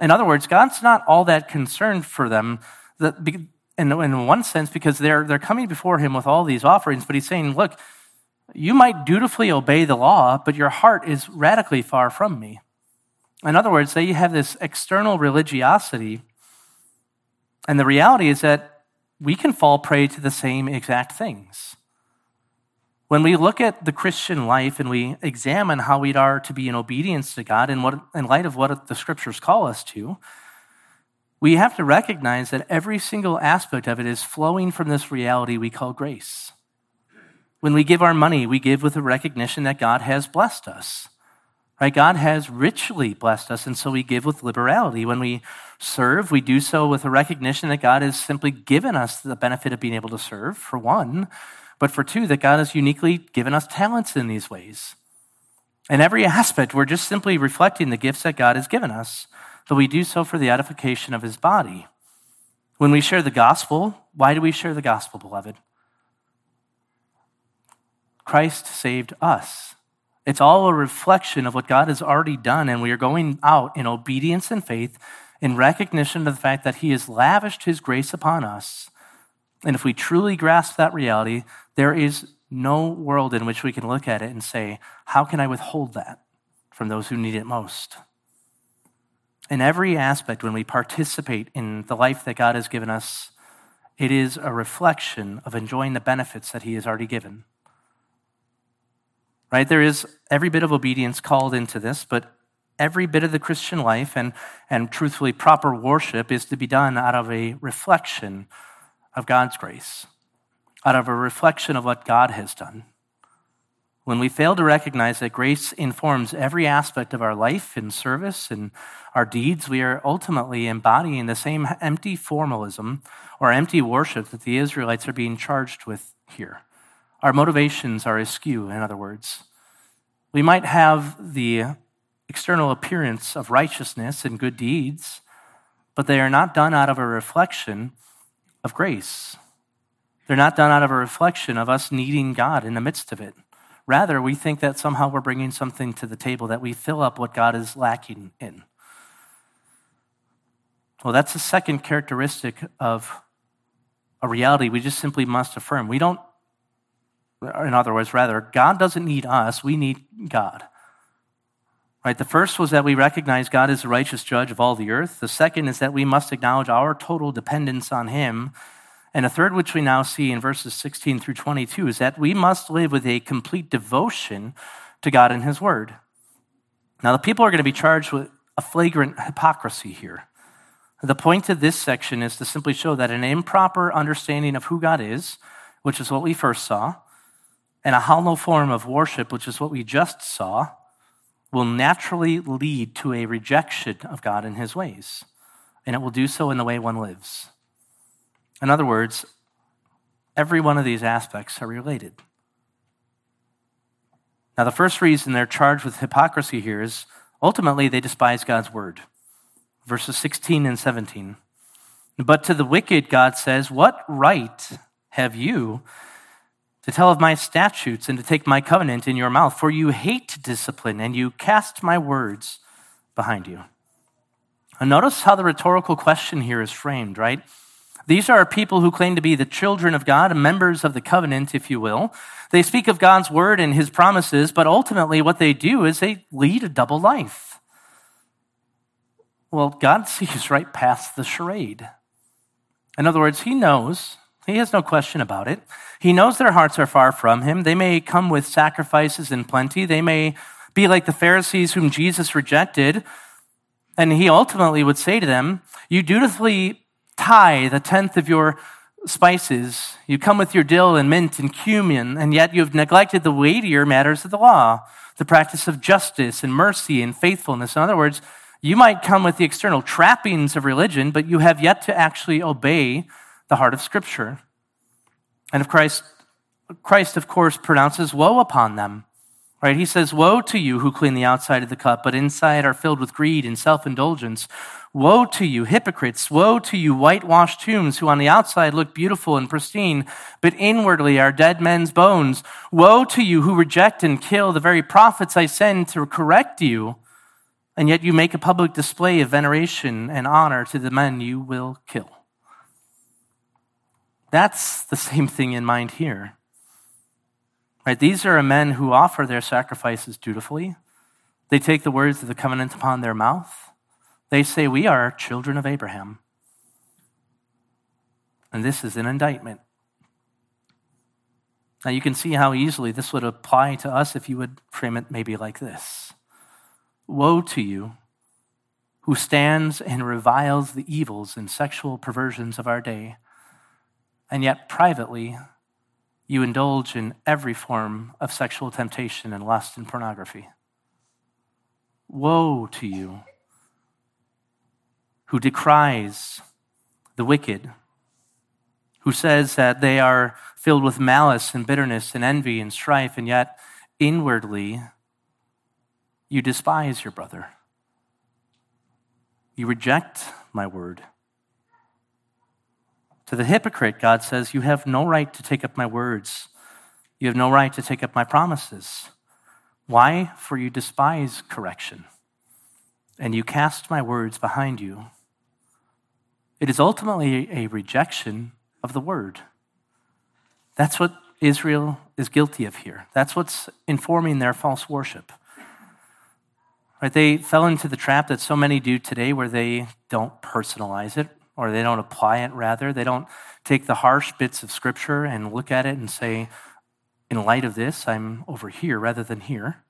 In 0.00 0.10
other 0.10 0.24
words, 0.24 0.48
God's 0.48 0.82
not 0.82 1.04
all 1.06 1.24
that 1.26 1.48
concerned 1.48 2.04
for 2.04 2.28
them 2.28 2.58
that 2.98 3.22
in, 3.76 3.92
in 3.92 4.26
one 4.26 4.44
sense 4.44 4.70
because 4.70 4.98
they're, 4.98 5.24
they're 5.24 5.38
coming 5.38 5.66
before 5.66 5.98
him 5.98 6.14
with 6.14 6.26
all 6.26 6.44
these 6.44 6.64
offerings, 6.64 7.04
but 7.04 7.14
he's 7.14 7.26
saying, 7.26 7.54
Look, 7.54 7.78
you 8.52 8.74
might 8.74 9.04
dutifully 9.04 9.50
obey 9.50 9.84
the 9.84 9.96
law, 9.96 10.38
but 10.44 10.54
your 10.54 10.68
heart 10.68 11.08
is 11.08 11.28
radically 11.28 11.82
far 11.82 12.10
from 12.10 12.38
me. 12.38 12.60
In 13.42 13.56
other 13.56 13.70
words, 13.70 13.94
they 13.94 14.06
have 14.12 14.32
this 14.32 14.56
external 14.60 15.18
religiosity, 15.18 16.22
and 17.66 17.80
the 17.80 17.84
reality 17.84 18.28
is 18.28 18.40
that 18.42 18.82
we 19.20 19.34
can 19.34 19.52
fall 19.52 19.78
prey 19.78 20.06
to 20.08 20.20
the 20.20 20.30
same 20.30 20.68
exact 20.68 21.12
things. 21.12 21.76
When 23.08 23.22
we 23.22 23.36
look 23.36 23.60
at 23.60 23.84
the 23.84 23.92
Christian 23.92 24.46
life 24.46 24.80
and 24.80 24.88
we 24.88 25.16
examine 25.22 25.80
how 25.80 25.98
we 25.98 26.14
are 26.14 26.40
to 26.40 26.52
be 26.52 26.68
in 26.68 26.74
obedience 26.74 27.34
to 27.34 27.44
God 27.44 27.70
in, 27.70 27.82
what, 27.82 28.00
in 28.14 28.24
light 28.24 28.46
of 28.46 28.56
what 28.56 28.86
the 28.86 28.94
scriptures 28.94 29.40
call 29.40 29.66
us 29.66 29.84
to, 29.84 30.16
we 31.44 31.56
have 31.56 31.76
to 31.76 31.84
recognize 31.84 32.48
that 32.48 32.66
every 32.70 32.98
single 32.98 33.38
aspect 33.38 33.86
of 33.86 34.00
it 34.00 34.06
is 34.06 34.22
flowing 34.22 34.70
from 34.70 34.88
this 34.88 35.12
reality 35.12 35.58
we 35.58 35.68
call 35.68 35.92
grace. 35.92 36.52
When 37.60 37.74
we 37.74 37.84
give 37.84 38.00
our 38.00 38.14
money, 38.14 38.46
we 38.46 38.58
give 38.58 38.82
with 38.82 38.96
a 38.96 39.02
recognition 39.02 39.64
that 39.64 39.78
God 39.78 40.00
has 40.00 40.26
blessed 40.26 40.66
us. 40.66 41.06
Right? 41.78 41.92
God 41.92 42.16
has 42.16 42.48
richly 42.48 43.12
blessed 43.12 43.50
us, 43.50 43.66
and 43.66 43.76
so 43.76 43.90
we 43.90 44.02
give 44.02 44.24
with 44.24 44.42
liberality. 44.42 45.04
When 45.04 45.20
we 45.20 45.42
serve, 45.78 46.30
we 46.30 46.40
do 46.40 46.60
so 46.60 46.88
with 46.88 47.04
a 47.04 47.10
recognition 47.10 47.68
that 47.68 47.82
God 47.82 48.00
has 48.00 48.18
simply 48.18 48.50
given 48.50 48.96
us 48.96 49.20
the 49.20 49.36
benefit 49.36 49.74
of 49.74 49.80
being 49.80 49.92
able 49.92 50.08
to 50.08 50.18
serve, 50.18 50.56
for 50.56 50.78
one, 50.78 51.28
but 51.78 51.90
for 51.90 52.02
two, 52.02 52.26
that 52.28 52.40
God 52.40 52.56
has 52.56 52.74
uniquely 52.74 53.18
given 53.18 53.52
us 53.52 53.66
talents 53.66 54.16
in 54.16 54.28
these 54.28 54.48
ways. 54.48 54.94
In 55.90 56.00
every 56.00 56.24
aspect, 56.24 56.72
we're 56.72 56.86
just 56.86 57.06
simply 57.06 57.36
reflecting 57.36 57.90
the 57.90 57.98
gifts 57.98 58.22
that 58.22 58.38
God 58.38 58.56
has 58.56 58.66
given 58.66 58.90
us 58.90 59.26
but 59.68 59.76
we 59.76 59.86
do 59.86 60.04
so 60.04 60.24
for 60.24 60.38
the 60.38 60.50
edification 60.50 61.14
of 61.14 61.22
his 61.22 61.36
body. 61.36 61.86
When 62.78 62.90
we 62.90 63.00
share 63.00 63.22
the 63.22 63.30
gospel, 63.30 63.94
why 64.14 64.34
do 64.34 64.40
we 64.40 64.52
share 64.52 64.74
the 64.74 64.82
gospel, 64.82 65.18
beloved? 65.18 65.56
Christ 68.24 68.66
saved 68.66 69.14
us. 69.20 69.74
It's 70.26 70.40
all 70.40 70.66
a 70.66 70.74
reflection 70.74 71.46
of 71.46 71.54
what 71.54 71.68
God 71.68 71.88
has 71.88 72.00
already 72.00 72.36
done, 72.36 72.68
and 72.68 72.80
we 72.80 72.90
are 72.90 72.96
going 72.96 73.38
out 73.42 73.76
in 73.76 73.86
obedience 73.86 74.50
and 74.50 74.64
faith 74.64 74.98
in 75.40 75.56
recognition 75.56 76.26
of 76.26 76.34
the 76.34 76.40
fact 76.40 76.64
that 76.64 76.76
He 76.76 76.90
has 76.90 77.08
lavished 77.08 77.64
His 77.64 77.80
grace 77.80 78.14
upon 78.14 78.44
us. 78.44 78.90
And 79.64 79.74
if 79.74 79.84
we 79.84 79.92
truly 79.92 80.36
grasp 80.36 80.76
that 80.76 80.94
reality, 80.94 81.44
there 81.74 81.94
is 81.94 82.28
no 82.50 82.88
world 82.88 83.34
in 83.34 83.44
which 83.44 83.62
we 83.62 83.72
can 83.72 83.86
look 83.86 84.08
at 84.08 84.22
it 84.22 84.30
and 84.30 84.42
say, 84.42 84.78
How 85.06 85.24
can 85.24 85.40
I 85.40 85.46
withhold 85.46 85.94
that 85.94 86.20
from 86.72 86.88
those 86.88 87.08
who 87.08 87.16
need 87.16 87.34
it 87.34 87.44
most? 87.44 87.96
In 89.50 89.60
every 89.60 89.96
aspect, 89.96 90.42
when 90.42 90.52
we 90.52 90.64
participate 90.64 91.48
in 91.54 91.82
the 91.82 91.96
life 91.96 92.24
that 92.24 92.36
God 92.36 92.54
has 92.54 92.68
given 92.68 92.88
us, 92.88 93.30
it 93.98 94.10
is 94.10 94.36
a 94.36 94.52
reflection 94.52 95.40
of 95.44 95.54
enjoying 95.54 95.92
the 95.92 96.00
benefits 96.00 96.50
that 96.52 96.62
He 96.62 96.74
has 96.74 96.86
already 96.86 97.06
given. 97.06 97.44
Right? 99.52 99.68
There 99.68 99.82
is 99.82 100.06
every 100.30 100.48
bit 100.48 100.62
of 100.62 100.72
obedience 100.72 101.20
called 101.20 101.54
into 101.54 101.78
this, 101.78 102.04
but 102.04 102.32
every 102.78 103.06
bit 103.06 103.22
of 103.22 103.32
the 103.32 103.38
Christian 103.38 103.80
life 103.80 104.16
and, 104.16 104.32
and 104.68 104.90
truthfully 104.90 105.32
proper 105.32 105.74
worship 105.74 106.32
is 106.32 106.44
to 106.46 106.56
be 106.56 106.66
done 106.66 106.98
out 106.98 107.14
of 107.14 107.30
a 107.30 107.54
reflection 107.60 108.48
of 109.14 109.26
God's 109.26 109.56
grace, 109.56 110.06
out 110.84 110.96
of 110.96 111.06
a 111.06 111.14
reflection 111.14 111.76
of 111.76 111.84
what 111.84 112.04
God 112.04 112.30
has 112.32 112.54
done. 112.54 112.84
When 114.04 114.18
we 114.18 114.28
fail 114.28 114.54
to 114.54 114.64
recognize 114.64 115.20
that 115.20 115.32
grace 115.32 115.72
informs 115.72 116.34
every 116.34 116.66
aspect 116.66 117.14
of 117.14 117.22
our 117.22 117.34
life 117.34 117.74
and 117.74 117.90
service 117.90 118.50
and 118.50 118.70
our 119.14 119.24
deeds, 119.24 119.66
we 119.66 119.80
are 119.80 120.02
ultimately 120.04 120.66
embodying 120.66 121.24
the 121.24 121.34
same 121.34 121.66
empty 121.80 122.14
formalism 122.14 123.02
or 123.40 123.50
empty 123.50 123.80
worship 123.80 124.28
that 124.28 124.42
the 124.42 124.58
Israelites 124.58 125.08
are 125.08 125.14
being 125.14 125.38
charged 125.38 125.86
with 125.86 126.12
here. 126.28 126.60
Our 127.22 127.32
motivations 127.32 128.04
are 128.04 128.18
askew, 128.18 128.68
in 128.68 128.76
other 128.76 128.96
words. 128.96 129.44
We 130.32 130.42
might 130.42 130.66
have 130.66 131.32
the 131.32 131.64
external 132.28 132.70
appearance 132.70 133.34
of 133.34 133.50
righteousness 133.50 134.26
and 134.26 134.38
good 134.38 134.58
deeds, 134.58 135.22
but 135.94 136.06
they 136.06 136.20
are 136.20 136.28
not 136.28 136.52
done 136.52 136.74
out 136.74 136.90
of 136.90 136.98
a 136.98 137.06
reflection 137.06 137.92
of 138.62 138.74
grace. 138.74 139.36
They're 140.26 140.36
not 140.36 140.56
done 140.56 140.70
out 140.70 140.82
of 140.82 140.90
a 140.90 140.94
reflection 140.94 141.56
of 141.56 141.70
us 141.70 141.90
needing 141.90 142.34
God 142.34 142.64
in 142.64 142.74
the 142.74 142.80
midst 142.82 143.10
of 143.10 143.20
it. 143.22 143.34
Rather, 143.86 144.20
we 144.20 144.34
think 144.34 144.60
that 144.60 144.78
somehow 144.78 145.08
we're 145.08 145.20
bringing 145.20 145.50
something 145.50 145.92
to 145.94 146.06
the 146.06 146.16
table, 146.16 146.46
that 146.46 146.60
we 146.60 146.72
fill 146.72 147.02
up 147.02 147.18
what 147.18 147.34
God 147.34 147.54
is 147.54 147.76
lacking 147.76 148.32
in. 148.40 148.64
Well, 151.04 151.12
that's 151.12 151.34
the 151.34 151.38
second 151.38 151.80
characteristic 151.80 152.56
of 152.80 153.20
a 154.22 154.28
reality 154.28 154.70
we 154.70 154.80
just 154.80 154.98
simply 154.98 155.26
must 155.26 155.54
affirm. 155.54 155.86
We 155.86 155.98
don't, 155.98 156.18
in 157.42 157.74
other 157.74 157.92
words, 157.92 158.14
rather, 158.14 158.40
God 158.40 158.78
doesn't 158.78 159.04
need 159.04 159.26
us, 159.26 159.62
we 159.62 159.76
need 159.76 160.04
God. 160.30 160.64
Right? 162.02 162.16
The 162.16 162.24
first 162.24 162.58
was 162.58 162.70
that 162.70 162.84
we 162.84 162.94
recognize 162.94 163.50
God 163.50 163.68
is 163.68 163.82
the 163.82 163.88
righteous 163.88 164.24
judge 164.24 164.50
of 164.50 164.60
all 164.60 164.74
the 164.74 164.90
earth. 164.90 165.20
The 165.20 165.28
second 165.28 165.68
is 165.68 165.78
that 165.78 165.92
we 165.92 166.06
must 166.06 166.32
acknowledge 166.32 166.70
our 166.70 166.94
total 166.94 167.32
dependence 167.32 167.92
on 167.92 168.08
Him 168.08 168.52
and 169.14 169.24
a 169.24 169.30
third, 169.30 169.54
which 169.54 169.74
we 169.74 169.80
now 169.80 170.02
see 170.02 170.32
in 170.32 170.40
verses 170.40 170.74
16 170.74 171.20
through 171.20 171.34
22, 171.34 171.86
is 171.86 171.98
that 171.98 172.18
we 172.18 172.34
must 172.34 172.68
live 172.68 172.90
with 172.90 173.06
a 173.06 173.20
complete 173.20 173.70
devotion 173.70 174.54
to 175.02 175.10
God 175.10 175.30
and 175.30 175.44
His 175.44 175.60
Word. 175.60 175.94
Now, 177.02 177.12
the 177.12 177.22
people 177.22 177.44
are 177.44 177.50
going 177.50 177.58
to 177.58 177.64
be 177.64 177.70
charged 177.72 178.10
with 178.10 178.28
a 178.58 178.62
flagrant 178.62 179.20
hypocrisy 179.20 179.92
here. 179.92 180.24
The 181.00 181.14
point 181.14 181.48
of 181.48 181.60
this 181.60 181.76
section 181.76 182.22
is 182.22 182.36
to 182.36 182.44
simply 182.44 182.72
show 182.72 182.96
that 182.96 183.10
an 183.10 183.22
improper 183.22 183.92
understanding 183.92 184.56
of 184.56 184.64
who 184.64 184.80
God 184.80 185.00
is, 185.00 185.38
which 185.82 186.00
is 186.00 186.10
what 186.10 186.22
we 186.22 186.34
first 186.34 186.64
saw, 186.64 186.96
and 187.84 187.94
a 187.94 188.00
hollow 188.00 188.34
form 188.34 188.70
of 188.70 188.86
worship, 188.86 189.30
which 189.30 189.46
is 189.46 189.60
what 189.60 189.70
we 189.70 189.84
just 189.84 190.22
saw, 190.22 190.70
will 191.52 191.64
naturally 191.64 192.40
lead 192.40 192.96
to 192.96 193.12
a 193.12 193.26
rejection 193.26 193.98
of 194.04 194.22
God 194.22 194.44
and 194.44 194.56
His 194.56 194.74
ways. 194.74 195.24
And 195.86 195.94
it 195.94 196.00
will 196.00 196.10
do 196.10 196.26
so 196.26 196.50
in 196.50 196.58
the 196.58 196.64
way 196.64 196.78
one 196.78 196.96
lives. 196.96 197.48
In 198.64 198.70
other 198.70 198.86
words, 198.86 199.26
every 200.38 200.58
one 200.58 200.78
of 200.78 200.86
these 200.86 201.02
aspects 201.02 201.60
are 201.60 201.66
related. 201.66 202.14
Now, 204.56 204.64
the 204.64 204.70
first 204.70 205.02
reason 205.02 205.34
they're 205.34 205.44
charged 205.44 205.84
with 205.84 205.98
hypocrisy 205.98 206.62
here 206.62 206.80
is 206.80 207.04
ultimately 207.42 207.88
they 207.88 208.00
despise 208.00 208.42
God's 208.42 208.72
word. 208.72 209.02
Verses 209.84 210.16
16 210.16 210.64
and 210.64 210.78
17. 210.78 211.36
But 212.16 212.42
to 212.44 212.54
the 212.54 212.64
wicked, 212.64 213.10
God 213.10 213.36
says, 213.36 213.70
What 213.70 214.02
right 214.08 214.70
have 215.10 215.36
you 215.36 215.82
to 216.84 216.90
tell 216.90 217.10
of 217.10 217.20
my 217.20 217.34
statutes 217.34 218.08
and 218.08 218.16
to 218.16 218.24
take 218.24 218.46
my 218.46 218.62
covenant 218.62 219.06
in 219.06 219.14
your 219.14 219.28
mouth? 219.28 219.60
For 219.60 219.70
you 219.70 219.90
hate 219.90 220.38
discipline 220.42 221.02
and 221.02 221.14
you 221.14 221.32
cast 221.32 221.82
my 221.82 221.98
words 221.98 222.60
behind 223.14 223.46
you. 223.46 223.64
And 224.80 224.88
notice 224.88 225.20
how 225.20 225.34
the 225.34 225.44
rhetorical 225.44 225.96
question 225.96 226.40
here 226.40 226.62
is 226.62 226.70
framed, 226.70 227.18
right? 227.18 227.42
These 228.06 228.28
are 228.28 228.44
people 228.44 228.80
who 228.80 228.90
claim 228.90 229.16
to 229.16 229.22
be 229.22 229.34
the 229.34 229.44
children 229.44 229.94
of 229.94 230.04
God, 230.04 230.36
members 230.36 230.84
of 230.84 230.94
the 230.94 231.00
covenant, 231.00 231.54
if 231.54 231.70
you 231.70 231.80
will. 231.80 232.12
They 232.50 232.62
speak 232.62 232.86
of 232.86 232.98
God's 232.98 233.30
word 233.30 233.60
and 233.60 233.74
his 233.74 233.90
promises, 233.90 234.52
but 234.52 234.66
ultimately 234.66 235.22
what 235.22 235.38
they 235.38 235.52
do 235.52 235.84
is 235.84 236.00
they 236.00 236.26
lead 236.30 236.62
a 236.62 236.68
double 236.68 237.00
life. 237.00 237.60
Well, 239.50 239.70
God 239.70 240.08
sees 240.08 240.50
right 240.50 240.72
past 240.72 241.16
the 241.16 241.24
charade. 241.24 241.88
In 242.98 243.06
other 243.06 243.20
words, 243.20 243.42
he 243.42 243.54
knows, 243.54 244.18
he 244.46 244.58
has 244.58 244.72
no 244.72 244.82
question 244.82 245.20
about 245.20 245.48
it. 245.48 245.60
He 245.98 246.12
knows 246.12 246.36
their 246.36 246.52
hearts 246.52 246.78
are 246.78 246.86
far 246.86 247.12
from 247.12 247.42
him. 247.42 247.62
They 247.62 247.74
may 247.74 248.00
come 248.00 248.28
with 248.28 248.46
sacrifices 248.46 249.32
in 249.32 249.44
plenty. 249.44 249.86
They 249.86 250.02
may 250.02 250.34
be 250.74 250.86
like 250.86 251.06
the 251.06 251.12
Pharisees 251.12 251.72
whom 251.72 251.90
Jesus 251.90 252.34
rejected. 252.34 253.04
And 253.96 254.12
he 254.12 254.28
ultimately 254.28 254.84
would 254.84 254.98
say 254.98 255.18
to 255.18 255.26
them, 255.26 255.62
You 255.88 256.02
dutifully 256.02 256.83
tithe 257.16 257.74
a 257.74 257.80
tenth 257.80 258.16
of 258.16 258.28
your 258.28 258.58
spices. 259.06 259.96
You 260.06 260.18
come 260.18 260.38
with 260.38 260.54
your 260.54 260.64
dill 260.64 260.96
and 260.96 261.10
mint 261.10 261.38
and 261.38 261.52
cumin, 261.52 262.16
and 262.16 262.32
yet 262.32 262.54
you 262.54 262.60
have 262.60 262.74
neglected 262.74 263.22
the 263.22 263.32
weightier 263.32 263.84
matters 263.84 264.24
of 264.24 264.30
the 264.30 264.38
law, 264.38 264.86
the 265.18 265.24
practice 265.24 265.68
of 265.68 265.80
justice 265.80 266.42
and 266.42 266.54
mercy 266.54 267.02
and 267.02 267.16
faithfulness. 267.16 267.76
In 267.76 267.82
other 267.82 267.96
words, 267.96 268.20
you 268.60 268.76
might 268.76 269.02
come 269.02 269.24
with 269.24 269.36
the 269.36 269.44
external 269.44 269.82
trappings 269.82 270.56
of 270.56 270.64
religion, 270.64 271.10
but 271.10 271.28
you 271.28 271.40
have 271.40 271.62
yet 271.62 271.82
to 271.82 271.96
actually 271.96 272.42
obey 272.42 273.06
the 273.48 273.56
heart 273.56 273.74
of 273.74 273.82
Scripture. 273.82 274.40
And 275.52 275.60
of 275.60 275.68
Christ, 275.68 276.02
Christ, 276.82 277.16
of 277.16 277.28
course, 277.28 277.58
pronounces 277.58 278.14
woe 278.14 278.40
upon 278.40 278.76
them. 278.76 279.04
Right? 279.64 279.76
He 279.76 279.86
says, 279.86 280.12
Woe 280.12 280.42
to 280.42 280.58
you 280.58 280.80
who 280.80 280.92
clean 280.92 281.14
the 281.14 281.24
outside 281.24 281.62
of 281.62 281.70
the 281.70 281.74
cup, 281.74 282.02
but 282.02 282.14
inside 282.14 282.66
are 282.66 282.74
filled 282.74 283.00
with 283.00 283.14
greed 283.14 283.46
and 283.46 283.58
self 283.58 283.86
indulgence. 283.86 284.46
Woe 284.92 285.24
to 285.24 285.46
you, 285.46 285.64
hypocrites! 285.64 286.30
Woe 286.30 286.58
to 286.58 286.76
you, 286.76 286.94
whitewashed 286.94 287.62
tombs, 287.62 287.96
who 287.96 288.08
on 288.08 288.18
the 288.18 288.28
outside 288.28 288.74
look 288.74 288.94
beautiful 288.94 289.38
and 289.38 289.48
pristine, 289.48 290.04
but 290.42 290.52
inwardly 290.58 291.18
are 291.18 291.32
dead 291.32 291.62
men's 291.62 291.92
bones. 291.92 292.42
Woe 292.70 293.06
to 293.06 293.22
you 293.22 293.40
who 293.40 293.54
reject 293.54 294.02
and 294.02 294.20
kill 294.20 294.52
the 294.52 294.60
very 294.60 294.82
prophets 294.82 295.34
I 295.34 295.46
send 295.46 295.88
to 295.88 296.04
correct 296.04 296.60
you, 296.60 296.96
and 297.74 297.88
yet 297.88 298.04
you 298.04 298.12
make 298.12 298.34
a 298.34 298.38
public 298.38 298.74
display 298.74 299.22
of 299.22 299.30
veneration 299.30 300.10
and 300.10 300.26
honor 300.26 300.66
to 300.66 300.78
the 300.78 300.90
men 300.90 301.22
you 301.22 301.40
will 301.40 301.78
kill. 301.86 302.10
That's 304.30 304.84
the 304.84 304.96
same 304.96 305.26
thing 305.26 305.54
in 305.54 305.64
mind 305.64 305.92
here. 305.92 306.36
Right? 307.86 307.98
These 307.98 308.24
are 308.24 308.42
men 308.42 308.72
who 308.72 308.92
offer 308.92 309.26
their 309.26 309.40
sacrifices 309.40 310.16
dutifully. 310.16 310.76
They 311.50 311.58
take 311.58 311.82
the 311.82 311.90
words 311.90 312.22
of 312.22 312.28
the 312.28 312.34
covenant 312.34 312.74
upon 312.74 313.00
their 313.00 313.14
mouth. 313.14 313.70
They 314.30 314.42
say, 314.42 314.66
We 314.68 314.86
are 314.86 315.10
children 315.10 315.56
of 315.56 315.66
Abraham. 315.66 316.20
And 318.52 318.64
this 318.64 318.84
is 318.84 318.96
an 318.96 319.06
indictment. 319.06 319.60
Now, 321.84 321.90
you 321.90 322.00
can 322.00 322.14
see 322.14 322.32
how 322.32 322.54
easily 322.54 322.92
this 322.92 323.12
would 323.12 323.24
apply 323.24 323.74
to 323.76 323.92
us 323.92 324.16
if 324.16 324.28
you 324.28 324.38
would 324.38 324.60
frame 324.70 324.96
it 324.96 325.10
maybe 325.10 325.36
like 325.36 325.58
this 325.58 326.14
Woe 327.06 327.42
to 327.42 327.60
you 327.60 327.94
who 329.02 329.14
stands 329.14 329.82
and 329.82 330.06
reviles 330.06 330.72
the 330.72 330.84
evils 330.88 331.36
and 331.36 331.50
sexual 331.50 331.98
perversions 331.98 332.58
of 332.58 332.66
our 332.66 332.80
day, 332.80 333.16
and 334.30 334.42
yet 334.42 334.66
privately 334.66 335.36
you 336.26 336.42
indulge 336.42 336.96
in 336.96 337.14
every 337.26 337.54
form 337.54 338.12
of 338.20 338.32
sexual 338.32 338.70
temptation 338.70 339.32
and 339.32 339.44
lust 339.44 339.76
and 339.76 339.86
pornography. 339.86 340.48
Woe 342.08 342.66
to 342.72 342.86
you 342.86 343.20
who 345.26 345.38
decries 345.40 346.40
the 347.16 347.24
wicked, 347.24 347.70
who 349.00 349.12
says 349.12 349.56
that 349.56 349.80
they 349.80 350.00
are 350.00 350.36
filled 350.56 350.82
with 350.82 351.00
malice 351.00 351.54
and 351.54 351.66
bitterness 351.66 352.14
and 352.14 352.24
envy 352.24 352.60
and 352.60 352.72
strife, 352.72 353.18
and 353.18 353.28
yet 353.28 353.58
inwardly 353.98 354.82
you 356.28 356.40
despise 356.40 357.04
your 357.04 357.12
brother. 357.12 357.48
You 359.54 359.66
reject 359.66 360.24
my 360.52 360.66
word. 360.66 361.02
To 363.26 363.36
the 363.36 363.44
hypocrite, 363.44 363.98
God 364.00 364.22
says, 364.22 364.54
You 364.54 364.60
have 364.60 364.86
no 364.86 365.06
right 365.06 365.32
to 365.32 365.42
take 365.42 365.64
up 365.64 365.76
my 365.76 365.86
words. 365.86 366.48
You 367.18 367.28
have 367.28 367.36
no 367.36 367.50
right 367.50 367.72
to 367.72 367.82
take 367.82 368.02
up 368.02 368.14
my 368.14 368.24
promises. 368.24 369.08
Why? 369.86 370.32
For 370.38 370.56
you 370.56 370.70
despise 370.70 371.42
correction, 371.48 372.04
and 373.18 373.34
you 373.34 373.44
cast 373.44 373.90
my 373.90 374.02
words 374.02 374.38
behind 374.38 374.80
you. 374.80 375.06
It 376.60 376.68
is 376.70 376.80
ultimately 376.80 377.48
a 377.50 377.66
rejection 377.68 378.52
of 378.82 378.92
the 378.92 379.00
word. 379.00 379.40
That's 380.76 380.98
what 380.98 381.14
Israel 381.40 381.98
is 382.16 382.28
guilty 382.28 382.64
of 382.64 382.76
here. 382.76 383.06
That's 383.14 383.36
what's 383.36 383.68
informing 383.86 384.38
their 384.38 384.54
false 384.54 384.88
worship. 384.88 385.32
Right? 387.02 387.12
They 387.12 387.36
fell 387.36 387.66
into 387.66 387.88
the 387.88 387.96
trap 387.96 388.28
that 388.28 388.40
so 388.40 388.56
many 388.56 388.80
do 388.80 388.98
today 388.98 389.32
where 389.32 389.48
they 389.48 389.88
don't 390.08 390.40
personalize 390.42 391.16
it 391.16 391.28
or 391.56 391.70
they 391.70 391.82
don't 391.82 391.98
apply 391.98 392.38
it, 392.38 392.52
rather. 392.52 392.92
They 392.92 393.04
don't 393.04 393.26
take 393.64 393.86
the 393.86 393.94
harsh 393.94 394.32
bits 394.38 394.62
of 394.62 394.70
scripture 394.70 395.24
and 395.24 395.52
look 395.52 395.70
at 395.70 395.86
it 395.86 395.96
and 395.96 396.10
say, 396.10 396.48
in 397.30 397.44
light 397.44 397.64
of 397.64 397.74
this, 397.74 398.06
I'm 398.06 398.44
over 398.46 398.68
here 398.68 398.98
rather 398.98 399.24
than 399.24 399.40
here. 399.40 399.82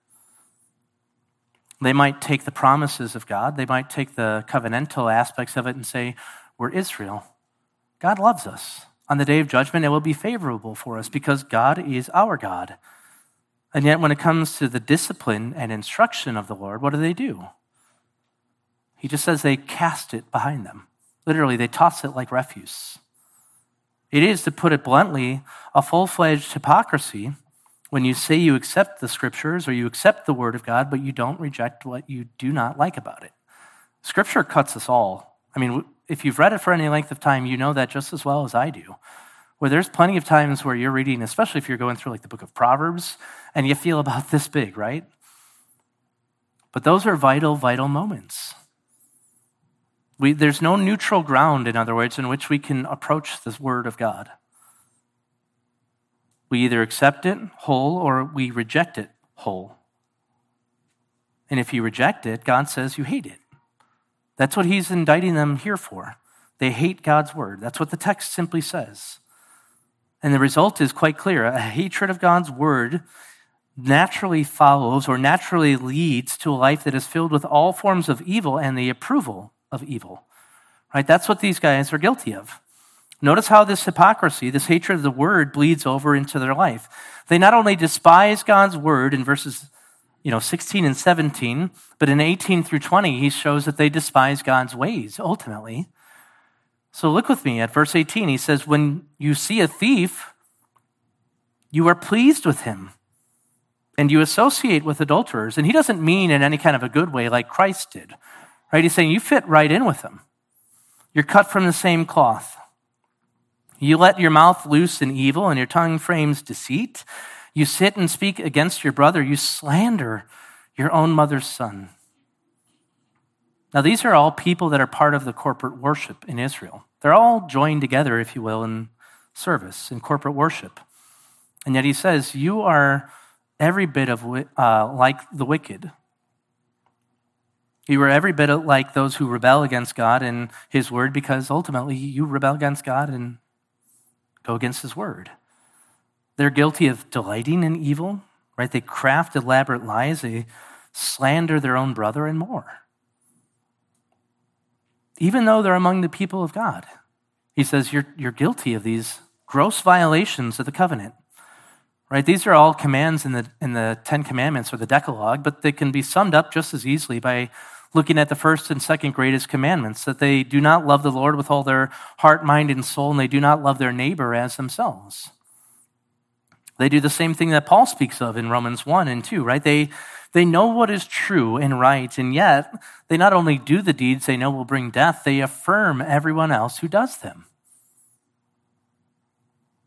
They 1.82 1.92
might 1.92 2.20
take 2.20 2.44
the 2.44 2.52
promises 2.52 3.14
of 3.14 3.26
God, 3.26 3.56
they 3.56 3.66
might 3.66 3.90
take 3.90 4.14
the 4.14 4.44
covenantal 4.48 5.12
aspects 5.12 5.56
of 5.56 5.66
it 5.66 5.76
and 5.76 5.86
say, 5.86 6.16
We're 6.56 6.70
Israel. 6.70 7.24
God 7.98 8.18
loves 8.18 8.46
us. 8.46 8.86
On 9.08 9.18
the 9.18 9.24
day 9.24 9.40
of 9.40 9.48
judgment, 9.48 9.84
it 9.84 9.90
will 9.90 10.00
be 10.00 10.14
favorable 10.14 10.74
for 10.74 10.98
us 10.98 11.08
because 11.08 11.42
God 11.42 11.78
is 11.86 12.08
our 12.14 12.36
God. 12.36 12.76
And 13.74 13.84
yet, 13.84 14.00
when 14.00 14.12
it 14.12 14.18
comes 14.18 14.56
to 14.58 14.68
the 14.68 14.80
discipline 14.80 15.52
and 15.54 15.70
instruction 15.72 16.36
of 16.36 16.46
the 16.46 16.54
Lord, 16.54 16.80
what 16.80 16.92
do 16.94 16.98
they 16.98 17.12
do? 17.12 17.48
He 18.96 19.08
just 19.08 19.24
says 19.24 19.42
they 19.42 19.56
cast 19.56 20.14
it 20.14 20.30
behind 20.30 20.64
them. 20.64 20.86
Literally, 21.26 21.56
they 21.56 21.68
toss 21.68 22.04
it 22.04 22.14
like 22.14 22.30
refuse. 22.30 22.98
It 24.10 24.22
is, 24.22 24.42
to 24.44 24.52
put 24.52 24.72
it 24.72 24.84
bluntly, 24.84 25.42
a 25.74 25.82
full 25.82 26.06
fledged 26.06 26.52
hypocrisy 26.52 27.32
when 27.90 28.04
you 28.04 28.14
say 28.14 28.36
you 28.36 28.54
accept 28.54 29.00
the 29.00 29.08
scriptures 29.08 29.66
or 29.66 29.72
you 29.72 29.86
accept 29.86 30.26
the 30.26 30.34
word 30.34 30.54
of 30.54 30.64
God, 30.64 30.90
but 30.90 31.00
you 31.00 31.12
don't 31.12 31.40
reject 31.40 31.84
what 31.84 32.08
you 32.08 32.26
do 32.38 32.52
not 32.52 32.78
like 32.78 32.96
about 32.96 33.22
it. 33.22 33.32
Scripture 34.02 34.44
cuts 34.44 34.76
us 34.76 34.88
all. 34.88 35.40
I 35.54 35.60
mean, 35.60 35.84
if 36.08 36.24
you've 36.24 36.38
read 36.38 36.52
it 36.52 36.58
for 36.58 36.72
any 36.72 36.88
length 36.88 37.10
of 37.10 37.20
time, 37.20 37.46
you 37.46 37.56
know 37.56 37.72
that 37.72 37.90
just 37.90 38.12
as 38.12 38.24
well 38.24 38.44
as 38.44 38.54
I 38.54 38.70
do. 38.70 38.96
Where 39.58 39.70
there's 39.70 39.88
plenty 39.88 40.16
of 40.16 40.24
times 40.24 40.64
where 40.64 40.74
you're 40.74 40.90
reading, 40.90 41.22
especially 41.22 41.58
if 41.58 41.68
you're 41.68 41.78
going 41.78 41.96
through 41.96 42.12
like 42.12 42.22
the 42.22 42.28
book 42.28 42.42
of 42.42 42.52
Proverbs, 42.52 43.16
and 43.54 43.66
you 43.66 43.74
feel 43.74 43.98
about 43.98 44.30
this 44.30 44.48
big, 44.48 44.76
right? 44.76 45.04
But 46.72 46.84
those 46.84 47.06
are 47.06 47.16
vital, 47.16 47.54
vital 47.54 47.88
moments. 47.88 48.54
We, 50.24 50.32
there's 50.32 50.62
no 50.62 50.76
neutral 50.76 51.22
ground, 51.22 51.68
in 51.68 51.76
other 51.76 51.94
words, 51.94 52.18
in 52.18 52.28
which 52.28 52.48
we 52.48 52.58
can 52.58 52.86
approach 52.86 53.42
the 53.42 53.54
Word 53.60 53.86
of 53.86 53.98
God. 53.98 54.30
We 56.48 56.60
either 56.60 56.80
accept 56.80 57.26
it 57.26 57.36
whole 57.58 57.98
or 57.98 58.24
we 58.24 58.50
reject 58.50 58.96
it 58.96 59.10
whole. 59.34 59.76
And 61.50 61.60
if 61.60 61.74
you 61.74 61.82
reject 61.82 62.24
it, 62.24 62.42
God 62.42 62.70
says 62.70 62.96
you 62.96 63.04
hate 63.04 63.26
it. 63.26 63.38
That's 64.38 64.56
what 64.56 64.64
He's 64.64 64.90
indicting 64.90 65.34
them 65.34 65.58
here 65.58 65.76
for. 65.76 66.14
They 66.56 66.70
hate 66.70 67.02
God's 67.02 67.34
Word. 67.34 67.60
That's 67.60 67.78
what 67.78 67.90
the 67.90 67.98
text 67.98 68.32
simply 68.32 68.62
says. 68.62 69.18
And 70.22 70.32
the 70.32 70.38
result 70.38 70.80
is 70.80 70.90
quite 70.90 71.18
clear 71.18 71.44
a 71.44 71.60
hatred 71.60 72.08
of 72.08 72.18
God's 72.18 72.50
Word 72.50 73.02
naturally 73.76 74.42
follows 74.42 75.06
or 75.06 75.18
naturally 75.18 75.76
leads 75.76 76.38
to 76.38 76.50
a 76.50 76.56
life 76.56 76.82
that 76.84 76.94
is 76.94 77.06
filled 77.06 77.30
with 77.30 77.44
all 77.44 77.74
forms 77.74 78.08
of 78.08 78.22
evil 78.22 78.58
and 78.58 78.78
the 78.78 78.88
approval 78.88 79.53
of 79.74 79.82
evil. 79.82 80.24
Right? 80.94 81.06
That's 81.06 81.28
what 81.28 81.40
these 81.40 81.58
guys 81.58 81.92
are 81.92 81.98
guilty 81.98 82.34
of. 82.34 82.60
Notice 83.20 83.48
how 83.48 83.64
this 83.64 83.84
hypocrisy, 83.84 84.50
this 84.50 84.66
hatred 84.66 84.96
of 84.96 85.02
the 85.02 85.10
word, 85.10 85.52
bleeds 85.52 85.86
over 85.86 86.14
into 86.14 86.38
their 86.38 86.54
life. 86.54 86.88
They 87.28 87.38
not 87.38 87.54
only 87.54 87.76
despise 87.76 88.42
God's 88.42 88.76
word 88.76 89.14
in 89.14 89.24
verses 89.24 89.66
you 90.24 90.30
know, 90.30 90.40
16 90.40 90.86
and 90.86 90.96
17, 90.96 91.70
but 91.98 92.08
in 92.08 92.18
18 92.18 92.64
through 92.64 92.78
20, 92.78 93.20
he 93.20 93.28
shows 93.28 93.66
that 93.66 93.76
they 93.76 93.90
despise 93.90 94.42
God's 94.42 94.74
ways 94.74 95.20
ultimately. 95.20 95.88
So 96.92 97.10
look 97.10 97.28
with 97.28 97.44
me 97.44 97.60
at 97.60 97.72
verse 97.72 97.94
18. 97.94 98.28
He 98.28 98.38
says, 98.38 98.66
When 98.66 99.06
you 99.18 99.34
see 99.34 99.60
a 99.60 99.68
thief 99.68 100.32
You 101.70 101.88
are 101.88 101.96
pleased 101.96 102.46
with 102.46 102.62
him 102.62 102.90
and 103.98 104.10
you 104.10 104.20
associate 104.20 104.84
with 104.84 105.00
adulterers. 105.00 105.58
And 105.58 105.66
he 105.66 105.72
doesn't 105.72 106.00
mean 106.00 106.30
in 106.30 106.42
any 106.42 106.56
kind 106.56 106.76
of 106.76 106.82
a 106.82 106.88
good 106.88 107.12
way 107.12 107.28
like 107.28 107.48
Christ 107.48 107.90
did, 107.90 108.14
right? 108.72 108.82
He's 108.82 108.94
saying 108.94 109.10
you 109.10 109.20
fit 109.20 109.46
right 109.46 109.70
in 109.70 109.84
with 109.84 110.02
them. 110.02 110.20
You're 111.12 111.24
cut 111.24 111.50
from 111.50 111.64
the 111.64 111.72
same 111.72 112.04
cloth. 112.04 112.56
You 113.78 113.96
let 113.96 114.18
your 114.18 114.30
mouth 114.30 114.66
loose 114.66 115.02
in 115.02 115.10
evil 115.10 115.48
and 115.48 115.58
your 115.58 115.66
tongue 115.66 115.98
frames 115.98 116.42
deceit. 116.42 117.04
You 117.54 117.64
sit 117.64 117.96
and 117.96 118.10
speak 118.10 118.38
against 118.38 118.82
your 118.82 118.92
brother. 118.92 119.22
You 119.22 119.36
slander 119.36 120.24
your 120.76 120.92
own 120.92 121.10
mother's 121.10 121.46
son. 121.46 121.90
Now, 123.72 123.80
these 123.80 124.04
are 124.04 124.14
all 124.14 124.30
people 124.30 124.68
that 124.70 124.80
are 124.80 124.86
part 124.86 125.14
of 125.14 125.24
the 125.24 125.32
corporate 125.32 125.78
worship 125.78 126.24
in 126.28 126.38
Israel. 126.38 126.84
They're 127.00 127.14
all 127.14 127.46
joined 127.48 127.80
together, 127.80 128.20
if 128.20 128.34
you 128.34 128.42
will, 128.42 128.62
in 128.62 128.88
service, 129.34 129.90
in 129.90 130.00
corporate 130.00 130.34
worship. 130.34 130.80
And 131.66 131.74
yet 131.74 131.84
he 131.84 131.92
says, 131.92 132.34
You 132.34 132.60
are 132.60 133.10
every 133.58 133.86
bit 133.86 134.08
of 134.08 134.24
uh, 134.24 134.92
like 134.92 135.20
the 135.32 135.44
wicked. 135.44 135.90
You 137.86 138.02
are 138.02 138.08
every 138.08 138.32
bit 138.32 138.48
like 138.50 138.94
those 138.94 139.16
who 139.16 139.28
rebel 139.28 139.62
against 139.62 139.94
God 139.94 140.22
and 140.22 140.50
his 140.70 140.90
word 140.90 141.12
because 141.12 141.50
ultimately 141.50 141.96
you 141.96 142.24
rebel 142.24 142.54
against 142.54 142.84
God 142.84 143.10
and 143.10 143.38
go 144.42 144.54
against 144.54 144.82
his 144.82 144.96
word. 144.96 145.30
They're 146.36 146.50
guilty 146.50 146.86
of 146.86 147.08
delighting 147.10 147.62
in 147.62 147.76
evil, 147.76 148.22
right? 148.56 148.70
They 148.70 148.80
craft 148.80 149.36
elaborate 149.36 149.84
lies, 149.84 150.22
they 150.22 150.46
slander 150.92 151.60
their 151.60 151.76
own 151.76 151.92
brother, 151.92 152.26
and 152.26 152.38
more. 152.38 152.80
Even 155.18 155.44
though 155.44 155.62
they're 155.62 155.74
among 155.74 156.00
the 156.00 156.08
people 156.08 156.42
of 156.42 156.52
God, 156.52 156.86
he 157.54 157.62
says 157.62 157.92
you're, 157.92 158.06
you're 158.16 158.32
guilty 158.32 158.74
of 158.74 158.82
these 158.82 159.20
gross 159.46 159.80
violations 159.80 160.58
of 160.58 160.66
the 160.66 160.72
covenant. 160.72 161.14
Right? 162.10 162.24
These 162.24 162.46
are 162.46 162.52
all 162.52 162.74
commands 162.74 163.24
in 163.24 163.32
the, 163.32 163.46
in 163.60 163.72
the 163.72 163.98
Ten 164.04 164.22
Commandments 164.22 164.72
or 164.72 164.76
the 164.76 164.86
Decalogue, 164.86 165.42
but 165.42 165.62
they 165.62 165.72
can 165.72 165.90
be 165.90 166.02
summed 166.02 166.34
up 166.34 166.52
just 166.52 166.74
as 166.74 166.86
easily 166.86 167.18
by 167.18 167.50
looking 167.94 168.18
at 168.18 168.28
the 168.28 168.34
first 168.34 168.70
and 168.70 168.82
second 168.82 169.12
greatest 169.12 169.48
commandments 169.48 170.04
that 170.04 170.18
they 170.18 170.42
do 170.42 170.60
not 170.60 170.86
love 170.86 171.02
the 171.02 171.12
Lord 171.12 171.36
with 171.36 171.50
all 171.50 171.62
their 171.62 171.90
heart, 172.18 172.44
mind, 172.44 172.70
and 172.70 172.84
soul, 172.84 173.12
and 173.12 173.20
they 173.20 173.28
do 173.28 173.40
not 173.40 173.62
love 173.62 173.78
their 173.78 173.92
neighbor 173.92 174.34
as 174.34 174.56
themselves. 174.56 175.30
They 176.78 176.88
do 176.88 177.00
the 177.00 177.08
same 177.08 177.34
thing 177.34 177.50
that 177.50 177.66
Paul 177.66 177.86
speaks 177.86 178.20
of 178.20 178.36
in 178.36 178.50
Romans 178.50 178.84
1 178.84 179.06
and 179.06 179.24
2, 179.24 179.44
right? 179.44 179.62
They, 179.62 179.90
they 180.32 180.44
know 180.44 180.66
what 180.66 180.90
is 180.90 181.06
true 181.06 181.56
and 181.56 181.78
right, 181.78 182.16
and 182.18 182.34
yet 182.34 182.74
they 183.08 183.16
not 183.16 183.32
only 183.32 183.58
do 183.58 183.80
the 183.80 183.92
deeds 183.92 184.26
they 184.26 184.36
know 184.36 184.50
will 184.50 184.64
bring 184.64 184.90
death, 184.90 185.22
they 185.24 185.40
affirm 185.40 186.02
everyone 186.02 186.50
else 186.50 186.78
who 186.78 186.88
does 186.88 187.18
them. 187.18 187.46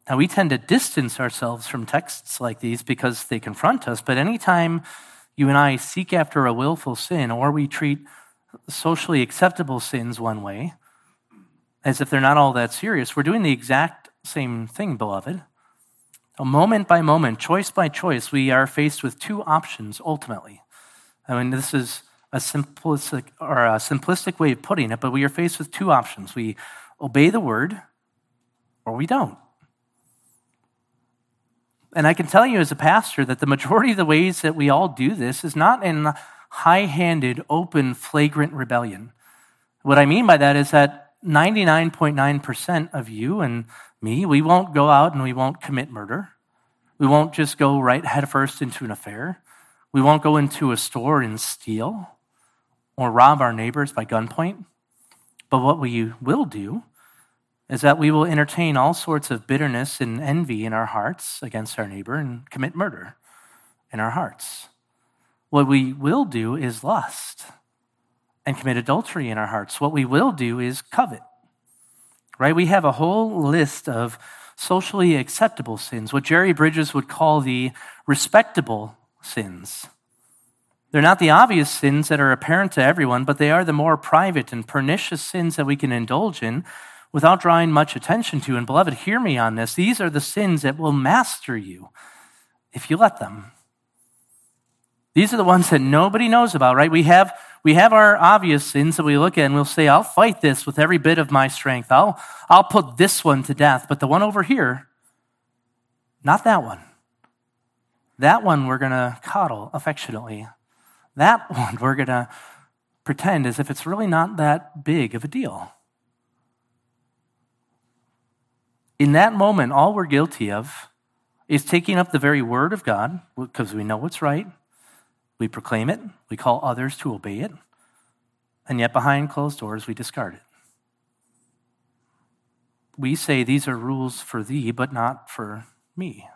Now, 0.09 0.15
we 0.15 0.27
tend 0.27 0.51
to 0.51 0.57
distance 0.57 1.19
ourselves 1.19 1.67
from 1.67 1.85
texts 1.85 2.39
like 2.39 2.61
these 2.61 2.81
because 2.81 3.25
they 3.25 3.41
confront 3.41 3.89
us, 3.89 4.01
but 4.01 4.17
anytime 4.17 4.83
you 5.37 5.47
and 5.49 5.57
I 5.57 5.75
seek 5.75 6.11
after 6.11 6.45
a 6.45 6.53
willful 6.53 6.95
sin 6.95 7.31
or 7.31 7.51
we 7.51 7.67
treat 7.67 7.99
socially 8.67 9.21
acceptable 9.21 9.79
sins 9.79 10.19
one 10.19 10.41
way, 10.41 10.73
as 11.85 12.01
if 12.01 12.09
they're 12.09 12.19
not 12.19 12.37
all 12.37 12.53
that 12.53 12.73
serious, 12.73 13.15
we're 13.15 13.23
doing 13.23 13.43
the 13.43 13.51
exact 13.51 14.09
same 14.25 14.67
thing, 14.67 14.97
beloved. 14.97 15.43
A 16.39 16.45
moment 16.45 16.87
by 16.87 17.01
moment, 17.01 17.39
choice 17.39 17.71
by 17.71 17.87
choice, 17.87 18.31
we 18.31 18.51
are 18.51 18.67
faced 18.67 19.03
with 19.03 19.19
two 19.19 19.43
options 19.43 20.01
ultimately. 20.03 20.61
I 21.27 21.37
mean, 21.37 21.51
this 21.51 21.73
is 21.73 22.01
a 22.33 22.37
simplistic 22.37 23.25
or 23.39 23.65
a 23.65 23.77
simplistic 23.77 24.39
way 24.39 24.51
of 24.51 24.61
putting 24.61 24.91
it, 24.91 24.99
but 24.99 25.11
we 25.11 25.23
are 25.23 25.29
faced 25.29 25.59
with 25.59 25.71
two 25.71 25.91
options. 25.91 26.35
We 26.35 26.55
obey 26.99 27.29
the 27.29 27.39
word 27.39 27.79
or 28.85 28.95
we 28.95 29.05
don't. 29.05 29.37
And 31.97 32.05
I 32.05 32.13
can 32.13 32.27
tell 32.27 32.45
you 32.45 32.59
as 32.59 32.71
a 32.71 32.75
pastor 32.75 33.25
that 33.25 33.39
the 33.39 33.47
majority 33.47 33.89
of 33.89 33.97
the 33.97 34.05
ways 34.05 34.41
that 34.41 34.55
we 34.55 34.69
all 34.69 34.87
do 34.87 35.15
this 35.15 35.43
is 35.43 35.55
not 35.55 35.83
in 35.83 36.13
high 36.51 36.85
handed, 36.85 37.41
open, 37.49 37.95
flagrant 37.95 38.53
rebellion. 38.53 39.13
What 39.81 39.97
I 39.97 40.05
mean 40.05 40.27
by 40.27 40.37
that 40.37 40.55
is 40.55 40.69
that 40.69 41.13
99.9% 41.25 42.93
of 42.93 43.09
you 43.09 43.41
and 43.41 43.65
me, 43.99 44.27
we 44.27 44.43
won't 44.43 44.75
go 44.75 44.89
out 44.89 45.15
and 45.15 45.23
we 45.23 45.33
won't 45.33 45.59
commit 45.59 45.89
murder. 45.89 46.29
We 46.99 47.07
won't 47.07 47.33
just 47.33 47.57
go 47.57 47.79
right 47.79 48.05
headfirst 48.05 48.61
into 48.61 48.85
an 48.85 48.91
affair. 48.91 49.41
We 49.91 50.03
won't 50.03 50.21
go 50.21 50.37
into 50.37 50.71
a 50.71 50.77
store 50.77 51.23
and 51.23 51.41
steal 51.41 52.11
or 52.95 53.09
rob 53.09 53.41
our 53.41 53.53
neighbors 53.53 53.91
by 53.91 54.05
gunpoint. 54.05 54.65
But 55.49 55.63
what 55.63 55.79
we 55.79 56.13
will 56.21 56.45
do 56.45 56.83
is 57.69 57.81
that 57.81 57.97
we 57.97 58.11
will 58.11 58.25
entertain 58.25 58.77
all 58.77 58.93
sorts 58.93 59.29
of 59.29 59.47
bitterness 59.47 59.99
and 59.99 60.21
envy 60.21 60.65
in 60.65 60.73
our 60.73 60.85
hearts 60.85 61.41
against 61.43 61.77
our 61.77 61.87
neighbor 61.87 62.15
and 62.15 62.49
commit 62.49 62.75
murder 62.75 63.15
in 63.91 63.99
our 63.99 64.11
hearts. 64.11 64.67
What 65.49 65.67
we 65.67 65.93
will 65.93 66.25
do 66.25 66.55
is 66.55 66.83
lust 66.83 67.43
and 68.45 68.57
commit 68.57 68.77
adultery 68.77 69.29
in 69.29 69.37
our 69.37 69.47
hearts. 69.47 69.81
What 69.81 69.91
we 69.91 70.05
will 70.05 70.31
do 70.31 70.59
is 70.59 70.81
covet. 70.81 71.21
Right? 72.39 72.55
We 72.55 72.67
have 72.67 72.85
a 72.85 72.93
whole 72.93 73.41
list 73.41 73.89
of 73.89 74.17
socially 74.55 75.15
acceptable 75.15 75.77
sins, 75.77 76.13
what 76.13 76.23
Jerry 76.23 76.53
Bridges 76.53 76.93
would 76.93 77.07
call 77.07 77.41
the 77.41 77.71
respectable 78.05 78.97
sins. 79.21 79.87
They're 80.91 81.01
not 81.01 81.19
the 81.19 81.29
obvious 81.29 81.69
sins 81.69 82.07
that 82.07 82.19
are 82.19 82.31
apparent 82.31 82.71
to 82.73 82.83
everyone, 82.83 83.25
but 83.25 83.37
they 83.37 83.51
are 83.51 83.65
the 83.65 83.73
more 83.73 83.97
private 83.97 84.53
and 84.53 84.67
pernicious 84.67 85.21
sins 85.21 85.57
that 85.57 85.65
we 85.65 85.75
can 85.75 85.91
indulge 85.91 86.41
in 86.41 86.63
without 87.11 87.41
drawing 87.41 87.71
much 87.71 87.95
attention 87.95 88.41
to. 88.41 88.57
And 88.57 88.65
beloved, 88.65 88.93
hear 88.93 89.19
me 89.19 89.37
on 89.37 89.55
this. 89.55 89.73
These 89.73 90.01
are 90.01 90.09
the 90.09 90.21
sins 90.21 90.61
that 90.61 90.77
will 90.77 90.91
master 90.91 91.57
you 91.57 91.89
if 92.73 92.89
you 92.89 92.97
let 92.97 93.19
them. 93.19 93.51
These 95.13 95.33
are 95.33 95.37
the 95.37 95.43
ones 95.43 95.71
that 95.71 95.81
nobody 95.81 96.29
knows 96.29 96.53
about, 96.53 96.75
right? 96.75 96.91
We 96.91 97.03
have, 97.03 97.35
we 97.63 97.73
have 97.73 97.91
our 97.91 98.17
obvious 98.17 98.63
sins 98.63 98.97
that 98.97 99.03
we 99.03 99.17
look 99.17 99.37
at 99.37 99.45
and 99.45 99.55
we'll 99.55 99.65
say, 99.65 99.87
I'll 99.87 100.03
fight 100.03 100.41
this 100.41 100.65
with 100.65 100.77
every 100.77 100.99
bit 100.99 101.17
of 101.17 101.31
my 101.31 101.47
strength. 101.47 101.91
I'll, 101.91 102.21
I'll 102.47 102.63
put 102.63 102.97
this 102.97 103.25
one 103.25 103.41
to 103.43 103.55
death. 103.55 103.87
But 103.89 103.99
the 103.99 104.05
one 104.05 104.21
over 104.21 104.43
here, 104.43 104.87
not 106.23 106.43
that 106.43 106.61
one. 106.61 106.81
That 108.19 108.43
one 108.43 108.67
we're 108.67 108.77
going 108.77 108.91
to 108.91 109.17
coddle 109.23 109.71
affectionately. 109.73 110.47
That 111.15 111.49
one 111.51 111.77
we're 111.81 111.95
going 111.95 112.07
to 112.07 112.29
pretend 113.03 113.47
as 113.47 113.57
if 113.57 113.71
it's 113.71 113.85
really 113.85 114.07
not 114.07 114.37
that 114.37 114.83
big 114.83 115.15
of 115.15 115.23
a 115.23 115.27
deal. 115.27 115.71
In 118.99 119.11
that 119.11 119.33
moment, 119.33 119.71
all 119.71 119.93
we're 119.93 120.05
guilty 120.05 120.51
of 120.51 120.89
is 121.47 121.63
taking 121.63 121.97
up 121.97 122.11
the 122.11 122.19
very 122.19 122.41
word 122.41 122.73
of 122.73 122.83
God 122.83 123.21
because 123.35 123.73
we 123.73 123.83
know 123.83 123.97
what's 123.97 124.21
right. 124.21 124.47
We 125.39 125.47
proclaim 125.47 125.89
it, 125.89 125.99
we 126.29 126.37
call 126.37 126.59
others 126.63 126.97
to 126.97 127.13
obey 127.13 127.39
it, 127.39 127.51
and 128.67 128.79
yet 128.79 128.91
behind 128.91 129.29
closed 129.29 129.59
doors, 129.59 129.85
we 129.85 129.93
discard 129.93 130.33
it. 130.33 130.41
We 132.97 133.15
say 133.15 133.43
these 133.43 133.67
are 133.67 133.77
rules 133.77 134.19
for 134.19 134.41
thee, 134.43 134.71
but 134.71 134.91
not 134.91 135.29
for 135.29 135.67
me. 135.95 136.27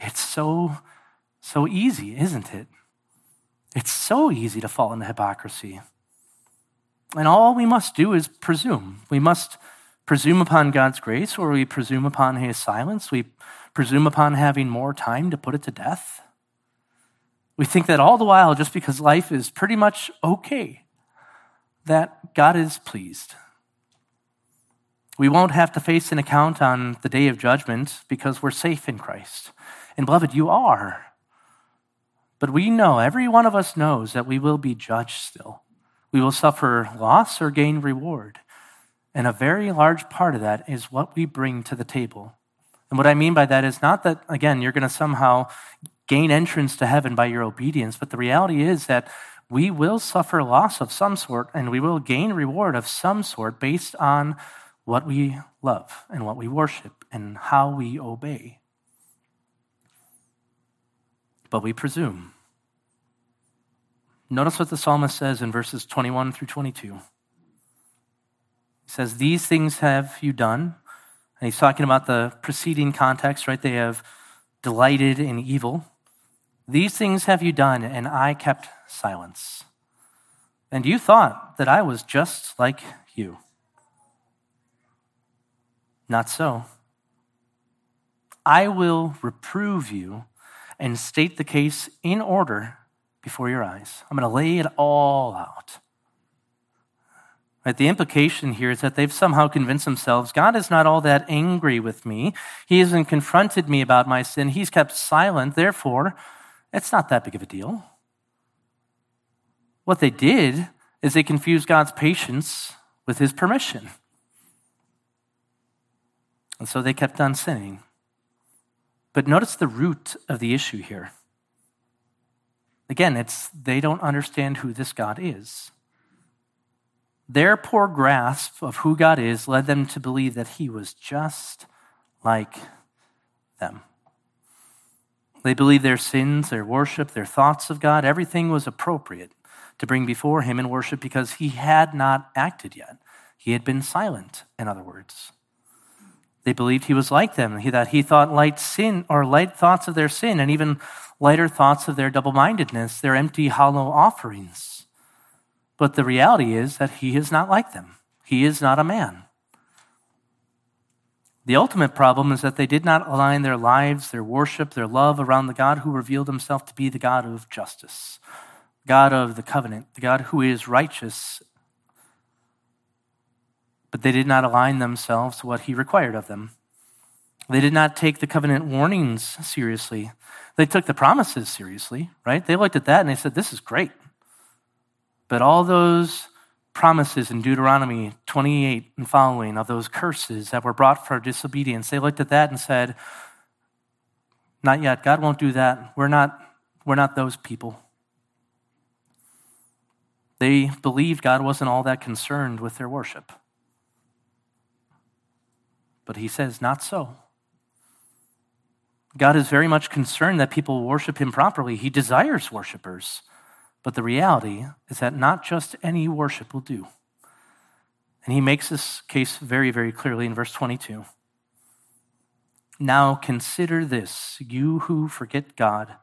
It's 0.00 0.20
so, 0.20 0.78
so 1.40 1.68
easy, 1.68 2.16
isn't 2.16 2.52
it? 2.52 2.66
It's 3.76 3.92
so 3.92 4.32
easy 4.32 4.60
to 4.60 4.68
fall 4.68 4.92
into 4.92 5.06
hypocrisy. 5.06 5.80
And 7.16 7.28
all 7.28 7.54
we 7.54 7.64
must 7.64 7.94
do 7.94 8.12
is 8.12 8.26
presume. 8.26 9.02
We 9.08 9.20
must 9.20 9.56
presume 10.06 10.40
upon 10.40 10.70
God's 10.70 11.00
grace 11.00 11.38
or 11.38 11.50
we 11.50 11.64
presume 11.64 12.04
upon 12.04 12.36
his 12.36 12.56
silence. 12.56 13.10
We 13.10 13.24
presume 13.72 14.06
upon 14.06 14.34
having 14.34 14.68
more 14.68 14.94
time 14.94 15.30
to 15.30 15.36
put 15.36 15.54
it 15.54 15.62
to 15.62 15.70
death. 15.70 16.20
We 17.56 17.64
think 17.64 17.86
that 17.86 18.00
all 18.00 18.18
the 18.18 18.24
while, 18.24 18.54
just 18.54 18.72
because 18.72 19.00
life 19.00 19.30
is 19.30 19.50
pretty 19.50 19.76
much 19.76 20.10
okay, 20.22 20.84
that 21.86 22.34
God 22.34 22.56
is 22.56 22.78
pleased. 22.78 23.34
We 25.16 25.28
won't 25.28 25.52
have 25.52 25.70
to 25.72 25.80
face 25.80 26.10
an 26.10 26.18
account 26.18 26.60
on 26.60 26.96
the 27.02 27.08
day 27.08 27.28
of 27.28 27.38
judgment 27.38 28.00
because 28.08 28.42
we're 28.42 28.50
safe 28.50 28.88
in 28.88 28.98
Christ. 28.98 29.52
And 29.96 30.06
beloved, 30.06 30.34
you 30.34 30.48
are. 30.48 31.06
But 32.40 32.50
we 32.50 32.68
know, 32.68 32.98
every 32.98 33.28
one 33.28 33.46
of 33.46 33.54
us 33.54 33.76
knows 33.76 34.12
that 34.12 34.26
we 34.26 34.40
will 34.40 34.58
be 34.58 34.74
judged 34.74 35.22
still. 35.22 35.62
We 36.12 36.20
will 36.20 36.32
suffer 36.32 36.88
loss 36.98 37.40
or 37.40 37.50
gain 37.50 37.80
reward. 37.80 38.40
And 39.14 39.26
a 39.26 39.32
very 39.32 39.70
large 39.70 40.08
part 40.10 40.34
of 40.34 40.40
that 40.40 40.68
is 40.68 40.90
what 40.90 41.14
we 41.14 41.24
bring 41.24 41.62
to 41.64 41.76
the 41.76 41.84
table. 41.84 42.34
And 42.90 42.98
what 42.98 43.06
I 43.06 43.14
mean 43.14 43.32
by 43.32 43.46
that 43.46 43.64
is 43.64 43.80
not 43.80 44.02
that, 44.02 44.22
again, 44.28 44.60
you're 44.60 44.72
going 44.72 44.82
to 44.82 44.88
somehow 44.88 45.48
gain 46.06 46.30
entrance 46.30 46.76
to 46.76 46.86
heaven 46.86 47.14
by 47.14 47.26
your 47.26 47.42
obedience, 47.42 47.96
but 47.96 48.10
the 48.10 48.16
reality 48.16 48.62
is 48.62 48.86
that 48.86 49.08
we 49.48 49.70
will 49.70 49.98
suffer 49.98 50.42
loss 50.42 50.80
of 50.80 50.92
some 50.92 51.16
sort 51.16 51.48
and 51.54 51.70
we 51.70 51.80
will 51.80 52.00
gain 52.00 52.32
reward 52.32 52.74
of 52.74 52.88
some 52.88 53.22
sort 53.22 53.60
based 53.60 53.94
on 53.96 54.36
what 54.84 55.06
we 55.06 55.38
love 55.62 56.04
and 56.10 56.26
what 56.26 56.36
we 56.36 56.48
worship 56.48 57.04
and 57.12 57.38
how 57.38 57.70
we 57.70 57.98
obey. 57.98 58.58
But 61.50 61.62
we 61.62 61.72
presume. 61.72 62.32
Notice 64.28 64.58
what 64.58 64.70
the 64.70 64.76
psalmist 64.76 65.16
says 65.16 65.40
in 65.40 65.52
verses 65.52 65.86
21 65.86 66.32
through 66.32 66.48
22 66.48 66.98
says, 68.86 69.16
These 69.16 69.46
things 69.46 69.78
have 69.78 70.18
you 70.20 70.32
done, 70.32 70.76
And 71.40 71.46
he's 71.46 71.58
talking 71.58 71.84
about 71.84 72.06
the 72.06 72.32
preceding 72.42 72.92
context, 72.92 73.48
right? 73.48 73.60
They 73.60 73.72
have 73.72 74.02
delighted 74.62 75.18
in 75.18 75.38
evil. 75.38 75.84
These 76.66 76.96
things 76.96 77.24
have 77.24 77.42
you 77.42 77.52
done, 77.52 77.82
and 77.84 78.08
I 78.08 78.34
kept 78.34 78.68
silence. 78.86 79.64
And 80.70 80.86
you 80.86 80.98
thought 80.98 81.56
that 81.58 81.68
I 81.68 81.82
was 81.82 82.02
just 82.02 82.58
like 82.58 82.80
you. 83.14 83.38
Not 86.08 86.28
so. 86.28 86.64
I 88.46 88.68
will 88.68 89.14
reprove 89.22 89.90
you 89.90 90.24
and 90.78 90.98
state 90.98 91.36
the 91.36 91.44
case 91.44 91.88
in 92.02 92.20
order 92.20 92.78
before 93.22 93.48
your 93.48 93.62
eyes. 93.62 94.02
I'm 94.10 94.16
going 94.16 94.28
to 94.28 94.34
lay 94.34 94.58
it 94.58 94.66
all 94.76 95.34
out. 95.34 95.78
Right, 97.64 97.76
the 97.76 97.88
implication 97.88 98.52
here 98.52 98.70
is 98.70 98.82
that 98.82 98.94
they've 98.94 99.12
somehow 99.12 99.48
convinced 99.48 99.86
themselves 99.86 100.32
God 100.32 100.54
is 100.54 100.70
not 100.70 100.86
all 100.86 101.00
that 101.00 101.24
angry 101.28 101.80
with 101.80 102.04
me. 102.04 102.34
He 102.66 102.80
hasn't 102.80 103.08
confronted 103.08 103.68
me 103.68 103.80
about 103.80 104.06
my 104.06 104.22
sin. 104.22 104.50
He's 104.50 104.68
kept 104.68 104.92
silent. 104.92 105.54
Therefore, 105.54 106.14
it's 106.72 106.92
not 106.92 107.08
that 107.08 107.24
big 107.24 107.34
of 107.34 107.42
a 107.42 107.46
deal. 107.46 107.84
What 109.84 110.00
they 110.00 110.10
did 110.10 110.68
is 111.00 111.14
they 111.14 111.22
confused 111.22 111.66
God's 111.66 111.92
patience 111.92 112.72
with 113.06 113.18
his 113.18 113.32
permission. 113.32 113.90
And 116.58 116.68
so 116.68 116.82
they 116.82 116.94
kept 116.94 117.20
on 117.20 117.34
sinning. 117.34 117.82
But 119.12 119.28
notice 119.28 119.54
the 119.56 119.66
root 119.66 120.16
of 120.28 120.38
the 120.38 120.54
issue 120.54 120.82
here. 120.82 121.12
Again, 122.90 123.16
it's 123.16 123.48
they 123.48 123.80
don't 123.80 124.02
understand 124.02 124.58
who 124.58 124.72
this 124.72 124.92
God 124.92 125.18
is. 125.20 125.70
Their 127.28 127.56
poor 127.56 127.88
grasp 127.88 128.62
of 128.62 128.76
who 128.78 128.96
God 128.96 129.18
is 129.18 129.48
led 129.48 129.66
them 129.66 129.86
to 129.86 130.00
believe 130.00 130.34
that 130.34 130.48
he 130.48 130.68
was 130.68 130.92
just 130.92 131.66
like 132.22 132.56
them. 133.60 133.82
They 135.42 135.54
believed 135.54 135.84
their 135.84 135.96
sins, 135.96 136.50
their 136.50 136.64
worship, 136.64 137.10
their 137.10 137.26
thoughts 137.26 137.70
of 137.70 137.80
God, 137.80 138.04
everything 138.04 138.50
was 138.50 138.66
appropriate 138.66 139.32
to 139.78 139.86
bring 139.86 140.06
before 140.06 140.42
him 140.42 140.58
in 140.58 140.68
worship 140.68 141.00
because 141.00 141.34
he 141.34 141.48
had 141.48 141.94
not 141.94 142.30
acted 142.34 142.76
yet. 142.76 142.96
He 143.36 143.52
had 143.52 143.64
been 143.64 143.82
silent, 143.82 144.44
in 144.58 144.68
other 144.68 144.82
words. 144.82 145.32
They 146.44 146.52
believed 146.52 146.84
he 146.84 146.94
was 146.94 147.10
like 147.10 147.36
them, 147.36 147.60
that 147.70 147.88
he 147.88 148.02
thought 148.02 148.32
light 148.32 148.58
sin 148.58 149.04
or 149.08 149.24
light 149.24 149.56
thoughts 149.56 149.88
of 149.88 149.94
their 149.94 150.08
sin 150.08 150.40
and 150.40 150.50
even 150.50 150.78
lighter 151.18 151.48
thoughts 151.48 151.88
of 151.88 151.96
their 151.96 152.10
double 152.10 152.32
mindedness, 152.32 153.00
their 153.00 153.16
empty, 153.16 153.48
hollow 153.48 153.90
offerings. 153.90 154.83
But 155.76 155.94
the 155.94 156.04
reality 156.04 156.54
is 156.54 156.78
that 156.78 156.90
he 156.90 157.16
is 157.16 157.32
not 157.32 157.50
like 157.50 157.72
them. 157.72 157.96
He 158.24 158.44
is 158.44 158.60
not 158.60 158.78
a 158.78 158.84
man. 158.84 159.24
The 161.46 161.56
ultimate 161.56 161.94
problem 161.94 162.32
is 162.32 162.40
that 162.40 162.56
they 162.56 162.66
did 162.66 162.84
not 162.84 163.06
align 163.06 163.42
their 163.42 163.56
lives, 163.56 164.10
their 164.10 164.24
worship, 164.24 164.72
their 164.72 164.86
love 164.86 165.20
around 165.20 165.46
the 165.46 165.52
God 165.52 165.78
who 165.78 165.90
revealed 165.90 166.26
himself 166.26 166.64
to 166.66 166.74
be 166.74 166.88
the 166.88 166.98
God 166.98 167.26
of 167.26 167.50
justice, 167.50 168.18
God 168.86 169.12
of 169.12 169.36
the 169.36 169.42
covenant, 169.42 169.86
the 169.94 170.00
God 170.00 170.22
who 170.22 170.40
is 170.40 170.68
righteous. 170.68 171.42
But 173.90 174.02
they 174.02 174.12
did 174.12 174.26
not 174.26 174.44
align 174.44 174.78
themselves 174.78 175.38
to 175.38 175.46
what 175.46 175.62
he 175.62 175.74
required 175.74 176.14
of 176.14 176.28
them. 176.28 176.52
They 177.50 177.60
did 177.60 177.74
not 177.74 177.94
take 177.94 178.20
the 178.20 178.26
covenant 178.26 178.64
warnings 178.64 179.22
seriously. 179.46 180.12
They 180.56 180.64
took 180.64 180.86
the 180.86 180.94
promises 180.94 181.50
seriously, 181.50 182.10
right? 182.24 182.44
They 182.44 182.56
looked 182.56 182.76
at 182.76 182.86
that 182.86 183.00
and 183.00 183.08
they 183.08 183.14
said, 183.14 183.34
This 183.34 183.52
is 183.52 183.60
great. 183.60 183.90
But 185.34 185.42
all 185.42 185.64
those 185.64 186.28
promises 186.74 187.28
in 187.28 187.42
Deuteronomy 187.42 188.12
28 188.26 188.92
and 188.96 189.10
following 189.10 189.58
of 189.58 189.66
those 189.66 189.88
curses 189.88 190.50
that 190.50 190.62
were 190.62 190.72
brought 190.72 191.08
for 191.08 191.18
disobedience, 191.18 191.90
they 191.90 191.98
looked 191.98 192.20
at 192.20 192.28
that 192.28 192.50
and 192.50 192.60
said, 192.60 192.94
Not 194.62 194.80
yet. 194.80 195.02
God 195.02 195.20
won't 195.20 195.40
do 195.40 195.50
that. 195.50 195.92
We're 195.96 196.06
not, 196.06 196.38
we're 196.86 196.94
not 196.94 197.16
those 197.16 197.36
people. 197.36 197.80
They 200.38 200.70
believed 200.82 201.24
God 201.24 201.42
wasn't 201.42 201.68
all 201.68 201.82
that 201.82 202.00
concerned 202.00 202.60
with 202.60 202.78
their 202.78 202.88
worship. 202.88 203.32
But 206.04 206.16
he 206.16 206.28
says, 206.28 206.62
Not 206.62 206.80
so. 206.80 207.16
God 209.16 209.34
is 209.34 209.48
very 209.48 209.66
much 209.66 209.90
concerned 209.90 210.38
that 210.38 210.52
people 210.52 210.84
worship 210.84 211.18
him 211.18 211.32
properly. 211.32 211.74
He 211.74 211.90
desires 211.90 212.52
worshipers. 212.52 213.22
But 213.84 213.94
the 213.94 214.02
reality 214.02 214.64
is 214.88 214.98
that 214.98 215.14
not 215.14 215.44
just 215.44 215.76
any 215.82 216.08
worship 216.08 216.52
will 216.52 216.62
do. 216.62 216.88
And 218.24 218.34
he 218.34 218.40
makes 218.40 218.70
this 218.70 219.02
case 219.02 219.36
very, 219.36 219.70
very 219.70 219.92
clearly 219.92 220.26
in 220.26 220.34
verse 220.34 220.52
22. 220.52 221.04
Now 222.80 223.14
consider 223.14 223.84
this, 223.84 224.38
you 224.40 224.80
who 224.80 225.06
forget 225.06 225.54
God, 225.54 225.94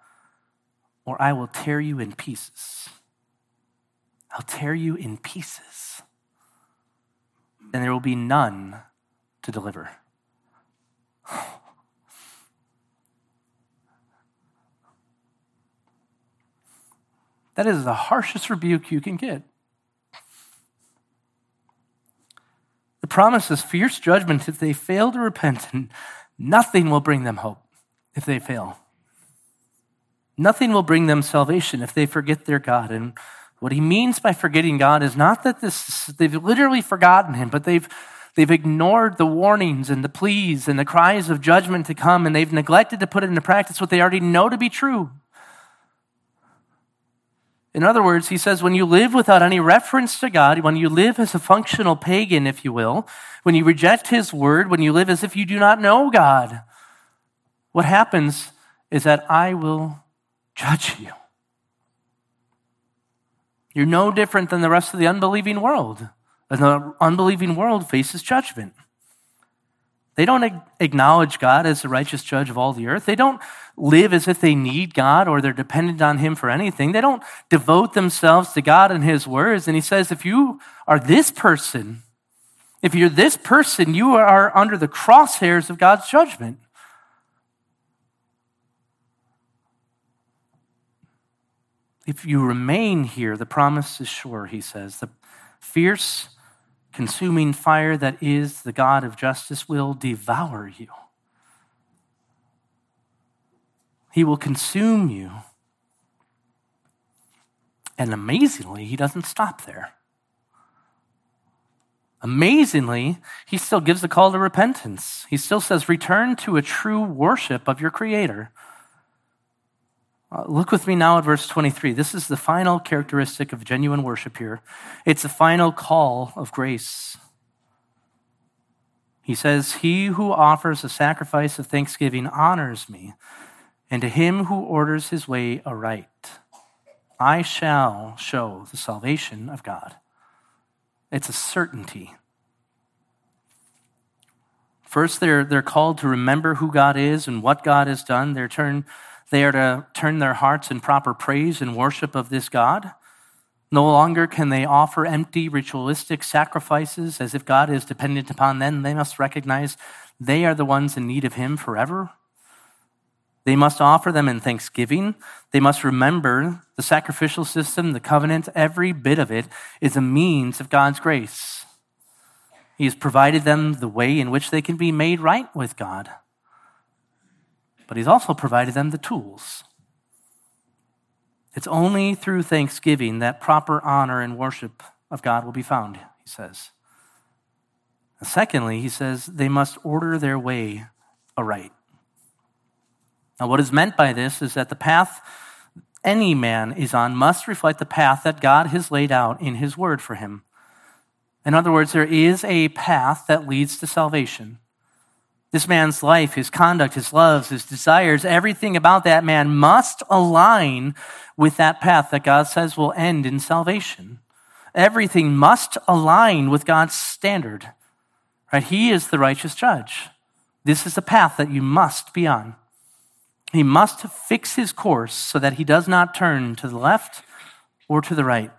or 1.04 1.20
I 1.22 1.34
will 1.34 1.48
tear 1.48 1.82
you 1.82 2.00
in 2.00 2.14
pieces. 2.14 2.88
I'll 4.32 4.46
tear 4.46 4.74
you 4.74 4.96
in 4.96 5.18
pieces, 5.18 6.04
and 7.74 7.84
there 7.84 7.92
will 7.92 8.00
be 8.00 8.16
none 8.16 8.80
to 9.42 9.52
deliver. 9.52 9.90
That 17.62 17.70
is 17.70 17.84
the 17.84 17.94
harshest 17.94 18.50
rebuke 18.50 18.90
you 18.90 19.00
can 19.00 19.18
get. 19.18 19.44
The 23.02 23.08
promise 23.08 23.52
is 23.52 23.62
fierce 23.62 24.00
judgment 24.00 24.50
if 24.50 24.58
they 24.58 24.74
fail 24.74 25.12
to 25.12 25.20
repent, 25.20 25.68
and 25.72 25.90
nothing 26.40 26.90
will 26.90 27.02
bring 27.02 27.24
them 27.24 27.38
hope 27.38 27.60
if 28.16 28.26
they 28.26 28.40
fail. 28.40 28.80
Nothing 30.36 30.74
will 30.74 30.82
bring 30.82 31.06
them 31.06 31.22
salvation 31.22 31.84
if 31.84 31.94
they 31.94 32.08
forget 32.08 32.46
their 32.46 32.58
God. 32.58 32.90
And 32.90 33.14
what 33.60 33.74
he 33.74 33.80
means 33.80 34.18
by 34.18 34.34
forgetting 34.34 34.80
God 34.80 35.04
is 35.04 35.16
not 35.16 35.44
that 35.44 35.62
this, 35.62 36.08
they've 36.08 36.34
literally 36.34 36.82
forgotten 36.82 37.36
him, 37.36 37.50
but 37.50 37.64
they've, 37.64 37.88
they've 38.36 38.50
ignored 38.50 39.20
the 39.20 39.28
warnings 39.28 39.92
and 39.92 40.04
the 40.04 40.10
pleas 40.10 40.68
and 40.68 40.80
the 40.80 40.86
cries 40.86 41.30
of 41.30 41.42
judgment 41.42 41.86
to 41.86 41.94
come, 41.94 42.26
and 42.26 42.36
they've 42.36 42.52
neglected 42.52 43.00
to 43.02 43.06
put 43.06 43.24
into 43.24 43.40
practice 43.40 43.80
what 43.80 43.92
they 43.92 44.02
already 44.02 44.20
know 44.20 44.50
to 44.50 44.58
be 44.58 44.68
true. 44.68 45.12
In 47.74 47.84
other 47.84 48.04
words, 48.04 48.28
he 48.28 48.38
says 48.38 48.62
when 48.62 48.76
you 48.76 48.86
live 48.86 49.14
without 49.14 49.42
any 49.42 49.60
reference 49.60 50.20
to 50.20 50.30
God, 50.30 50.60
when 50.60 50.76
you 50.76 50.90
live 50.90 51.20
as 51.20 51.34
a 51.34 51.40
functional 51.40 51.96
pagan, 51.96 52.46
if 52.46 52.66
you 52.66 52.74
will, 52.74 53.08
when 53.44 53.56
you 53.56 53.64
reject 53.64 54.08
his 54.08 54.34
word, 54.34 54.70
when 54.70 54.82
you 54.82 54.92
live 54.92 55.10
as 55.10 55.24
if 55.24 55.36
you 55.36 55.46
do 55.46 55.58
not 55.58 55.80
know 55.80 56.10
God, 56.10 56.64
what 57.72 57.86
happens 57.86 58.52
is 58.90 59.04
that 59.04 59.30
I 59.32 59.54
will 59.54 60.00
judge 60.54 61.00
you. 61.00 61.12
You're 63.74 63.86
no 63.86 64.12
different 64.12 64.50
than 64.50 64.62
the 64.62 64.70
rest 64.70 64.94
of 64.94 65.00
the 65.00 65.08
unbelieving 65.08 65.62
world. 65.62 66.10
The 66.50 66.94
unbelieving 67.00 67.56
world 67.56 67.90
faces 67.90 68.22
judgment. 68.22 68.74
They 70.16 70.26
don't 70.26 70.62
acknowledge 70.82 71.40
God 71.40 71.66
as 71.66 71.82
the 71.82 71.90
righteous 71.90 72.24
judge 72.24 72.50
of 72.50 72.58
all 72.58 72.74
the 72.74 72.88
earth. 72.88 73.06
They 73.06 73.16
don't 73.16 73.42
live 73.78 74.14
as 74.14 74.28
if 74.28 74.40
they 74.40 74.56
need 74.56 74.94
God 74.94 75.28
or 75.28 75.42
they're 75.42 75.54
dependent 75.54 76.02
on 76.02 76.18
Him 76.18 76.36
for 76.36 76.50
anything. 76.50 76.92
They 76.92 77.02
don't 77.02 77.24
devote 77.50 77.94
themselves 77.94 78.54
to 78.54 78.62
God 78.62 78.92
and 78.92 79.04
His 79.04 79.28
words. 79.28 79.68
And 79.68 79.76
He 79.76 79.82
says, 79.82 80.12
if 80.12 80.26
you 80.26 80.60
are 80.88 81.00
this 81.00 81.32
person, 81.32 82.04
if 82.82 82.96
you're 82.96 83.10
this 83.10 83.38
person, 83.38 83.94
you 83.94 84.16
are 84.16 84.56
under 84.58 84.78
the 84.78 84.88
crosshairs 84.88 85.70
of 85.70 85.78
God's 85.78 86.10
judgment. 86.10 86.60
If 92.08 92.26
you 92.26 92.44
remain 92.44 93.04
here, 93.04 93.38
the 93.38 93.46
promise 93.46 94.02
is 94.02 94.08
sure, 94.08 94.48
he 94.48 94.60
says. 94.60 95.00
The 95.00 95.10
fierce 95.60 96.30
consuming 96.92 97.54
fire 97.54 97.96
that 97.96 98.18
is 98.22 98.64
the 98.64 98.74
God 98.74 99.04
of 99.04 99.16
justice 99.16 99.70
will 99.70 99.94
devour 99.94 100.68
you. 100.68 100.88
He 104.12 104.24
will 104.24 104.38
consume 104.38 105.10
you. 105.10 105.32
And 107.98 108.14
amazingly, 108.14 108.86
he 108.86 108.96
doesn't 108.96 109.26
stop 109.26 109.66
there. 109.66 109.94
Amazingly, 112.22 113.18
he 113.48 113.58
still 113.58 113.82
gives 113.82 114.02
the 114.02 114.08
call 114.08 114.32
to 114.32 114.38
repentance. 114.40 115.26
He 115.30 115.38
still 115.38 115.62
says, 115.62 115.90
Return 115.90 116.36
to 116.38 116.58
a 116.58 116.62
true 116.62 117.02
worship 117.02 117.68
of 117.68 117.82
your 117.82 117.90
Creator. 117.90 118.52
Uh, 120.32 120.46
look 120.48 120.72
with 120.72 120.88
me 120.88 120.96
now 120.96 121.18
at 121.18 121.26
verse 121.26 121.48
23. 121.48 121.94
This 121.94 122.14
is 122.14 122.28
the 122.28 122.38
final 122.38 122.80
characteristic 122.80 123.52
of 123.52 123.66
genuine 123.66 124.04
worship 124.04 124.38
here. 124.38 124.62
It's 125.06 125.24
the 125.24 125.30
final 125.30 125.72
call 125.72 126.32
of 126.36 126.52
grace. 126.52 127.18
He 129.22 129.36
says, 129.36 129.74
He 129.76 130.08
who 130.08 130.32
offers 130.32 130.84
a 130.84 130.90
sacrifice 130.90 131.60
of 131.60 131.68
thanksgiving 131.68 132.28
honors 132.28 132.88
me, 132.88 133.14
and 133.92 134.02
to 134.02 134.10
him 134.10 134.46
who 134.46 134.56
orders 134.56 135.10
his 135.10 135.28
way 135.28 135.62
aright, 135.66 136.08
I 137.20 137.42
shall 137.42 138.16
show 138.16 138.66
the 138.72 138.78
salvation 138.78 139.50
of 139.50 139.62
God. 139.62 139.98
It's 141.12 141.28
a 141.28 141.34
certainty. 141.34 142.16
First, 144.82 145.20
they're, 145.20 145.44
they're 145.44 145.62
called 145.62 145.98
to 146.00 146.08
remember 146.08 146.56
who 146.56 146.72
God 146.72 146.96
is 146.96 147.28
and 147.28 147.44
what 147.44 147.64
God 147.64 147.88
has 147.88 148.02
done. 148.04 148.34
They're 148.34 148.48
turn, 148.48 148.86
they 149.30 149.44
are 149.44 149.52
to 149.52 149.88
turn 149.94 150.20
their 150.20 150.36
hearts 150.36 150.72
in 150.72 150.80
proper 150.80 151.14
praise 151.14 151.62
and 151.62 151.76
worship 151.76 152.16
of 152.16 152.30
this 152.30 152.48
God. 152.48 152.92
No 153.74 153.86
longer 153.86 154.26
can 154.26 154.50
they 154.50 154.66
offer 154.66 155.06
empty 155.06 155.48
ritualistic 155.48 156.24
sacrifices 156.24 157.22
as 157.22 157.36
if 157.36 157.46
God 157.46 157.70
is 157.70 157.86
dependent 157.86 158.30
upon 158.30 158.60
them. 158.60 158.82
They 158.82 158.94
must 158.94 159.20
recognize 159.20 159.78
they 160.20 160.46
are 160.46 160.56
the 160.56 160.66
ones 160.66 160.98
in 160.98 161.08
need 161.08 161.24
of 161.24 161.34
Him 161.34 161.56
forever. 161.56 162.12
They 163.44 163.56
must 163.56 163.82
offer 163.82 164.12
them 164.12 164.30
in 164.30 164.40
thanksgiving. 164.40 165.16
They 165.52 165.60
must 165.60 165.84
remember 165.84 166.62
the 166.76 166.84
sacrificial 166.84 167.44
system, 167.46 167.94
the 167.94 168.00
covenant, 168.00 168.50
every 168.54 168.92
bit 168.92 169.20
of 169.20 169.32
it 169.32 169.48
is 169.80 169.96
a 169.96 170.02
means 170.02 170.60
of 170.60 170.70
God's 170.70 171.00
grace. 171.00 171.66
He 172.78 172.86
has 172.86 172.96
provided 172.96 173.44
them 173.44 173.74
the 173.74 173.88
way 173.88 174.20
in 174.20 174.32
which 174.32 174.52
they 174.52 174.62
can 174.62 174.78
be 174.78 174.92
made 174.92 175.20
right 175.20 175.54
with 175.56 175.76
God. 175.76 176.10
But 177.88 177.98
He's 177.98 178.08
also 178.08 178.34
provided 178.34 178.74
them 178.74 178.92
the 178.92 178.98
tools 178.98 179.64
it's 181.56 181.68
only 181.68 182.16
through 182.16 182.44
thanksgiving 182.44 183.20
that 183.20 183.42
proper 183.42 183.84
honor 183.84 184.22
and 184.22 184.38
worship 184.38 184.84
of 185.10 185.22
God 185.22 185.44
will 185.44 185.52
be 185.52 185.62
found, 185.62 185.98
he 185.98 186.04
says. 186.26 186.72
Secondly, 188.24 188.82
he 188.82 188.90
says 188.90 189.26
they 189.26 189.50
must 189.50 189.78
order 189.84 190.18
their 190.18 190.40
way 190.40 190.86
aright. 191.36 191.72
Now, 193.42 193.48
what 193.48 193.60
is 193.60 193.72
meant 193.72 193.98
by 193.98 194.14
this 194.14 194.40
is 194.44 194.54
that 194.54 194.70
the 194.70 194.76
path 194.76 195.20
any 196.04 196.36
man 196.36 196.74
is 196.74 196.94
on 196.94 197.16
must 197.16 197.48
reflect 197.48 197.80
the 197.80 197.88
path 197.88 198.22
that 198.24 198.40
God 198.40 198.68
has 198.68 198.92
laid 198.92 199.12
out 199.12 199.42
in 199.42 199.56
his 199.56 199.76
word 199.76 200.00
for 200.00 200.14
him. 200.14 200.44
In 201.44 201.56
other 201.56 201.72
words, 201.72 201.92
there 201.92 202.06
is 202.06 202.44
a 202.44 202.70
path 202.70 203.26
that 203.28 203.48
leads 203.48 203.80
to 203.80 203.88
salvation. 203.88 204.60
This 205.50 205.68
man's 205.68 206.04
life, 206.04 206.36
his 206.36 206.52
conduct, 206.52 206.94
his 206.94 207.14
loves, 207.14 207.50
his 207.50 207.66
desires, 207.66 208.26
everything 208.26 208.78
about 208.78 209.06
that 209.06 209.24
man 209.24 209.56
must 209.56 210.04
align 210.08 210.94
with 211.36 211.58
that 211.58 211.82
path 211.82 212.12
that 212.12 212.24
God 212.24 212.44
says 212.44 212.78
will 212.78 212.94
end 212.96 213.26
in 213.26 213.40
salvation. 213.40 214.20
Everything 214.76 215.36
must 215.36 215.80
align 215.88 216.52
with 216.52 216.64
God's 216.64 216.94
standard. 216.94 217.72
Right? 218.54 218.62
He 218.62 218.92
is 218.92 219.08
the 219.08 219.18
righteous 219.18 219.56
judge. 219.56 220.10
This 220.64 220.86
is 220.86 220.94
the 220.94 221.02
path 221.02 221.38
that 221.38 221.50
you 221.50 221.64
must 221.64 222.14
be 222.14 222.28
on. 222.28 222.56
He 223.52 223.64
must 223.64 224.02
fix 224.02 224.56
his 224.56 224.72
course 224.72 225.14
so 225.14 225.38
that 225.40 225.54
he 225.54 225.64
does 225.64 225.88
not 225.88 226.16
turn 226.16 226.56
to 226.58 226.68
the 226.68 226.78
left 226.78 227.24
or 227.90 228.02
to 228.02 228.16
the 228.16 228.24
right. 228.24 228.52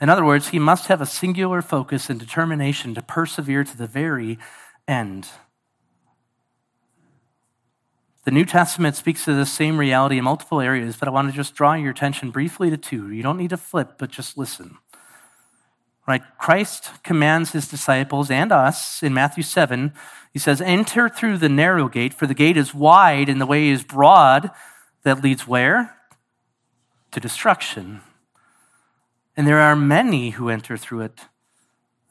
In 0.00 0.08
other 0.08 0.24
words, 0.24 0.48
he 0.48 0.58
must 0.58 0.86
have 0.86 1.00
a 1.00 1.06
singular 1.06 1.62
focus 1.62 2.10
and 2.10 2.18
determination 2.18 2.94
to 2.94 3.02
persevere 3.02 3.64
to 3.64 3.76
the 3.76 3.86
very 3.86 4.38
end. 4.86 5.28
The 8.24 8.30
New 8.32 8.44
Testament 8.44 8.94
speaks 8.94 9.24
to 9.24 9.34
the 9.34 9.46
same 9.46 9.78
reality 9.78 10.18
in 10.18 10.24
multiple 10.24 10.60
areas, 10.60 10.96
but 10.96 11.08
I 11.08 11.10
want 11.10 11.30
to 11.30 11.36
just 11.36 11.54
draw 11.54 11.74
your 11.74 11.92
attention 11.92 12.30
briefly 12.30 12.70
to 12.70 12.76
two. 12.76 13.10
You 13.10 13.22
don't 13.22 13.38
need 13.38 13.50
to 13.50 13.56
flip, 13.56 13.94
but 13.98 14.10
just 14.10 14.36
listen. 14.36 14.76
Right? 16.08 16.22
Christ 16.38 16.90
commands 17.04 17.52
his 17.52 17.68
disciples 17.68 18.30
and 18.30 18.50
us 18.50 19.02
in 19.02 19.12
Matthew 19.12 19.42
7. 19.42 19.92
He 20.32 20.38
says, 20.38 20.62
Enter 20.62 21.06
through 21.06 21.36
the 21.36 21.50
narrow 21.50 21.86
gate, 21.86 22.14
for 22.14 22.26
the 22.26 22.32
gate 22.32 22.56
is 22.56 22.74
wide 22.74 23.28
and 23.28 23.38
the 23.38 23.46
way 23.46 23.68
is 23.68 23.84
broad 23.84 24.50
that 25.02 25.22
leads 25.22 25.46
where? 25.46 25.98
To 27.10 27.20
destruction. 27.20 28.00
And 29.36 29.46
there 29.46 29.60
are 29.60 29.76
many 29.76 30.30
who 30.30 30.48
enter 30.48 30.78
through 30.78 31.02
it. 31.02 31.20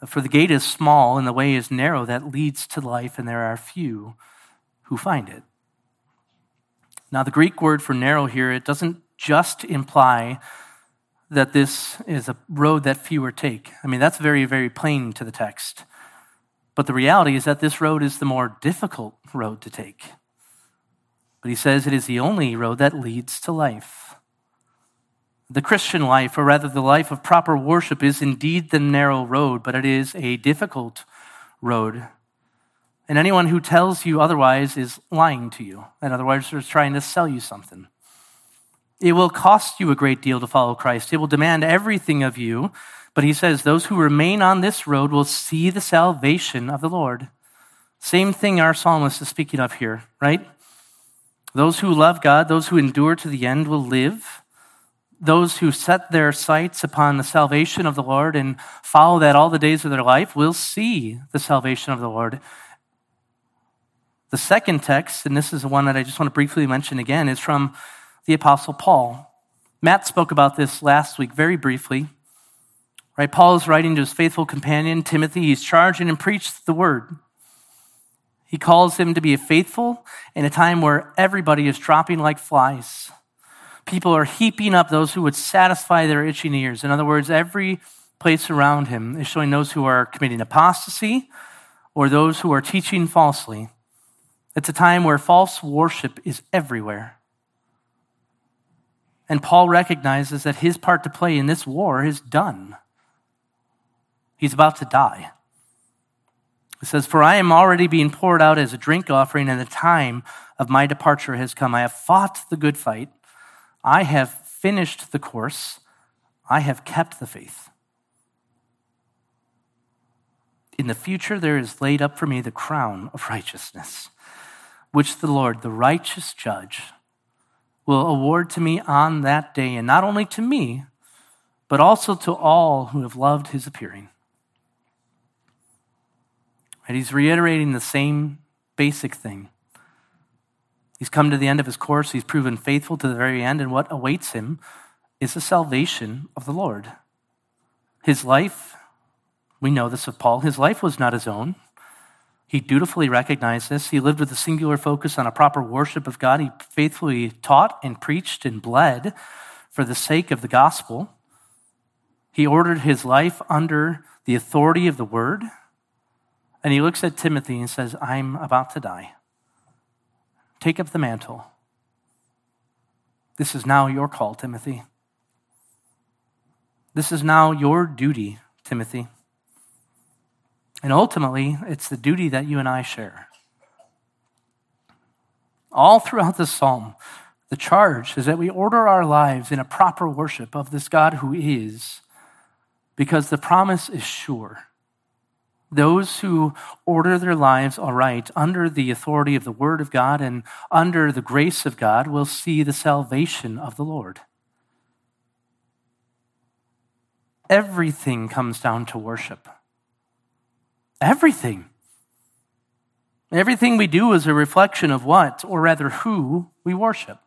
For 0.05 0.21
the 0.21 0.29
gate 0.29 0.51
is 0.51 0.63
small 0.63 1.17
and 1.17 1.25
the 1.25 1.33
way 1.33 1.55
is 1.55 1.71
narrow 1.71 2.05
that 2.05 2.31
leads 2.31 2.67
to 2.67 2.81
life, 2.81 3.17
and 3.17 3.27
there 3.27 3.45
are 3.45 3.57
few 3.57 4.13
who 4.83 4.97
find 4.97 5.27
it. 5.27 5.41
Now, 7.11 7.23
the 7.23 7.31
Greek 7.31 7.63
word 7.63 7.81
for 7.81 7.95
narrow 7.95 8.27
here, 8.27 8.51
it 8.51 8.63
doesn't 8.63 9.01
just 9.17 9.63
imply 9.63 10.37
that 11.29 11.53
this 11.53 11.97
is 12.07 12.29
a 12.29 12.37
road 12.47 12.83
that 12.83 12.97
fewer 12.97 13.31
take. 13.31 13.71
I 13.83 13.87
mean, 13.87 13.99
that's 13.99 14.17
very, 14.17 14.45
very 14.45 14.69
plain 14.69 15.13
to 15.13 15.23
the 15.23 15.31
text. 15.31 15.83
But 16.75 16.87
the 16.87 16.93
reality 16.93 17.35
is 17.35 17.43
that 17.45 17.59
this 17.59 17.81
road 17.81 18.03
is 18.03 18.19
the 18.19 18.25
more 18.25 18.57
difficult 18.61 19.15
road 19.33 19.61
to 19.61 19.69
take. 19.69 20.11
But 21.41 21.49
he 21.49 21.55
says 21.55 21.85
it 21.87 21.93
is 21.93 22.05
the 22.05 22.19
only 22.19 22.55
road 22.55 22.77
that 22.77 22.93
leads 22.93 23.39
to 23.41 23.51
life. 23.51 24.15
The 25.49 25.61
Christian 25.61 26.05
life, 26.05 26.37
or 26.37 26.43
rather 26.43 26.67
the 26.67 26.81
life 26.81 27.09
of 27.09 27.23
proper 27.23 27.57
worship, 27.57 28.03
is 28.03 28.21
indeed 28.21 28.69
the 28.69 28.79
narrow 28.79 29.25
road, 29.25 29.63
but 29.63 29.75
it 29.75 29.85
is 29.85 30.13
a 30.15 30.37
difficult 30.37 31.05
road. 31.61 32.07
And 33.07 33.17
anyone 33.17 33.47
who 33.47 33.61
tells 33.61 34.05
you 34.05 34.19
otherwise 34.19 34.75
is 34.75 34.99
lying 35.09 35.49
to 35.51 35.63
you. 35.63 35.85
In 36.01 36.11
other 36.11 36.25
words, 36.25 36.51
they're 36.51 36.61
trying 36.61 36.93
to 36.93 37.01
sell 37.01 37.27
you 37.27 37.39
something. 37.39 37.87
It 38.99 39.13
will 39.13 39.29
cost 39.29 39.79
you 39.79 39.91
a 39.91 39.95
great 39.95 40.21
deal 40.21 40.39
to 40.39 40.47
follow 40.47 40.75
Christ. 40.75 41.13
It 41.13 41.17
will 41.17 41.27
demand 41.27 41.63
everything 41.63 42.23
of 42.23 42.37
you. 42.37 42.71
But 43.13 43.23
he 43.23 43.33
says, 43.33 43.63
those 43.63 43.85
who 43.85 43.95
remain 43.95 44.41
on 44.41 44.61
this 44.61 44.85
road 44.87 45.11
will 45.11 45.23
see 45.23 45.69
the 45.69 45.81
salvation 45.81 46.69
of 46.69 46.81
the 46.81 46.89
Lord. 46.89 47.29
Same 47.99 48.31
thing 48.31 48.59
our 48.59 48.73
psalmist 48.73 49.21
is 49.21 49.27
speaking 49.27 49.59
of 49.59 49.73
here, 49.73 50.03
right? 50.21 50.47
Those 51.53 51.79
who 51.79 51.91
love 51.91 52.21
God, 52.21 52.47
those 52.47 52.67
who 52.67 52.77
endure 52.77 53.15
to 53.15 53.27
the 53.27 53.47
end 53.47 53.67
will 53.67 53.83
live 53.83 54.43
those 55.19 55.57
who 55.57 55.71
set 55.71 56.11
their 56.11 56.31
sights 56.31 56.83
upon 56.83 57.17
the 57.17 57.23
salvation 57.23 57.85
of 57.85 57.95
the 57.95 58.03
Lord 58.03 58.35
and 58.35 58.59
follow 58.83 59.19
that 59.19 59.35
all 59.35 59.49
the 59.49 59.59
days 59.59 59.83
of 59.83 59.91
their 59.91 60.03
life 60.03 60.35
will 60.35 60.53
see 60.53 61.19
the 61.31 61.39
salvation 61.39 61.91
of 61.91 61.99
the 61.99 62.09
Lord. 62.09 62.39
The 64.29 64.37
second 64.37 64.83
text, 64.83 65.25
and 65.25 65.35
this 65.35 65.53
is 65.53 65.61
the 65.63 65.67
one 65.67 65.85
that 65.85 65.95
I 65.95 66.03
just 66.03 66.19
want 66.19 66.27
to 66.27 66.33
briefly 66.33 66.67
mention 66.67 66.99
again, 66.99 67.29
is 67.29 67.39
from 67.39 67.75
the 68.27 68.35
Apostle 68.35 68.75
Paul. 68.75 69.33
Matt 69.81 70.05
spoke 70.05 70.31
about 70.31 70.55
this 70.55 70.83
last 70.83 71.17
week 71.17 71.33
very 71.33 71.57
briefly. 71.57 72.09
Right? 73.17 73.31
Paul 73.31 73.55
is 73.55 73.67
writing 73.67 73.95
to 73.95 74.01
his 74.01 74.13
faithful 74.13 74.45
companion, 74.45 75.01
Timothy. 75.01 75.41
He's 75.41 75.63
charging 75.63 76.07
and 76.07 76.19
preached 76.19 76.67
the 76.67 76.73
word. 76.73 77.15
He 78.45 78.59
calls 78.59 78.97
him 78.97 79.15
to 79.15 79.21
be 79.21 79.35
faithful 79.35 80.05
in 80.35 80.45
a 80.45 80.51
time 80.51 80.81
where 80.81 81.11
everybody 81.17 81.67
is 81.67 81.79
dropping 81.79 82.19
like 82.19 82.37
flies 82.37 83.11
people 83.87 84.15
are 84.15 84.25
heaping 84.25 84.75
up 84.75 84.89
those 84.89 85.13
who 85.13 85.23
would 85.23 85.33
satisfy 85.33 86.05
their 86.05 86.25
itching 86.25 86.53
ears. 86.53 86.83
In 86.83 86.91
other 86.91 87.05
words, 87.05 87.31
every 87.31 87.79
place 88.19 88.49
around 88.49 88.89
him 88.89 89.19
is 89.19 89.25
showing 89.25 89.49
those 89.49 89.71
who 89.71 89.85
are 89.85 90.05
committing 90.05 90.41
apostasy 90.41 91.29
or 91.95 92.09
those 92.09 92.41
who 92.41 92.51
are 92.51 92.61
teaching 92.61 93.07
falsely. 93.07 93.69
It's 94.55 94.69
a 94.69 94.73
time 94.73 95.03
where 95.03 95.17
false 95.17 95.63
worship 95.63 96.19
is 96.25 96.41
everywhere. 96.51 97.16
And 99.29 99.43
Paul 99.43 99.67
recognizes 99.67 100.43
that 100.43 100.57
his 100.57 100.77
part 100.77 101.03
to 101.03 101.09
play 101.09 101.37
in 101.37 101.47
this 101.47 101.67
war 101.67 102.03
is 102.03 102.21
done. 102.21 102.77
He's 104.37 104.53
about 104.53 104.77
to 104.77 104.85
die. 104.85 105.31
It 106.81 106.85
says, 106.85 107.05
For 107.05 107.23
I 107.23 107.35
am 107.35 107.51
already 107.51 107.87
being 107.87 108.11
poured 108.11 108.41
out 108.41 108.57
as 108.57 108.73
a 108.73 108.77
drink 108.77 109.09
offering, 109.09 109.49
and 109.49 109.59
the 109.59 109.65
time 109.65 110.23
of 110.59 110.69
my 110.69 110.85
departure 110.85 111.35
has 111.35 111.53
come. 111.53 111.73
I 111.73 111.81
have 111.81 111.91
fought 111.91 112.39
the 112.49 112.57
good 112.57 112.77
fight. 112.77 113.09
I 113.83 114.03
have 114.03 114.29
finished 114.29 115.11
the 115.11 115.19
course, 115.19 115.79
I 116.49 116.59
have 116.59 116.85
kept 116.85 117.19
the 117.19 117.27
faith. 117.27 117.69
In 120.77 120.87
the 120.87 120.95
future, 120.95 121.39
there 121.39 121.57
is 121.57 121.81
laid 121.81 122.01
up 122.01 122.17
for 122.17 122.27
me 122.27 122.41
the 122.41 122.51
crown 122.51 123.09
of 123.13 123.29
righteousness, 123.29 124.09
which 124.91 125.17
the 125.17 125.31
Lord, 125.31 125.61
the 125.61 125.71
righteous 125.71 126.33
judge, 126.33 126.83
will 127.87 128.05
award 128.05 128.51
to 128.51 128.61
me 128.61 128.79
on 128.81 129.21
that 129.21 129.55
day, 129.55 129.75
and 129.75 129.87
not 129.87 130.03
only 130.03 130.25
to 130.25 130.41
me, 130.43 130.85
but 131.67 131.79
also 131.79 132.13
to 132.13 132.31
all 132.31 132.87
who 132.87 133.01
have 133.01 133.15
loved 133.15 133.47
his 133.47 133.65
appearing. 133.65 134.09
And 136.87 136.95
he's 136.95 137.11
reiterating 137.11 137.71
the 137.71 137.81
same 137.81 138.37
basic 138.75 139.15
thing 139.15 139.49
He's 140.97 141.09
come 141.09 141.29
to 141.29 141.37
the 141.37 141.47
end 141.47 141.59
of 141.59 141.65
his 141.65 141.77
course. 141.77 142.11
He's 142.11 142.23
proven 142.23 142.57
faithful 142.57 142.97
to 142.97 143.07
the 143.07 143.15
very 143.15 143.43
end. 143.43 143.61
And 143.61 143.71
what 143.71 143.91
awaits 143.91 144.31
him 144.31 144.59
is 145.19 145.33
the 145.33 145.41
salvation 145.41 146.27
of 146.35 146.45
the 146.45 146.51
Lord. 146.51 146.91
His 148.03 148.25
life, 148.25 148.75
we 149.61 149.69
know 149.69 149.89
this 149.89 150.07
of 150.07 150.17
Paul, 150.17 150.39
his 150.41 150.57
life 150.57 150.81
was 150.81 150.99
not 150.99 151.13
his 151.13 151.27
own. 151.27 151.55
He 152.47 152.61
dutifully 152.61 153.09
recognized 153.09 153.69
this. 153.69 153.89
He 153.89 153.99
lived 153.99 154.21
with 154.21 154.31
a 154.31 154.35
singular 154.35 154.77
focus 154.77 155.19
on 155.19 155.27
a 155.27 155.31
proper 155.31 155.61
worship 155.61 156.07
of 156.07 156.17
God. 156.17 156.39
He 156.39 156.49
faithfully 156.71 157.31
taught 157.41 157.77
and 157.83 157.99
preached 157.99 158.45
and 158.45 158.61
bled 158.61 159.13
for 159.69 159.83
the 159.83 159.93
sake 159.93 160.31
of 160.31 160.41
the 160.41 160.47
gospel. 160.47 161.13
He 162.31 162.47
ordered 162.47 162.79
his 162.79 163.03
life 163.03 163.41
under 163.49 164.05
the 164.25 164.35
authority 164.35 164.87
of 164.87 164.95
the 164.95 165.05
word. 165.05 165.43
And 166.63 166.73
he 166.73 166.81
looks 166.81 167.03
at 167.03 167.17
Timothy 167.17 167.59
and 167.59 167.69
says, 167.69 167.95
I'm 168.01 168.37
about 168.37 168.69
to 168.71 168.79
die. 168.79 169.11
Take 170.59 170.79
up 170.79 170.91
the 170.91 170.99
mantle. 170.99 171.45
This 173.37 173.53
is 173.53 173.65
now 173.65 173.87
your 173.87 174.07
call, 174.07 174.35
Timothy. 174.35 174.83
This 176.93 177.11
is 177.11 177.23
now 177.23 177.51
your 177.51 177.85
duty, 177.85 178.39
Timothy. 178.63 179.07
And 180.83 180.93
ultimately, 180.93 181.57
it's 181.67 181.89
the 181.89 181.97
duty 181.97 182.29
that 182.29 182.47
you 182.47 182.59
and 182.59 182.69
I 182.69 182.81
share. 182.81 183.27
All 185.71 185.99
throughout 185.99 186.37
this 186.37 186.51
psalm, 186.51 186.95
the 187.49 187.57
charge 187.57 188.17
is 188.17 188.25
that 188.25 188.37
we 188.37 188.49
order 188.49 188.87
our 188.87 189.05
lives 189.05 189.51
in 189.51 189.59
a 189.59 189.65
proper 189.65 190.07
worship 190.07 190.55
of 190.55 190.71
this 190.71 190.89
God 190.89 191.15
who 191.15 191.33
is, 191.33 192.01
because 192.95 193.29
the 193.29 193.37
promise 193.37 193.89
is 193.89 194.03
sure. 194.03 194.65
Those 195.71 196.19
who 196.19 196.53
order 196.85 197.19
their 197.19 197.35
lives 197.35 197.77
aright 197.77 198.31
under 198.35 198.69
the 198.69 198.89
authority 198.89 199.35
of 199.35 199.43
the 199.43 199.51
Word 199.51 199.81
of 199.81 199.91
God 199.91 200.21
and 200.21 200.43
under 200.71 201.11
the 201.11 201.21
grace 201.21 201.65
of 201.65 201.77
God 201.77 202.07
will 202.07 202.25
see 202.25 202.63
the 202.63 202.73
salvation 202.73 203.57
of 203.57 203.75
the 203.75 203.83
Lord. 203.83 204.21
Everything 207.49 208.29
comes 208.29 208.59
down 208.59 208.85
to 208.87 208.97
worship. 208.97 209.47
Everything. 210.99 211.65
Everything 213.31 213.77
we 213.77 213.87
do 213.87 214.13
is 214.13 214.25
a 214.25 214.33
reflection 214.33 214.89
of 214.89 215.05
what, 215.05 215.43
or 215.45 215.61
rather, 215.61 215.89
who 215.89 216.49
we 216.63 216.73
worship. 216.73 217.19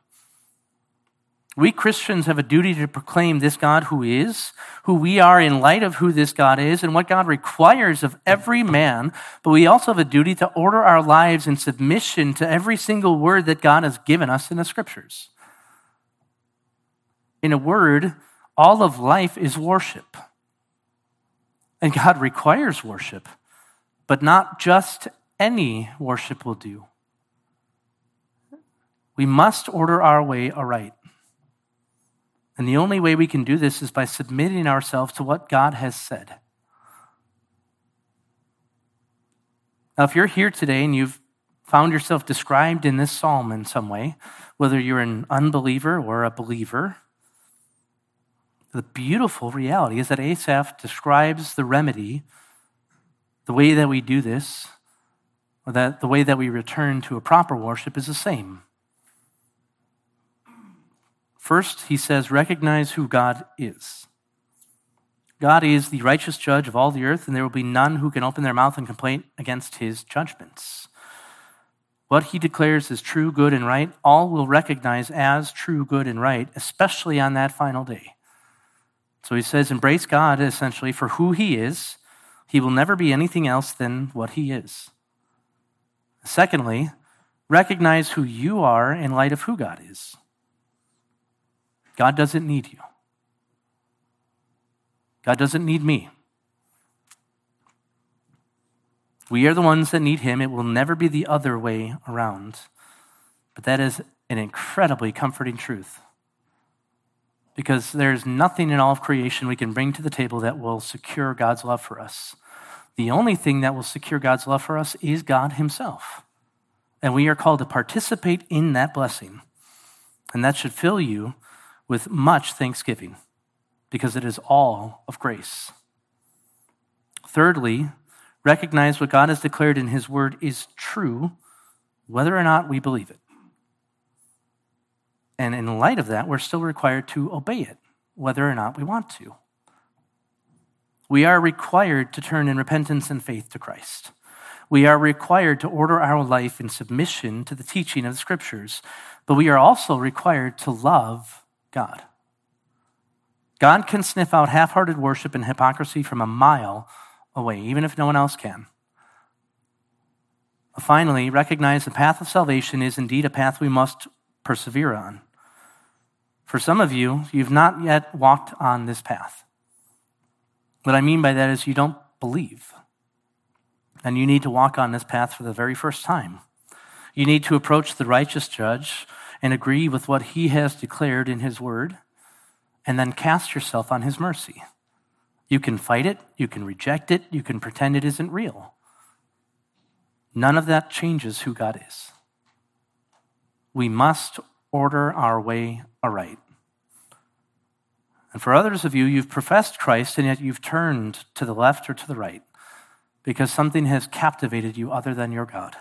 We 1.56 1.72
Christians 1.72 2.26
have 2.26 2.38
a 2.38 2.44
duty 2.44 2.74
to 2.74 2.88
proclaim 2.88 3.40
this 3.40 3.56
God 3.56 3.84
who 3.84 4.02
is, 4.02 4.52
who 4.84 4.94
we 4.94 5.18
are 5.18 5.40
in 5.40 5.60
light 5.60 5.82
of 5.82 5.96
who 5.96 6.12
this 6.12 6.32
God 6.32 6.58
is, 6.58 6.82
and 6.82 6.94
what 6.94 7.08
God 7.08 7.26
requires 7.26 8.02
of 8.02 8.16
every 8.24 8.62
man. 8.62 9.12
But 9.42 9.50
we 9.50 9.66
also 9.66 9.92
have 9.92 9.98
a 9.98 10.04
duty 10.04 10.34
to 10.36 10.46
order 10.54 10.82
our 10.82 11.02
lives 11.02 11.46
in 11.46 11.56
submission 11.56 12.34
to 12.34 12.48
every 12.48 12.76
single 12.76 13.18
word 13.18 13.46
that 13.46 13.60
God 13.60 13.82
has 13.82 13.98
given 13.98 14.30
us 14.30 14.50
in 14.50 14.56
the 14.56 14.64
scriptures. 14.64 15.30
In 17.42 17.52
a 17.52 17.58
word, 17.58 18.14
all 18.56 18.82
of 18.82 18.98
life 18.98 19.36
is 19.36 19.58
worship. 19.58 20.16
And 21.82 21.92
God 21.92 22.20
requires 22.20 22.84
worship, 22.84 23.28
but 24.10 24.22
not 24.22 24.58
just 24.58 25.06
any 25.38 25.88
worship 26.00 26.44
will 26.44 26.56
do. 26.56 26.86
We 29.14 29.24
must 29.24 29.72
order 29.72 30.02
our 30.02 30.20
way 30.20 30.50
aright. 30.50 30.94
And 32.58 32.66
the 32.66 32.76
only 32.76 32.98
way 32.98 33.14
we 33.14 33.28
can 33.28 33.44
do 33.44 33.56
this 33.56 33.80
is 33.80 33.92
by 33.92 34.06
submitting 34.06 34.66
ourselves 34.66 35.12
to 35.12 35.22
what 35.22 35.48
God 35.48 35.74
has 35.74 35.94
said. 35.94 36.40
Now, 39.96 40.02
if 40.02 40.16
you're 40.16 40.26
here 40.26 40.50
today 40.50 40.82
and 40.82 40.92
you've 40.92 41.20
found 41.62 41.92
yourself 41.92 42.26
described 42.26 42.84
in 42.84 42.96
this 42.96 43.12
psalm 43.12 43.52
in 43.52 43.64
some 43.64 43.88
way, 43.88 44.16
whether 44.56 44.80
you're 44.80 44.98
an 44.98 45.24
unbeliever 45.30 46.00
or 46.00 46.24
a 46.24 46.32
believer, 46.32 46.96
the 48.74 48.82
beautiful 48.82 49.52
reality 49.52 50.00
is 50.00 50.08
that 50.08 50.18
Asaph 50.18 50.78
describes 50.82 51.54
the 51.54 51.64
remedy, 51.64 52.24
the 53.46 53.52
way 53.52 53.74
that 53.74 53.88
we 53.88 54.00
do 54.00 54.20
this, 54.20 54.68
or 55.66 55.72
that 55.72 56.00
the 56.00 56.08
way 56.08 56.22
that 56.22 56.38
we 56.38 56.48
return 56.48 57.00
to 57.02 57.16
a 57.16 57.20
proper 57.20 57.56
worship 57.56 57.96
is 57.96 58.06
the 58.06 58.14
same. 58.14 58.62
First, 61.38 61.82
he 61.88 61.96
says, 61.96 62.30
recognize 62.30 62.92
who 62.92 63.08
God 63.08 63.44
is. 63.58 64.06
God 65.40 65.64
is 65.64 65.88
the 65.88 66.02
righteous 66.02 66.36
judge 66.36 66.68
of 66.68 66.76
all 66.76 66.90
the 66.90 67.04
earth, 67.04 67.26
and 67.26 67.34
there 67.34 67.42
will 67.42 67.50
be 67.50 67.62
none 67.62 67.96
who 67.96 68.10
can 68.10 68.22
open 68.22 68.44
their 68.44 68.54
mouth 68.54 68.76
and 68.76 68.86
complain 68.86 69.24
against 69.38 69.76
his 69.76 70.04
judgments. 70.04 70.86
What 72.08 72.24
he 72.24 72.38
declares 72.38 72.90
is 72.90 73.00
true, 73.00 73.32
good, 73.32 73.54
and 73.54 73.66
right, 73.66 73.90
all 74.04 74.28
will 74.28 74.46
recognize 74.46 75.10
as 75.10 75.50
true, 75.52 75.84
good, 75.84 76.06
and 76.06 76.20
right, 76.20 76.48
especially 76.54 77.18
on 77.18 77.34
that 77.34 77.52
final 77.52 77.84
day. 77.84 78.14
So 79.22 79.34
he 79.34 79.42
says, 79.42 79.70
embrace 79.70 80.06
God 80.06 80.40
essentially 80.40 80.92
for 80.92 81.08
who 81.08 81.32
he 81.32 81.56
is. 81.56 81.96
He 82.50 82.58
will 82.58 82.70
never 82.70 82.96
be 82.96 83.12
anything 83.12 83.46
else 83.46 83.70
than 83.70 84.10
what 84.12 84.30
he 84.30 84.50
is. 84.50 84.90
Secondly, 86.24 86.90
recognize 87.48 88.10
who 88.10 88.24
you 88.24 88.58
are 88.58 88.92
in 88.92 89.12
light 89.12 89.30
of 89.30 89.42
who 89.42 89.56
God 89.56 89.80
is. 89.88 90.16
God 91.96 92.16
doesn't 92.16 92.44
need 92.44 92.72
you. 92.72 92.80
God 95.22 95.38
doesn't 95.38 95.64
need 95.64 95.84
me. 95.84 96.08
We 99.30 99.46
are 99.46 99.54
the 99.54 99.62
ones 99.62 99.92
that 99.92 100.00
need 100.00 100.20
him. 100.20 100.40
It 100.40 100.50
will 100.50 100.64
never 100.64 100.96
be 100.96 101.06
the 101.06 101.28
other 101.28 101.56
way 101.56 101.94
around. 102.08 102.58
But 103.54 103.62
that 103.62 103.78
is 103.78 104.02
an 104.28 104.38
incredibly 104.38 105.12
comforting 105.12 105.56
truth 105.56 106.00
because 107.54 107.92
there's 107.92 108.26
nothing 108.26 108.70
in 108.70 108.80
all 108.80 108.90
of 108.90 109.02
creation 109.02 109.46
we 109.46 109.54
can 109.54 109.72
bring 109.72 109.92
to 109.92 110.02
the 110.02 110.10
table 110.10 110.40
that 110.40 110.58
will 110.58 110.80
secure 110.80 111.34
God's 111.34 111.64
love 111.64 111.80
for 111.80 112.00
us. 112.00 112.34
The 113.00 113.10
only 113.10 113.34
thing 113.34 113.62
that 113.62 113.74
will 113.74 113.82
secure 113.82 114.20
God's 114.20 114.46
love 114.46 114.62
for 114.62 114.76
us 114.76 114.94
is 115.00 115.22
God 115.22 115.54
Himself. 115.54 116.22
And 117.00 117.14
we 117.14 117.28
are 117.28 117.34
called 117.34 117.60
to 117.60 117.64
participate 117.64 118.44
in 118.50 118.74
that 118.74 118.92
blessing. 118.92 119.40
And 120.34 120.44
that 120.44 120.54
should 120.54 120.74
fill 120.74 121.00
you 121.00 121.32
with 121.88 122.10
much 122.10 122.52
thanksgiving 122.52 123.16
because 123.88 124.16
it 124.16 124.24
is 124.24 124.38
all 124.40 125.02
of 125.08 125.18
grace. 125.18 125.72
Thirdly, 127.26 127.88
recognize 128.44 129.00
what 129.00 129.08
God 129.08 129.30
has 129.30 129.40
declared 129.40 129.78
in 129.78 129.88
His 129.88 130.06
Word 130.06 130.36
is 130.42 130.66
true, 130.76 131.32
whether 132.06 132.36
or 132.36 132.44
not 132.44 132.68
we 132.68 132.80
believe 132.80 133.08
it. 133.08 133.20
And 135.38 135.54
in 135.54 135.78
light 135.78 135.98
of 135.98 136.08
that, 136.08 136.28
we're 136.28 136.36
still 136.36 136.60
required 136.60 137.08
to 137.08 137.32
obey 137.32 137.60
it, 137.60 137.78
whether 138.14 138.46
or 138.46 138.54
not 138.54 138.76
we 138.76 138.84
want 138.84 139.08
to. 139.20 139.36
We 141.10 141.24
are 141.24 141.40
required 141.40 142.12
to 142.12 142.20
turn 142.20 142.46
in 142.46 142.56
repentance 142.56 143.10
and 143.10 143.22
faith 143.22 143.50
to 143.50 143.58
Christ. 143.58 144.12
We 144.70 144.86
are 144.86 144.96
required 144.96 145.58
to 145.60 145.68
order 145.68 146.00
our 146.00 146.22
life 146.22 146.60
in 146.60 146.68
submission 146.68 147.44
to 147.46 147.56
the 147.56 147.64
teaching 147.64 148.06
of 148.06 148.12
the 148.12 148.18
Scriptures, 148.18 148.80
but 149.26 149.34
we 149.34 149.48
are 149.48 149.58
also 149.58 149.96
required 149.96 150.56
to 150.58 150.70
love 150.70 151.42
God. 151.72 152.04
God 153.58 153.88
can 153.88 154.04
sniff 154.04 154.32
out 154.32 154.50
half 154.50 154.70
hearted 154.70 154.98
worship 154.98 155.34
and 155.34 155.46
hypocrisy 155.46 156.04
from 156.04 156.20
a 156.20 156.28
mile 156.28 156.88
away, 157.34 157.60
even 157.60 157.82
if 157.82 157.98
no 157.98 158.06
one 158.06 158.14
else 158.14 158.36
can. 158.36 158.66
Finally, 160.78 161.28
recognize 161.28 161.84
the 161.84 161.90
path 161.90 162.20
of 162.20 162.28
salvation 162.28 162.82
is 162.82 162.96
indeed 162.96 163.24
a 163.24 163.30
path 163.30 163.60
we 163.60 163.68
must 163.68 164.06
persevere 164.44 164.94
on. 164.94 165.20
For 166.46 166.60
some 166.60 166.80
of 166.80 166.92
you, 166.92 167.24
you've 167.32 167.50
not 167.50 167.82
yet 167.82 168.14
walked 168.14 168.54
on 168.60 168.86
this 168.86 169.02
path. 169.02 169.42
What 170.82 170.94
I 170.94 171.00
mean 171.00 171.20
by 171.22 171.32
that 171.32 171.50
is 171.50 171.66
you 171.66 171.74
don't 171.74 171.96
believe. 172.20 172.72
And 174.02 174.16
you 174.16 174.26
need 174.26 174.42
to 174.42 174.50
walk 174.50 174.78
on 174.78 174.92
this 174.92 175.04
path 175.04 175.34
for 175.34 175.42
the 175.42 175.52
very 175.52 175.74
first 175.74 176.04
time. 176.04 176.40
You 177.14 177.26
need 177.26 177.44
to 177.44 177.54
approach 177.54 177.96
the 177.96 178.06
righteous 178.06 178.48
judge 178.48 179.06
and 179.42 179.52
agree 179.52 179.88
with 179.88 180.08
what 180.08 180.22
he 180.22 180.48
has 180.48 180.74
declared 180.74 181.28
in 181.28 181.40
his 181.40 181.60
word, 181.60 181.98
and 182.86 182.98
then 182.98 183.12
cast 183.12 183.54
yourself 183.54 183.90
on 183.90 184.02
his 184.02 184.20
mercy. 184.20 184.62
You 185.48 185.60
can 185.60 185.78
fight 185.78 186.06
it, 186.06 186.18
you 186.36 186.46
can 186.46 186.64
reject 186.64 187.10
it, 187.10 187.22
you 187.30 187.42
can 187.42 187.58
pretend 187.58 187.96
it 187.96 188.04
isn't 188.04 188.30
real. 188.30 188.74
None 190.34 190.56
of 190.56 190.66
that 190.66 190.90
changes 190.90 191.40
who 191.40 191.54
God 191.54 191.80
is. 191.86 192.12
We 193.74 193.88
must 193.88 194.38
order 194.72 195.12
our 195.12 195.40
way 195.40 195.82
aright. 196.02 196.38
And 198.32 198.40
for 198.40 198.54
others 198.54 198.84
of 198.84 198.94
you, 198.94 199.04
you've 199.04 199.28
professed 199.28 199.78
Christ 199.78 200.18
and 200.18 200.26
yet 200.26 200.40
you've 200.40 200.60
turned 200.60 201.24
to 201.34 201.44
the 201.44 201.54
left 201.54 201.90
or 201.90 201.94
to 201.94 202.06
the 202.06 202.14
right 202.14 202.42
because 203.22 203.52
something 203.52 203.86
has 203.86 204.06
captivated 204.06 204.76
you 204.76 204.92
other 204.92 205.14
than 205.14 205.32
your 205.32 205.46
God. 205.46 205.76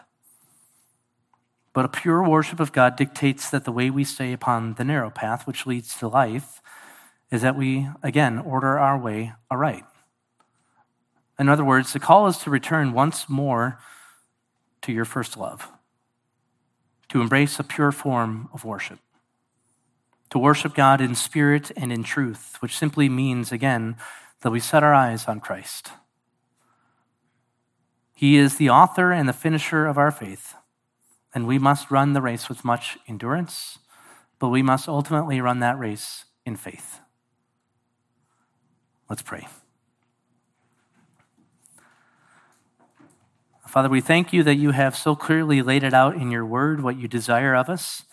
But 1.73 1.85
a 1.85 1.89
pure 1.89 2.27
worship 2.27 2.59
of 2.59 2.71
God 2.71 2.95
dictates 2.95 3.49
that 3.49 3.63
the 3.63 3.71
way 3.71 3.89
we 3.89 4.03
stay 4.03 4.33
upon 4.33 4.73
the 4.73 4.83
narrow 4.83 5.09
path, 5.09 5.45
which 5.45 5.67
leads 5.67 5.97
to 5.99 6.07
life, 6.07 6.61
is 7.31 7.43
that 7.43 7.55
we, 7.55 7.87
again, 8.01 8.39
order 8.39 8.79
our 8.79 8.97
way 8.97 9.33
aright. 9.51 9.85
In 11.37 11.47
other 11.47 11.63
words, 11.63 11.93
the 11.93 11.99
call 11.99 12.27
is 12.27 12.39
to 12.39 12.49
return 12.49 12.91
once 12.91 13.29
more 13.29 13.79
to 14.81 14.91
your 14.91 15.05
first 15.05 15.37
love 15.37 15.71
to 17.09 17.21
embrace 17.21 17.59
a 17.59 17.63
pure 17.63 17.91
form 17.91 18.49
of 18.53 18.63
worship, 18.63 18.99
to 20.30 20.39
worship 20.39 20.73
God 20.75 21.01
in 21.01 21.15
spirit 21.15 21.71
and 21.75 21.91
in 21.91 22.03
truth, 22.03 22.57
which 22.59 22.77
simply 22.77 23.09
means, 23.09 23.51
again, 23.51 23.97
that 24.41 24.51
we 24.51 24.59
set 24.59 24.84
our 24.84 24.93
eyes 24.93 25.27
on 25.27 25.39
Christ. 25.39 25.91
He 28.13 28.38
is 28.38 28.57
the 28.57 28.69
author 28.69 29.11
and 29.11 29.30
the 29.30 29.34
finisher 29.34 29.86
of 29.86 29.97
our 29.97 30.11
faith, 30.11 30.53
and 31.34 31.47
we 31.47 31.57
must 31.57 31.89
run 31.89 32.13
the 32.13 32.21
race 32.21 32.49
with 32.49 32.65
much 32.65 32.97
endurance, 33.07 33.80
but 34.39 34.49
we 34.49 34.61
must 34.61 34.88
ultimately 34.88 35.41
run 35.41 35.59
that 35.59 35.80
race 35.80 36.25
in 36.45 36.55
faith. 36.55 36.99
Let's 39.09 39.21
pray. 39.21 39.47
Father, 43.67 43.89
we 43.89 44.01
thank 44.01 44.34
you 44.34 44.41
that 44.43 44.55
you 44.55 44.71
have 44.71 44.95
so 44.95 45.15
clearly 45.15 45.61
laid 45.61 45.84
it 45.84 45.93
out 45.93 46.15
in 46.15 46.32
your 46.32 46.43
word 46.45 46.82
what 46.82 46.97
you 46.97 47.07
desire 47.07 47.55
of 47.55 47.69
us. 47.69 48.03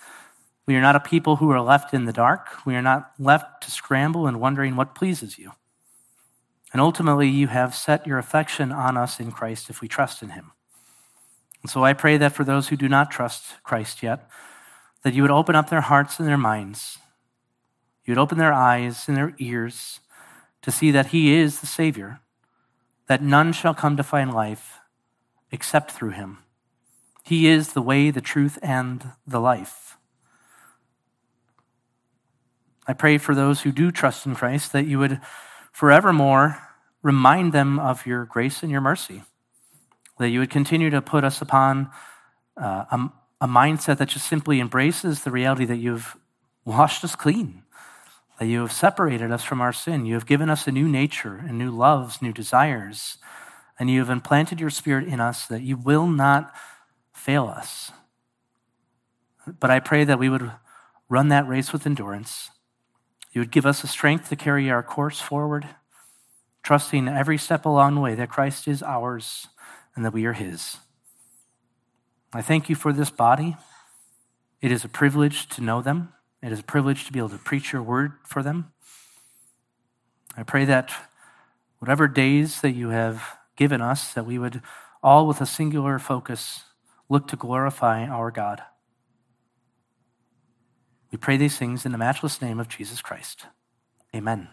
We 0.67 0.75
are 0.75 0.81
not 0.81 0.97
a 0.97 1.01
people 1.01 1.37
who 1.37 1.51
are 1.51 1.61
left 1.61 1.95
in 1.95 2.05
the 2.05 2.13
dark. 2.13 2.67
We 2.67 2.75
are 2.75 2.83
not 2.83 3.13
left 3.19 3.63
to 3.63 3.71
scramble 3.71 4.27
and 4.27 4.41
wondering 4.41 4.75
what 4.75 4.95
pleases 4.95 5.39
you. 5.39 5.53
And 6.73 6.81
ultimately, 6.81 7.29
you 7.29 7.47
have 7.47 7.75
set 7.75 8.07
your 8.07 8.19
affection 8.19 8.73
on 8.73 8.97
us 8.97 9.21
in 9.21 9.31
Christ 9.31 9.71
if 9.71 9.81
we 9.81 9.89
trust 9.89 10.23
in 10.23 10.31
him. 10.31 10.53
And 11.63 11.71
so 11.71 11.85
I 11.85 11.93
pray 11.93 12.17
that 12.17 12.33
for 12.33 12.45
those 12.45 12.69
who 12.69 12.77
do 12.77 12.89
not 12.89 13.11
trust 13.11 13.63
Christ 13.63 14.03
yet, 14.03 14.29
that 15.03 15.15
you 15.15 15.23
would 15.23 15.31
open 15.31 15.55
up 15.55 15.71
their 15.71 15.83
hearts 15.83 16.19
and 16.19 16.29
their 16.29 16.37
minds. 16.37 16.99
You 18.05 18.13
would 18.13 18.21
open 18.21 18.39
their 18.39 18.53
eyes 18.53 19.09
and 19.09 19.17
their 19.17 19.35
ears 19.39 20.01
to 20.63 20.71
see 20.73 20.91
that 20.91 21.07
he 21.07 21.35
is 21.35 21.61
the 21.61 21.67
Savior, 21.67 22.21
that 23.07 23.23
none 23.23 23.53
shall 23.53 23.75
come 23.75 23.97
to 23.97 24.03
find 24.03 24.35
life 24.35 24.81
except 25.53 25.93
through 25.93 26.11
him. 26.11 26.39
He 27.23 27.47
is 27.49 27.73
the 27.73 27.83
way, 27.83 28.11
the 28.11 28.21
truth, 28.21 28.59
and 28.63 29.13
the 29.27 29.41
life. 29.41 29.96
I 32.89 32.93
pray 32.93 33.19
for 33.19 33.35
those 33.35 33.63
who 33.63 33.73
do 33.73 33.91
trust 33.91 34.27
in 34.27 34.35
Christ 34.35 34.73
that 34.73 34.87
you 34.87 34.99
would 34.99 35.21
forevermore 35.73 36.59
remind 37.03 37.53
them 37.53 37.79
of 37.79 38.07
your 38.07 38.25
grace 38.25 38.63
and 38.63 38.73
your 38.73 38.81
mercy, 38.81 39.23
that 40.19 40.31
you 40.31 40.41
would 40.41 40.51
continue 40.51 40.91
to 40.91 41.03
put 41.03 41.25
us 41.25 41.41
upon 41.41 41.91
uh, 42.61 42.85
a, 42.91 43.11
a 43.43 43.47
mindset 43.47 43.99
that 43.99 44.09
just 44.09 44.27
simply 44.27 44.61
embraces 44.61 45.23
the 45.23 45.31
reality 45.31 45.65
that 45.65 45.77
you've 45.77 46.17
washed 46.65 47.05
us 47.05 47.15
clean, 47.15 47.63
that 48.39 48.47
you 48.47 48.61
have 48.61 48.73
separated 48.73 49.31
us 49.31 49.45
from 49.45 49.61
our 49.61 49.73
sin. 49.73 50.05
You 50.05 50.15
have 50.15 50.27
given 50.27 50.51
us 50.51 50.67
a 50.67 50.73
new 50.73 50.89
nature 50.89 51.37
and 51.37 51.59
new 51.59 51.71
loves, 51.71 52.21
new 52.21 52.33
desires, 52.33 53.19
and 53.79 53.91
you 53.91 54.01
have 54.01 54.11
implanted 54.11 54.61
your 54.61 54.71
spirit 54.71 55.07
in 55.07 55.21
us 55.21 55.47
that 55.47 55.63
you 55.63 55.77
will 55.77 56.07
not 56.07 56.53
fail 57.15 57.47
us. 57.47 57.93
But 59.61 59.71
I 59.71 59.81
pray 59.81 60.05
that 60.05 60.19
we 60.19 60.29
would 60.29 60.51
run 61.09 61.29
that 61.29 61.47
race 61.47 61.73
with 61.73 61.87
endurance. 61.87 62.51
You 63.37 63.41
would 63.41 63.51
give 63.51 63.67
us 63.67 63.83
the 63.83 63.87
strength 63.87 64.31
to 64.31 64.35
carry 64.37 64.71
our 64.71 64.83
course 64.83 65.21
forward, 65.21 65.69
trusting 66.63 67.07
every 67.07 67.37
step 67.37 67.67
along 67.67 67.95
the 67.95 68.01
way 68.01 68.15
that 68.15 68.31
Christ 68.31 68.67
is 68.67 68.83
ours 68.83 69.49
and 69.95 70.03
that 70.07 70.15
we 70.15 70.25
are 70.25 70.33
his. 70.33 70.79
I 72.33 72.41
thank 72.41 72.71
you 72.71 72.75
for 72.75 72.95
this 72.95 73.11
body. 73.11 73.55
It 74.63 74.73
is 74.73 74.87
a 74.87 74.89
privilege 74.89 75.51
to 75.51 75.61
know 75.61 75.83
them. 75.83 76.15
It 76.43 76.51
is 76.51 76.61
a 76.61 76.63
privilege 76.63 77.05
to 77.05 77.13
be 77.13 77.19
able 77.19 77.29
to 77.29 77.37
preach 77.37 77.75
your 77.75 77.83
word 77.83 78.15
for 78.25 78.43
them. 78.43 78.73
I 80.35 80.43
pray 80.43 80.65
that 80.65 80.91
whatever 81.79 82.09
days 82.09 82.63
that 82.63 82.73
you 82.73 82.89
have 82.89 83.23
given 83.55 83.83
us, 83.83 84.15
that 84.15 84.25
we 84.25 84.39
would 84.39 84.63
all 85.03 85.27
with 85.27 85.43
a 85.43 85.47
singular 85.47 85.99
focus 85.99 86.65
look 87.11 87.29
to 87.29 87.37
glorify 87.37 88.07
our 88.07 88.31
God. 88.31 88.63
We 91.17 91.21
pray 91.21 91.39
these 91.39 91.57
things 91.57 91.87
in 91.87 91.93
the 91.93 91.99
matchless 91.99 92.43
name 92.43 92.61
of 92.61 92.69
Jesus 92.69 93.01
Christ. 93.01 93.47
Amen. 94.15 94.49